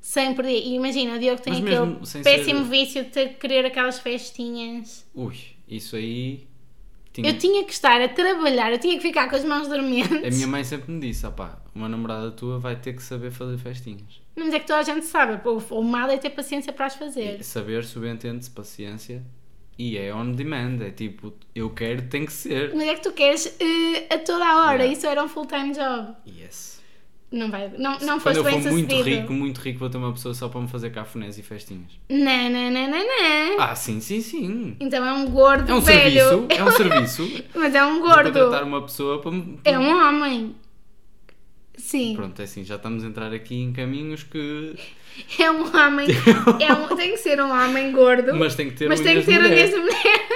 100 0.01 0.33
por 0.33 0.43
dia. 0.45 0.57
E 0.57 0.73
imagina, 0.73 1.15
o 1.15 1.19
Diogo 1.19 1.41
tem 1.41 1.53
Mas 1.53 1.63
aquele 1.63 2.23
péssimo 2.23 2.63
ser- 2.63 2.69
vício 2.71 3.03
de 3.03 3.09
ter 3.11 3.29
que 3.29 3.35
querer 3.35 3.65
aquelas 3.65 3.99
festinhas. 3.99 5.05
Ui, 5.13 5.35
isso 5.67 5.95
aí. 5.95 6.46
Tinha... 7.21 7.31
Eu 7.31 7.37
tinha 7.39 7.63
que 7.63 7.73
estar 7.73 7.99
a 7.99 8.07
trabalhar, 8.07 8.71
eu 8.71 8.77
tinha 8.77 8.95
que 8.95 9.01
ficar 9.01 9.27
com 9.27 9.35
as 9.35 9.43
mãos 9.43 9.67
dormentes. 9.67 10.23
A 10.23 10.29
minha 10.29 10.45
mãe 10.47 10.63
sempre 10.63 10.91
me 10.91 10.99
disse: 10.99 11.25
opá, 11.25 11.57
uma 11.73 11.89
namorada 11.89 12.29
tua 12.29 12.59
vai 12.59 12.75
ter 12.75 12.93
que 12.93 13.01
saber 13.01 13.31
fazer 13.31 13.57
festinhas. 13.57 14.21
Mas 14.35 14.53
é 14.53 14.59
que 14.59 14.67
toda 14.67 14.79
a 14.79 14.83
gente 14.83 15.03
sabe, 15.07 15.41
pô, 15.41 15.57
o 15.71 15.83
mal 15.83 16.07
é 16.11 16.17
ter 16.17 16.29
paciência 16.29 16.71
para 16.71 16.85
as 16.85 16.95
fazer. 16.95 17.39
E 17.39 17.43
saber, 17.43 17.83
subentende-se, 17.83 18.51
paciência. 18.51 19.23
E 19.79 19.97
é 19.97 20.13
on 20.13 20.31
demand, 20.31 20.79
é 20.81 20.91
tipo, 20.91 21.33
eu 21.55 21.71
quero, 21.71 22.03
tem 22.03 22.23
que 22.25 22.33
ser. 22.33 22.73
Mas 22.75 22.87
é 22.87 22.93
que 22.95 23.01
tu 23.01 23.11
queres 23.13 23.57
eh, 23.59 24.13
a 24.13 24.19
toda 24.19 24.45
a 24.45 24.65
hora, 24.65 24.83
Yeah. 24.83 24.93
isso 24.93 25.07
era 25.07 25.23
um 25.23 25.27
full-time 25.27 25.71
job. 25.73 26.13
Yes. 26.27 26.76
Não 27.29 27.51
vai, 27.51 27.67
não, 27.77 27.91
não 27.99 28.19
Quando 28.19 28.21
foste 28.21 28.37
eu 28.37 28.43
bem 28.45 28.61
for 28.61 28.71
muito 28.71 28.89
sucedido. 28.91 29.19
rico, 29.21 29.33
muito 29.33 29.57
rico, 29.59 29.79
vou 29.79 29.89
ter 29.89 29.97
uma 29.97 30.13
pessoa 30.13 30.33
só 30.33 30.47
para 30.47 30.61
me 30.61 30.67
fazer 30.69 30.91
cafunés 30.91 31.37
e 31.37 31.43
festinhas. 31.43 31.91
Não, 32.09 32.49
não, 32.49 32.71
não, 32.71 32.89
não, 32.89 33.05
não. 33.05 33.61
Ah, 33.61 33.75
sim, 33.75 33.99
sim, 33.99 34.21
sim. 34.21 34.77
Então 34.79 35.05
é 35.05 35.11
um 35.11 35.29
gordo 35.29 35.69
É 35.69 35.75
um 35.75 35.81
velho. 35.81 36.25
serviço, 36.25 36.45
é 36.49 36.63
um 36.63 36.71
serviço. 36.71 37.43
Mas 37.53 37.75
é 37.75 37.85
um 37.85 37.99
Vou 37.99 38.07
gordo. 38.07 38.31
contratar 38.31 38.63
uma 38.63 38.81
pessoa 38.81 39.21
para 39.21 39.31
me. 39.31 39.59
É 39.65 39.77
um 39.77 39.89
homem. 40.07 40.55
Sim, 41.75 42.15
Pronto, 42.15 42.39
é 42.41 42.45
assim, 42.45 42.63
já 42.63 42.75
estamos 42.75 43.03
a 43.03 43.07
entrar 43.07 43.31
aqui 43.33 43.55
em 43.55 43.71
caminhos 43.73 44.23
que. 44.23 44.73
é 45.37 45.51
um 45.51 45.63
homem. 45.75 46.07
é 46.65 46.73
um, 46.73 46.95
tem 46.95 47.11
que 47.11 47.17
ser 47.17 47.41
um 47.41 47.51
homem 47.51 47.91
gordo. 47.91 48.33
Mas 48.35 48.55
tem 48.55 48.69
que 48.69 48.75
ter 48.77 48.87
mas 48.87 49.01
tem 49.01 49.19
que 49.19 49.25
ter 49.25 49.39
mulher. 49.41 49.69
de 49.69 49.75
mulher. 49.75 50.27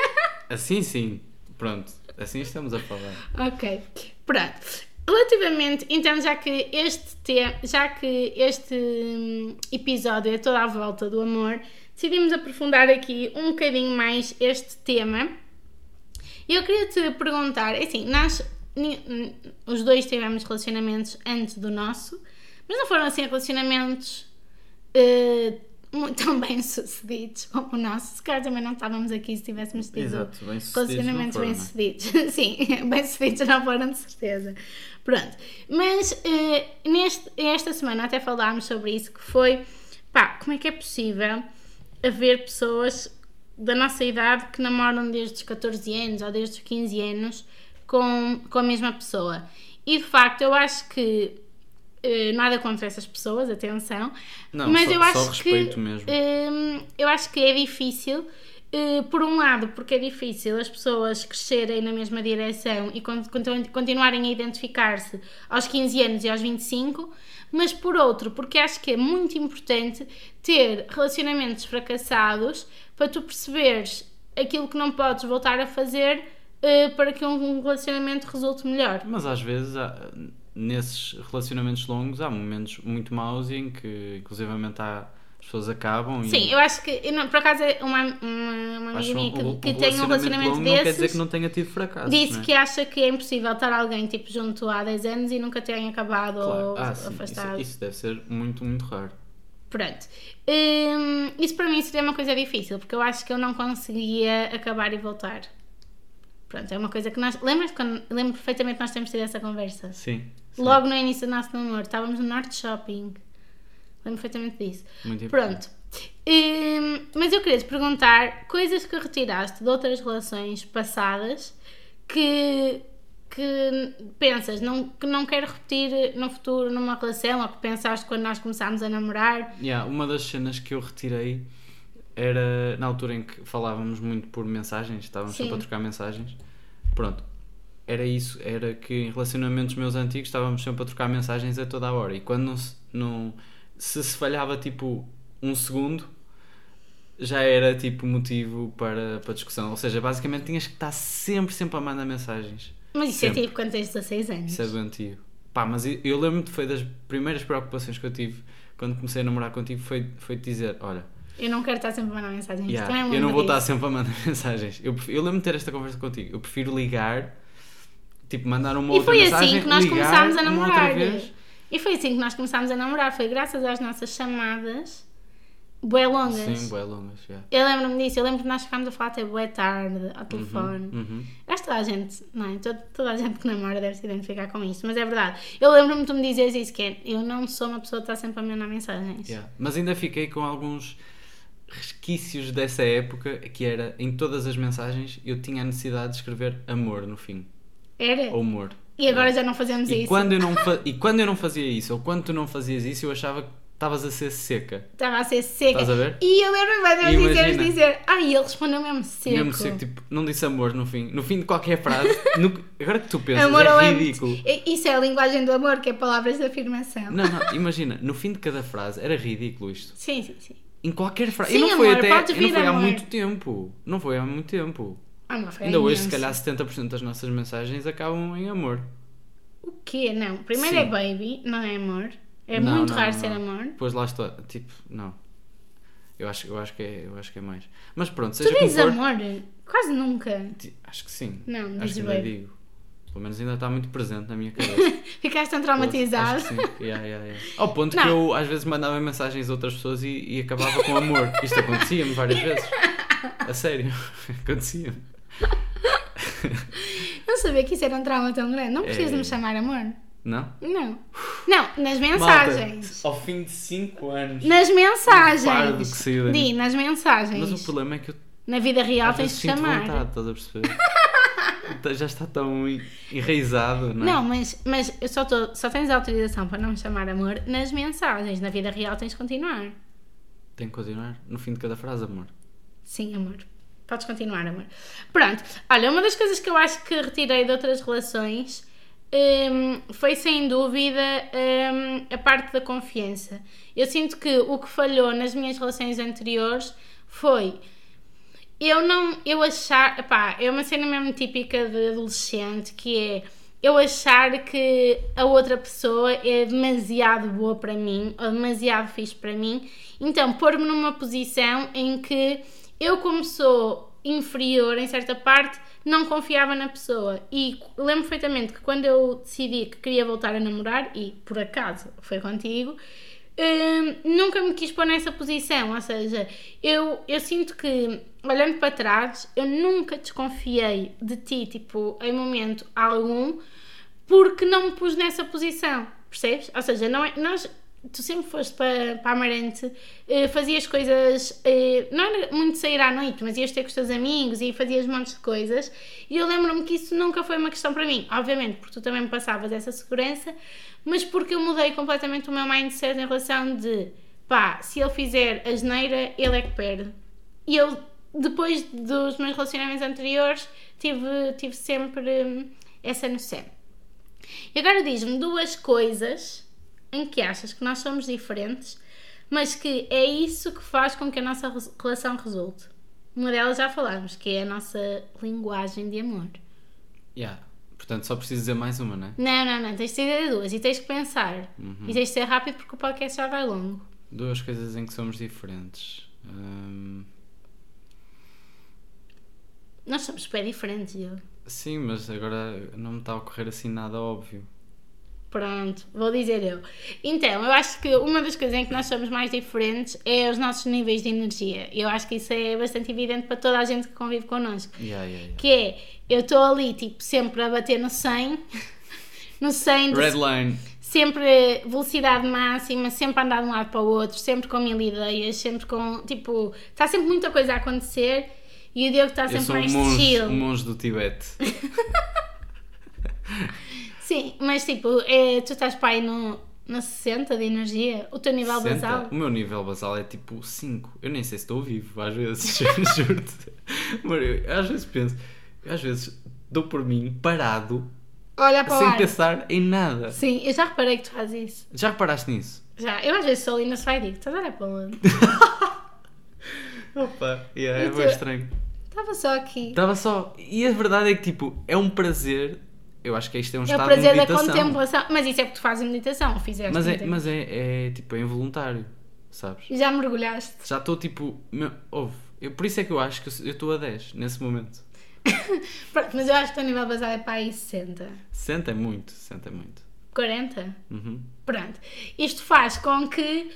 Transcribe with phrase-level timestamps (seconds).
[0.50, 1.22] Assim sim.
[1.58, 3.14] Pronto, assim estamos a falar.
[3.48, 3.82] Ok,
[4.26, 4.91] pronto.
[5.08, 11.10] Relativamente, então, já que este tema, já que este hum, episódio é toda à volta
[11.10, 11.60] do amor,
[11.93, 15.30] decidimos aprofundar aqui um bocadinho mais este tema.
[16.47, 18.41] E eu queria te perguntar, é assim, nós
[18.76, 19.34] hum,
[19.66, 22.22] os dois tivemos relacionamentos antes do nosso,
[22.68, 24.26] mas não foram assim relacionamentos
[24.93, 25.56] eh,
[25.92, 28.16] muito tão bem sucedidos como o nosso.
[28.16, 30.89] Se calhar também não estávamos aqui se tivéssemos tido Exato, bem sucedidos.
[30.89, 31.54] relacionamentos bem é?
[31.54, 32.06] sucedidos.
[32.34, 34.56] Sim, bem sucedidos não foram de certeza.
[35.04, 35.38] Pronto.
[35.70, 39.66] Mas eh, neste, esta semana até falámos sobre isso, que foi
[40.14, 41.44] pá, como é que é possível
[42.04, 43.14] haver pessoas
[43.58, 47.46] da nossa idade que namoram desde os 14 anos ou desde os 15 anos
[47.86, 49.44] com, com a mesma pessoa.
[49.86, 51.41] E de facto eu acho que
[52.04, 54.12] eh, nada contra essas pessoas, atenção,
[54.52, 56.08] Não, mas só- eu só acho respeito que mesmo.
[56.12, 58.28] hum, eu acho que é difícil,
[58.72, 63.24] eh, por um lado, porque é difícil as pessoas crescerem na mesma direção e con-
[63.26, 67.12] continu- continuarem a identificar-se aos 15 anos e aos 25,
[67.52, 70.08] mas por outro, porque acho que é muito importante
[70.41, 76.24] ter relacionamentos fracassados para tu perceberes aquilo que não podes voltar a fazer
[76.64, 79.02] eh, para que um relacionamento resulte melhor.
[79.06, 80.10] Mas às vezes, há-
[80.56, 85.08] nesses relacionamentos longos, há momentos muito maus em que, inclusivamente, há,
[85.39, 86.30] as pessoas acabam e.
[86.30, 89.39] Sim, eu acho que, eu não, por acaso, é uma, uma, uma amiga minha que,
[89.43, 90.78] o- que tem um relacionamento longo desses.
[90.78, 92.10] não quer dizer que não tenha tido fracasso.
[92.10, 92.43] Disse não é?
[92.43, 95.89] que acha que é impossível estar alguém tipo junto há 10 anos e nunca terem
[95.89, 96.68] acabado Claro.
[96.68, 97.60] ou Ah, sim, afastado.
[97.60, 99.12] Isso, isso deve ser muito, muito raro.
[99.70, 100.06] Pronto.
[100.47, 104.47] Hum, isso para mim seria uma coisa difícil, porque eu acho que eu não conseguia
[104.54, 105.41] acabar e voltar.
[106.52, 107.41] Pronto, é uma coisa que nós.
[107.41, 108.04] Lembras quando.
[108.10, 109.93] Lembro perfeitamente que nós temos tido essa conversa.
[109.93, 110.26] Sim.
[110.52, 110.62] sim.
[110.62, 113.14] Logo no início do nosso namoro, estávamos no Norte Shopping.
[114.04, 114.84] Lembro perfeitamente disso.
[115.06, 115.70] Muito importante.
[115.70, 115.82] Pronto.
[116.28, 121.58] Hum, mas eu queria te perguntar coisas que retiraste de outras relações passadas
[122.08, 122.82] que,
[123.30, 128.24] que pensas não, que não quero repetir no futuro numa relação ou que pensaste quando
[128.24, 129.56] nós começámos a namorar.
[129.62, 131.45] Yeah, uma das cenas que eu retirei
[132.16, 135.43] era na altura em que falávamos muito por mensagens, estávamos Sim.
[135.43, 136.36] sempre a trocar mensagens.
[136.95, 137.24] Pronto,
[137.88, 141.88] era isso, era que em relacionamentos meus antigos estávamos sempre a trocar mensagens a toda
[141.88, 143.34] a hora e quando não se, não,
[143.78, 145.07] se, se falhava tipo
[145.41, 146.05] um segundo
[147.18, 149.70] já era tipo motivo para, para discussão.
[149.70, 152.74] Ou seja, basicamente tinhas que estar sempre, sempre a mandar mensagens.
[152.93, 153.39] Mas isso Sempre.
[153.39, 154.51] é tipo quando tens 16 anos.
[154.51, 155.18] Isso é doentio.
[155.53, 158.43] Pá, mas eu, eu lembro-me que foi das primeiras preocupações que eu tive
[158.82, 161.05] quando comecei a namorar contigo foi, foi dizer, olha,
[161.42, 162.70] Eu não quero estar sempre a mandar mensagens.
[162.70, 163.68] yeah, me eu não lembro vou estar disso.
[163.68, 164.82] sempre a mandar mensagens.
[164.84, 166.36] Eu, prefiro- eu lembro-me de ter esta conversa contigo.
[166.36, 167.36] Eu prefiro ligar,
[168.30, 170.92] tipo, mandar uma E outra foi mensagem, assim que nós começámos a namorar.
[171.72, 173.12] E foi assim que nós começámos a namorar.
[173.16, 175.10] Foi graças às nossas chamadas
[175.84, 176.60] bué longas.
[176.60, 177.44] Sim, bué longas, yeah.
[177.50, 180.89] Eu lembro-me disso, eu lembro que nós ficámos a falar até bué tarde ao telefone.
[180.94, 181.24] Uhum.
[181.48, 182.58] Acho que toda a gente, não é?
[182.60, 185.39] Toda, toda a gente que namora deve se identificar com isso, mas é verdade.
[185.60, 188.12] Eu lembro-me de tu me dizeres isso, que é, eu não sou uma pessoa que
[188.12, 189.28] está sempre a mandar mensagens.
[189.28, 189.50] Yeah.
[189.58, 191.00] Mas ainda fiquei com alguns
[191.72, 196.58] resquícios dessa época que era em todas as mensagens eu tinha a necessidade de escrever
[196.68, 197.46] amor no fim.
[197.98, 198.32] Era?
[198.34, 198.72] ou amor.
[198.98, 200.08] E agora já não fazemos E isso.
[200.08, 200.54] quando, eu não
[200.86, 203.50] e quando eu não fazia isso, ou quando tu não fazias isso, eu achava que
[203.74, 204.86] estavas a ser seca.
[204.94, 205.82] Estava a ser seca.
[205.82, 206.18] Estás a ver?
[206.22, 207.64] E eu lembro-me mais Imagina.
[207.64, 209.36] dizer, ai, ele respondeu mesmo seco.
[209.36, 211.10] Mesmo seco, tipo, não disse amor no fim.
[211.12, 214.36] No fim de qualquer frase, no- agora que tu pensas, Amor ou é ridículo.
[214.46, 217.12] I- Isso é a linguagem do amor, que é palavras de afirmação.
[217.12, 219.94] Não, não, imagina, no fim de cada frase era ridículo isto.
[219.96, 220.56] Sim, sim, sim.
[220.84, 221.52] Em qualquer frase.
[221.52, 222.10] Sim, e não foi amor, até.
[222.10, 222.82] não foi há amor.
[222.82, 223.72] muito tempo.
[223.86, 224.98] Não foi há muito tempo.
[225.30, 228.82] Ah, não, foi Ainda hoje, se calhar, 70% das nossas mensagens acabam em amor.
[229.64, 230.12] O quê?
[230.12, 230.38] Não.
[230.38, 230.82] Primeiro Sim.
[230.82, 232.10] é baby, não é amor.
[232.48, 233.20] É Não, muito não, raro não.
[233.20, 233.68] ser amor.
[233.78, 234.30] Pois lá está.
[234.48, 235.14] Tipo, não.
[236.20, 237.64] Eu acho, eu acho, que, é, eu acho que é mais.
[237.96, 238.92] Mas pronto, Tu seja como dizes for.
[238.92, 239.42] amor?
[239.66, 240.52] Quase nunca.
[240.84, 241.42] Acho que sim.
[241.48, 242.22] Não, acho que baby.
[242.22, 242.54] digo.
[243.12, 244.97] Pelo menos ainda está muito presente na minha cabeça.
[245.22, 246.39] Ficaste tão traumatizado.
[246.41, 246.55] Sim.
[246.80, 247.39] Yeah, yeah, yeah.
[247.57, 248.03] Ao ponto Não.
[248.03, 251.30] que eu às vezes mandava mensagens a outras pessoas e, e acabava com amor.
[251.43, 252.66] Isto acontecia-me várias vezes.
[253.39, 253.91] A sério.
[254.43, 254.97] Acontecia-me.
[257.28, 258.72] Não sabia que isso era um trauma tão grande.
[258.72, 259.18] Não precisas É.
[259.18, 259.93] me chamar amor.
[260.24, 260.47] Não?
[260.62, 260.99] Não.
[261.47, 263.01] Não, nas mensagens.
[263.03, 264.45] Malta, ao fim de 5 anos.
[264.45, 266.05] Nas mensagens.
[266.32, 267.39] Di, nas mensagens.
[267.49, 268.16] Mas o problema é que eu
[268.47, 269.82] Na vida real tens de chamar.
[269.82, 270.70] vontade, estás a perceber?
[271.76, 274.12] Tá- Já está tão en- enraizado, não é?
[274.12, 277.72] Não, mas, mas eu só, tô, só tens autorização para não me chamar amor nas
[277.72, 278.40] mensagens.
[278.40, 279.72] Na vida real tens de continuar.
[280.56, 282.28] Tem que continuar no fim de cada frase, amor.
[282.84, 283.38] Sim, amor.
[283.88, 284.66] Podes continuar, amor.
[285.12, 285.44] Pronto.
[285.70, 288.66] Olha, uma das coisas que eu acho que retirei de outras relações
[289.14, 291.02] hum, foi sem dúvida
[291.74, 293.42] hum, a parte da confiança.
[293.76, 296.74] Eu sinto que o que falhou nas minhas relações anteriores
[297.08, 297.60] foi
[298.68, 299.18] eu não.
[299.26, 299.99] Eu achar.
[299.99, 303.24] Epá, é uma cena mesmo típica de adolescente que é
[303.62, 309.34] eu achar que a outra pessoa é demasiado boa para mim ou demasiado fixe para
[309.34, 312.41] mim, então pôr-me numa posição em que
[312.80, 317.22] eu, como sou inferior em certa parte, não confiava na pessoa.
[317.32, 321.89] E lembro perfeitamente que quando eu decidi que queria voltar a namorar, e por acaso
[322.01, 322.76] foi contigo,
[323.38, 325.74] hum, nunca me quis pôr nessa posição.
[325.74, 326.28] Ou seja,
[326.62, 332.66] eu, eu sinto que, olhando para trás, eu nunca desconfiei de ti, tipo, em momento
[332.76, 333.40] algum,
[334.08, 335.88] porque não me pus nessa posição.
[336.10, 336.52] Percebes?
[336.54, 337.50] Ou seja, não é, nós,
[337.92, 339.72] tu sempre foste para, para Amarante,
[340.08, 343.74] eh, fazias coisas, eh, não era muito sair à noite, mas ias ter com os
[343.74, 345.72] teus amigos e fazias montes de coisas.
[346.10, 348.08] E eu lembro-me que isso nunca foi uma questão para mim.
[348.12, 350.34] Obviamente, porque tu também me passavas essa segurança,
[350.86, 353.92] mas porque eu mudei completamente o meu mindset em relação de
[354.28, 356.94] pá, se ele fizer a geneira, ele é que perde.
[357.48, 357.78] E eu,
[358.14, 360.48] depois dos meus relacionamentos anteriores,
[360.80, 362.50] tive, tive sempre hum,
[362.84, 363.44] essa noção.
[364.54, 366.50] E agora diz-me duas coisas
[366.92, 368.80] em que achas que nós somos diferentes,
[369.30, 372.66] mas que é isso que faz com que a nossa relação resulte.
[373.16, 376.28] Uma delas já falámos, que é a nossa linguagem de amor.
[377.18, 377.42] Yeah.
[377.78, 379.14] Portanto, só preciso dizer mais uma, não é?
[379.18, 381.54] Não, não, não, tens de dizer duas e tens que pensar.
[381.88, 383.82] E tens de ser rápido porque o podcast já vai longo.
[384.12, 386.08] Duas coisas em que somos diferentes.
[386.26, 387.04] Hum,
[389.86, 391.18] Nós somos super diferentes, eu.
[391.48, 394.46] sim, mas agora não me está a ocorrer assim nada óbvio.
[395.32, 396.60] Pronto, vou dizer eu.
[397.02, 400.38] Então, eu acho que uma das coisas em que nós somos mais diferentes é os
[400.38, 401.70] nossos níveis de energia.
[401.72, 404.74] Eu acho que isso é bastante evidente para toda a gente que convive connosco.
[404.78, 405.36] Yeah, yeah, yeah.
[405.38, 405.78] Que é,
[406.10, 408.40] eu estou ali, tipo, sempre a bater no 100,
[409.40, 410.58] no 100, de- Red line.
[410.82, 414.82] sempre velocidade máxima, sempre a andar de um lado para o outro, sempre com mil
[414.82, 418.26] ideias, sempre com, tipo, está sempre muita coisa a acontecer
[418.76, 420.26] e o Diogo está Eu sempre sou um mais monge, chill.
[420.26, 421.26] um monge do Tibete.
[424.12, 426.38] Sim, mas tipo, é, tu estás para aí no,
[426.68, 428.76] no 60 de energia, o teu nível 60.
[428.88, 429.07] basal.
[429.09, 430.97] O meu nível basal é tipo 5.
[431.01, 432.57] Eu nem sei se estou vivo, às vezes,
[432.97, 433.53] juro-te.
[434.03, 435.16] Mas eu, às vezes penso,
[435.66, 437.89] às vezes dou por mim parado,
[438.36, 438.97] Olha para sem ar.
[438.97, 440.12] pensar em nada.
[440.12, 441.68] Sim, eu já reparei que tu fazes isso.
[441.74, 442.62] Já reparaste nisso?
[442.78, 444.97] Já, eu às vezes sou ali na sofá e digo, estás a olhar para onde?
[446.95, 447.95] Opa, yeah, E é tu?
[447.97, 448.49] bem estranho.
[448.89, 449.70] Estava só aqui.
[449.70, 450.34] Estava só.
[450.38, 452.59] E a verdade é que, tipo, é um prazer.
[453.04, 454.47] Eu acho que isto é um É o estado prazer de da meditação.
[454.47, 455.06] contemplação.
[455.10, 456.74] Mas isso é porque tu fazes meditação, fizeste.
[456.74, 458.86] Mas, é, mas é, é, tipo, é involuntário,
[459.30, 459.66] sabes?
[459.72, 460.54] Já mergulhaste.
[460.66, 461.39] Já estou tipo.
[461.52, 464.14] Meu, ouve, eu, por isso é que eu acho que eu- eu estou a 10
[464.14, 464.80] nesse momento.
[465.93, 468.10] Pronto, mas eu acho que o teu nível basal é para aí 60.
[468.32, 469.82] 60 é muito, 60 é muito.
[470.14, 470.76] 40?
[470.89, 471.22] Uhum.
[471.45, 471.80] Pronto.
[472.18, 473.49] Isto faz com que,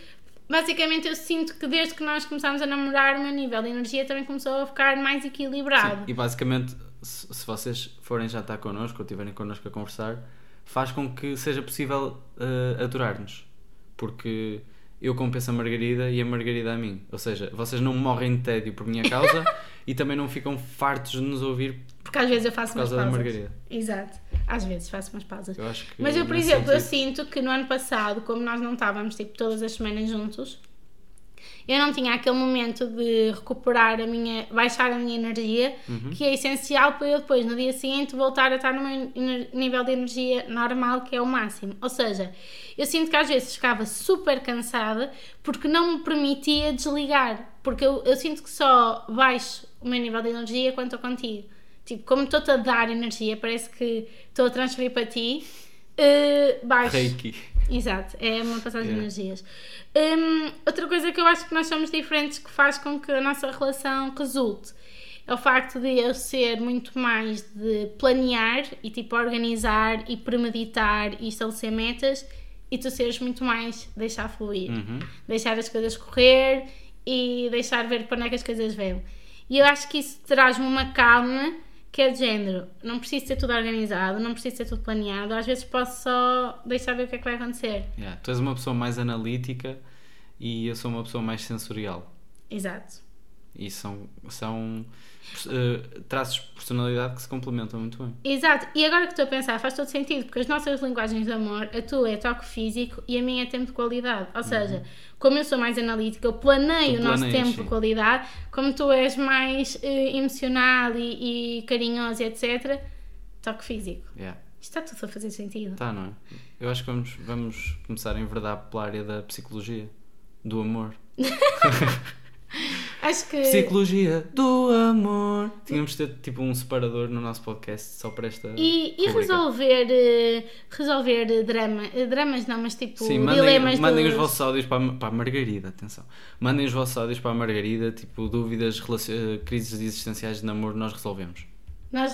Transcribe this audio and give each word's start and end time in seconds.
basicamente, 0.49 1.07
eu 1.07 1.15
sinto 1.15 1.55
que 1.57 1.67
desde 1.67 1.93
que 1.95 2.03
nós 2.03 2.25
começámos 2.25 2.61
a 2.61 2.65
namorar, 2.65 3.15
o 3.17 3.23
meu 3.23 3.31
nível 3.33 3.61
de 3.61 3.69
energia 3.69 4.05
também 4.05 4.23
começou 4.23 4.61
a 4.61 4.65
ficar 4.67 4.95
mais 4.97 5.25
equilibrado. 5.25 5.97
Sim, 5.97 6.03
E 6.07 6.13
basicamente, 6.13 6.75
se, 7.05 7.27
se 7.33 7.45
vocês 7.45 7.97
forem 8.01 8.27
já 8.27 8.39
estar 8.39 8.57
connosco 8.57 8.99
ou 8.99 9.03
estiverem 9.03 9.33
connosco 9.33 9.67
a 9.67 9.71
conversar, 9.71 10.17
faz 10.63 10.91
com 10.91 11.13
que 11.13 11.37
seja 11.37 11.61
possível 11.61 12.17
eh, 12.39 12.83
aturar-nos. 12.83 13.45
Porque 13.95 14.61
eu 15.01 15.13
compenso 15.15 15.51
a 15.51 15.53
Margarida 15.53 16.09
e 16.09 16.19
a 16.21 16.25
Margarida 16.25 16.73
a 16.73 16.77
mim. 16.77 17.03
Ou 17.11 17.17
seja, 17.17 17.49
vocês 17.53 17.81
não 17.81 17.93
morrem 17.93 18.37
de 18.37 18.43
tédio 18.43 18.73
por 18.73 18.85
minha 18.87 19.07
causa 19.07 19.43
e 19.85 19.93
também 19.93 20.17
não 20.17 20.27
ficam 20.27 20.57
fartos 20.57 21.11
de 21.11 21.21
nos 21.21 21.41
ouvir 21.43 21.79
Porque 22.03 22.17
às 22.17 22.27
vezes 22.27 22.45
eu 22.45 22.51
faço 22.51 22.73
por 22.73 22.79
umas 22.79 22.89
causa 22.89 22.95
da 23.05 23.09
pausas. 23.11 23.23
Margarida. 23.23 23.51
Exato. 23.69 24.19
Às 24.47 24.63
vezes 24.65 24.89
faço 24.89 25.11
umas 25.13 25.23
pausas. 25.23 25.57
Eu 25.57 25.67
acho 25.67 25.85
que 25.85 26.01
Mas 26.01 26.15
eu, 26.15 26.25
por 26.25 26.35
exemplo, 26.35 26.71
eu 26.71 26.79
sentido- 26.79 27.17
sinto 27.17 27.31
que 27.31 27.41
no 27.41 27.51
ano 27.51 27.67
passado, 27.67 28.21
como 28.21 28.41
nós 28.41 28.59
não 28.59 28.73
estávamos 28.73 29.15
tipo 29.15 29.37
todas 29.37 29.61
as 29.61 29.73
semanas 29.73 30.09
juntos, 30.09 30.59
eu 31.67 31.79
não 31.79 31.91
tinha 31.91 32.13
aquele 32.13 32.35
momento 32.35 32.85
de 32.87 33.31
recuperar 33.31 33.99
a 33.99 34.05
minha, 34.05 34.45
baixar 34.51 34.91
a 34.91 34.95
minha 34.99 35.15
energia, 35.17 35.75
Uhum. 35.89 36.11
que 36.11 36.23
é 36.23 36.33
essencial 36.33 36.93
para 36.93 37.07
eu 37.07 37.19
depois, 37.19 37.45
no 37.45 37.55
dia 37.55 37.73
seguinte, 37.73 38.15
voltar 38.15 38.51
a 38.51 38.55
estar 38.55 38.73
no 38.73 38.81
meu 38.87 39.11
nível 39.53 39.83
de 39.83 39.91
energia 39.93 40.45
normal, 40.47 41.01
que 41.01 41.15
é 41.15 41.21
o 41.21 41.25
máximo. 41.25 41.75
Ou 41.81 41.89
seja, 41.89 42.31
eu 42.77 42.85
sinto 42.85 43.09
que 43.09 43.15
às 43.17 43.27
vezes 43.27 43.55
ficava 43.55 43.85
super 43.85 44.39
cansada 44.41 45.11
porque 45.41 45.67
não 45.67 45.93
me 45.97 46.03
permitia 46.03 46.71
desligar. 46.73 47.53
Porque 47.63 47.83
eu, 47.83 48.03
eu 48.05 48.15
sinto 48.15 48.43
que 48.43 48.49
só 48.49 49.05
baixo 49.09 49.65
o 49.81 49.87
meu 49.89 49.99
nível 49.99 50.21
de 50.21 50.29
energia 50.29 50.71
quando 50.71 50.93
estou 50.93 50.99
contigo. 50.99 51.47
Tipo, 51.83 52.03
como 52.03 52.23
estou-te 52.23 52.51
a 52.51 52.57
dar 52.57 52.89
energia, 52.91 53.35
parece 53.37 53.69
que 53.69 54.07
estou 54.29 54.45
a 54.45 54.49
transferir 54.49 54.91
para 54.91 55.05
ti, 55.05 55.43
eh, 55.97 56.59
baixo. 56.63 56.95
Reiki. 56.95 57.35
Exato, 57.69 58.15
é 58.19 58.41
uma 58.41 58.59
passagem 58.59 58.91
Yeah. 58.91 59.09
de 59.09 59.19
energias. 59.21 59.43
Hum, 59.95 60.51
outra 60.65 60.87
coisa 60.87 61.11
que 61.11 61.19
eu 61.19 61.25
acho 61.25 61.47
que 61.47 61.53
nós 61.53 61.67
somos 61.67 61.89
diferentes 61.89 62.37
que 62.39 62.49
faz 62.51 62.77
com 62.77 62.99
que 62.99 63.11
a 63.11 63.21
nossa 63.21 63.49
relação 63.51 64.13
resulte 64.15 64.73
é 65.27 65.33
o 65.33 65.37
facto 65.37 65.79
de 65.79 65.97
eu 65.99 66.13
ser 66.13 66.59
muito 66.61 66.97
mais 66.99 67.41
de 67.55 67.87
planear 67.97 68.63
e 68.83 68.91
tipo 68.91 69.15
organizar 69.15 70.03
e 70.07 70.15
premeditar 70.15 71.13
e 71.19 71.29
estabelecer 71.29 71.71
metas 71.71 72.25
e 72.69 72.77
tu 72.77 72.91
seres 72.91 73.19
muito 73.19 73.43
mais 73.43 73.89
deixar 73.97 74.27
fluir, 74.29 74.69
Uhum. 74.71 74.99
deixar 75.27 75.57
as 75.57 75.67
coisas 75.69 75.97
correr 75.97 76.65
e 77.05 77.47
deixar 77.49 77.87
ver 77.87 78.05
para 78.07 78.17
onde 78.17 78.27
é 78.27 78.29
que 78.29 78.35
as 78.35 78.43
coisas 78.43 78.75
vêm. 78.75 79.01
E 79.49 79.57
eu 79.59 79.65
acho 79.65 79.87
que 79.89 79.99
isso 79.99 80.19
traz-me 80.27 80.65
uma 80.65 80.91
calma 80.91 81.53
que 81.95 82.01
é 82.01 82.09
de 82.09 82.17
género, 82.17 82.67
não 82.83 82.99
preciso 82.99 83.27
ter 83.27 83.37
tudo 83.37 83.53
organizado, 83.53 84.19
não 84.19 84.33
preciso 84.33 84.57
ter 84.57 84.65
tudo 84.65 84.81
planeado, 84.81 85.33
às 85.33 85.45
vezes 85.45 85.63
posso 85.63 86.03
só 86.03 86.61
deixar 86.65 86.93
ver 86.93 87.03
o 87.03 87.07
que 87.07 87.15
é 87.15 87.17
que 87.17 87.23
vai 87.23 87.35
acontecer. 87.35 87.85
Yeah, 87.97 88.19
Tu 88.21 88.31
és 88.31 88.39
uma 88.41 88.53
pessoa 88.53 88.73
mais 88.73 88.99
analítica 88.99 89.77
e 90.37 90.67
eu 90.67 90.75
sou 90.75 90.91
uma 90.91 91.03
pessoa 91.03 91.23
mais 91.23 91.43
sensorial. 91.43 92.13
Exato. 92.51 93.01
E 93.57 93.71
são, 93.71 94.09
são 94.29 94.85
eh, 95.47 95.81
traços 96.07 96.41
de 96.41 96.51
personalidade 96.53 97.15
que 97.15 97.21
se 97.21 97.27
complementam 97.27 97.79
muito 97.79 98.01
bem. 98.03 98.15
Exato, 98.23 98.67
e 98.75 98.85
agora 98.85 99.07
que 99.07 99.13
estou 99.13 99.25
a 99.25 99.27
pensar, 99.27 99.59
faz 99.59 99.73
todo 99.73 99.87
sentido, 99.87 100.25
porque 100.25 100.39
as 100.39 100.47
nossas 100.47 100.81
linguagens 100.81 101.25
de 101.25 101.31
amor, 101.31 101.69
a 101.73 101.81
tua 101.81 102.09
é 102.09 102.17
toque 102.17 102.45
físico 102.45 103.03
e 103.07 103.17
a 103.17 103.21
minha 103.21 103.43
é 103.43 103.45
tempo 103.45 103.65
de 103.65 103.71
qualidade. 103.71 104.27
Ou 104.35 104.43
seja, 104.43 104.83
como 105.17 105.37
eu 105.37 105.43
sou 105.43 105.57
mais 105.57 105.77
analítica, 105.77 106.27
eu 106.27 106.33
planeio 106.33 106.97
Tu 106.97 107.01
o 107.01 107.03
nosso 107.03 107.29
tempo 107.29 107.47
sim. 107.47 107.63
de 107.63 107.63
qualidade, 107.63 108.27
como 108.51 108.73
tu 108.73 108.91
és 108.91 109.17
mais 109.17 109.77
eh, 109.81 110.17
emocional 110.17 110.95
e, 110.95 111.59
e 111.59 111.61
carinhoso, 111.63 112.23
etc., 112.23 112.81
toque 113.41 113.63
físico. 113.63 114.07
Yeah. 114.17 114.39
Isto 114.61 114.79
está 114.79 114.81
tudo 114.81 115.05
a 115.05 115.13
fazer 115.13 115.29
sentido. 115.29 115.75
Tá, 115.75 115.93
não 115.93 116.05
é? 116.05 116.11
Eu 116.59 116.69
acho 116.69 116.83
que 116.83 116.91
vamos, 116.91 117.11
vamos 117.19 117.77
começar 117.85 118.15
a 118.15 118.19
enverdar 118.19 118.69
pela 118.69 118.83
área 118.83 119.03
da 119.03 119.21
psicologia, 119.21 119.89
do 120.43 120.61
amor. 120.61 120.95
Acho 123.15 123.29
que. 123.29 123.41
Psicologia 123.41 124.27
do 124.33 124.69
amor. 124.89 125.51
Tínhamos 125.65 125.91
de 125.91 125.97
ter 126.05 126.15
tipo 126.21 126.41
um 126.41 126.53
separador 126.53 127.07
no 127.09 127.21
nosso 127.21 127.41
podcast 127.41 127.99
só 127.99 128.09
para 128.09 128.27
esta. 128.27 128.53
E, 128.57 128.95
e 128.97 129.07
resolver, 129.09 129.87
eh, 129.89 130.45
resolver 130.69 131.31
eh, 131.31 131.43
drama, 131.43 131.83
eh, 131.93 132.05
dramas 132.05 132.45
não, 132.45 132.61
mas 132.61 132.75
tipo 132.75 133.03
Sim, 133.03 133.19
mandem, 133.19 133.35
dilemas 133.43 133.79
mandem 133.79 134.03
dos... 134.05 134.13
os 134.13 134.19
vossos 134.19 134.41
áudios 134.41 134.65
para 134.65 134.85
a, 134.85 134.93
para 134.93 135.07
a 135.07 135.11
Margarida, 135.11 135.69
atenção. 135.69 136.03
Mandem 136.39 136.65
os 136.65 136.73
vossos 136.73 136.97
áudios 136.97 137.19
para 137.19 137.31
a 137.31 137.33
Margarida, 137.33 137.91
tipo 137.91 138.27
dúvidas, 138.27 138.79
relaci- 138.79 139.13
eh, 139.13 139.37
crises 139.45 139.79
existenciais 139.79 140.39
de 140.41 140.45
namoro, 140.45 140.75
nós 140.77 140.91
resolvemos. 140.91 141.45
Nós, 141.91 142.13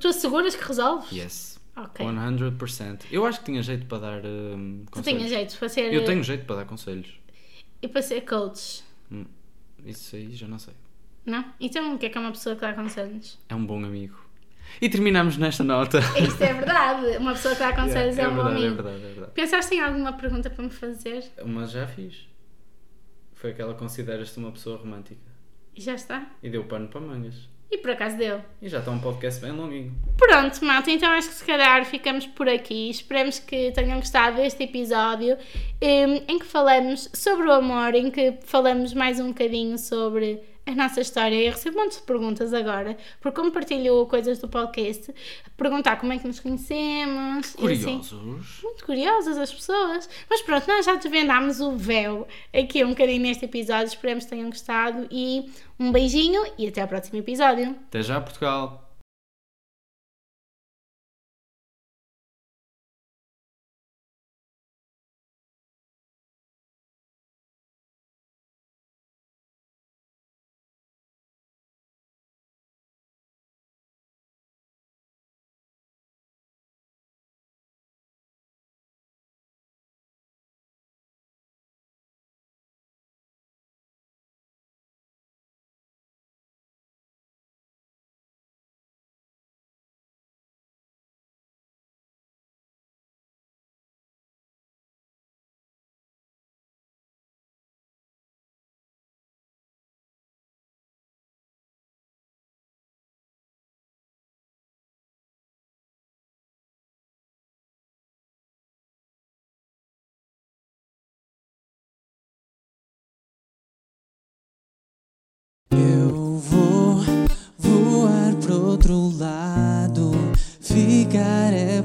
tu 0.00 0.08
asseguras 0.08 0.54
que 0.56 0.64
resolves? 0.64 1.10
Yes. 1.12 1.58
Ok. 1.76 2.04
100%. 2.04 3.02
Eu 3.12 3.24
acho 3.26 3.38
que 3.40 3.44
tinha 3.46 3.62
jeito 3.62 3.86
para 3.86 3.98
dar 3.98 4.24
um, 4.24 4.82
Tu 4.86 4.90
conselhos. 4.92 5.18
tinhas 5.18 5.30
jeito 5.30 5.56
para 5.58 5.68
ser. 5.68 5.92
Eu 5.92 6.04
tenho 6.04 6.22
jeito 6.24 6.44
para 6.44 6.56
dar 6.56 6.64
conselhos. 6.64 7.08
E 7.80 7.86
para 7.86 8.02
ser 8.02 8.22
coach, 8.22 8.82
Hum, 9.12 9.24
Isso 9.84 10.16
aí 10.16 10.34
já 10.34 10.46
não 10.48 10.58
sei. 10.58 10.74
não? 11.24 11.44
Então 11.60 11.94
o 11.94 11.98
que 11.98 12.06
é 12.06 12.08
que 12.08 12.18
é 12.18 12.20
uma 12.20 12.30
pessoa 12.32 12.54
que 12.54 12.60
dá 12.62 12.72
conselhos? 12.74 13.38
É 13.48 13.54
um 13.54 13.64
bom 13.64 13.84
amigo. 13.84 14.18
E 14.82 14.88
terminamos 14.88 15.36
nesta 15.38 15.64
nota. 15.64 15.98
Isto 16.20 16.42
é 16.42 16.52
verdade. 16.52 17.16
Uma 17.16 17.32
pessoa 17.32 17.54
que 17.54 17.60
dá 17.60 17.72
conselhos 17.76 18.16
Yeah, 18.16 18.22
é 18.24 18.28
um 18.28 18.36
bom 18.36 18.42
verdade, 18.44 18.64
é 18.64 18.66
amigo. 18.68 18.82
verdade, 18.82 19.04
é 19.04 19.08
verdade. 19.14 19.32
Pensaste 19.32 19.74
em 19.74 19.80
alguma 19.80 20.12
pergunta 20.12 20.50
para 20.50 20.62
me 20.64 20.70
fazer? 20.70 21.24
Mas 21.46 21.70
já 21.70 21.86
fiz. 21.86 22.28
Foi 23.34 23.50
aquela 23.50 23.72
consideras-te 23.74 24.38
uma 24.38 24.52
pessoa 24.52 24.76
romântica. 24.78 25.20
E 25.74 25.80
já 25.80 25.94
está. 25.94 26.30
E 26.42 26.50
deu 26.50 26.64
pano 26.64 26.88
para 26.88 27.00
mangas. 27.00 27.48
E 27.70 27.76
por 27.76 27.90
acaso 27.90 28.16
deu. 28.16 28.40
E 28.62 28.68
já 28.68 28.78
está 28.78 28.90
um 28.90 28.98
podcast 28.98 29.40
bem 29.42 29.52
longuinho. 29.52 29.94
Pronto, 30.16 30.64
malta, 30.64 30.90
então 30.90 31.10
acho 31.10 31.28
que 31.28 31.34
se 31.34 31.44
calhar 31.44 31.84
ficamos 31.84 32.26
por 32.26 32.48
aqui. 32.48 32.88
Esperemos 32.88 33.38
que 33.38 33.70
tenham 33.72 33.98
gostado 33.98 34.36
deste 34.36 34.64
episódio 34.64 35.36
em, 35.80 36.24
em 36.26 36.38
que 36.38 36.46
falamos 36.46 37.10
sobre 37.12 37.46
o 37.46 37.52
amor, 37.52 37.94
em 37.94 38.10
que 38.10 38.38
falamos 38.44 38.94
mais 38.94 39.20
um 39.20 39.28
bocadinho 39.28 39.76
sobre 39.76 40.40
a 40.68 40.74
nossa 40.74 41.00
história. 41.00 41.34
Eu 41.36 41.52
recebo 41.52 41.88
de 41.88 41.98
perguntas 42.02 42.52
agora, 42.52 42.96
porque 43.20 43.36
como 43.40 43.50
partilho 43.50 44.06
coisas 44.06 44.38
do 44.38 44.48
podcast, 44.48 45.12
perguntar 45.56 45.96
como 45.96 46.12
é 46.12 46.18
que 46.18 46.26
nos 46.26 46.40
conhecemos. 46.40 47.54
e 47.58 47.72
assim. 47.72 47.98
Curiosos. 47.98 48.60
Muito 48.62 48.84
curiosas 48.84 49.38
as 49.38 49.52
pessoas. 49.52 50.08
Mas 50.28 50.42
pronto, 50.42 50.66
nós 50.68 50.84
já 50.84 50.94
desvendámos 50.96 51.60
o 51.60 51.76
véu 51.76 52.28
aqui 52.52 52.84
um 52.84 52.90
bocadinho 52.90 53.22
neste 53.22 53.44
episódio. 53.46 53.86
Esperemos 53.86 54.24
que 54.24 54.30
tenham 54.30 54.50
gostado 54.50 55.06
e 55.10 55.50
um 55.78 55.90
beijinho 55.90 56.42
e 56.58 56.68
até 56.68 56.82
ao 56.82 56.88
próximo 56.88 57.18
episódio. 57.18 57.74
Até 57.88 58.02
já, 58.02 58.20
Portugal. 58.20 58.87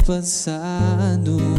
Passado. 0.05 1.52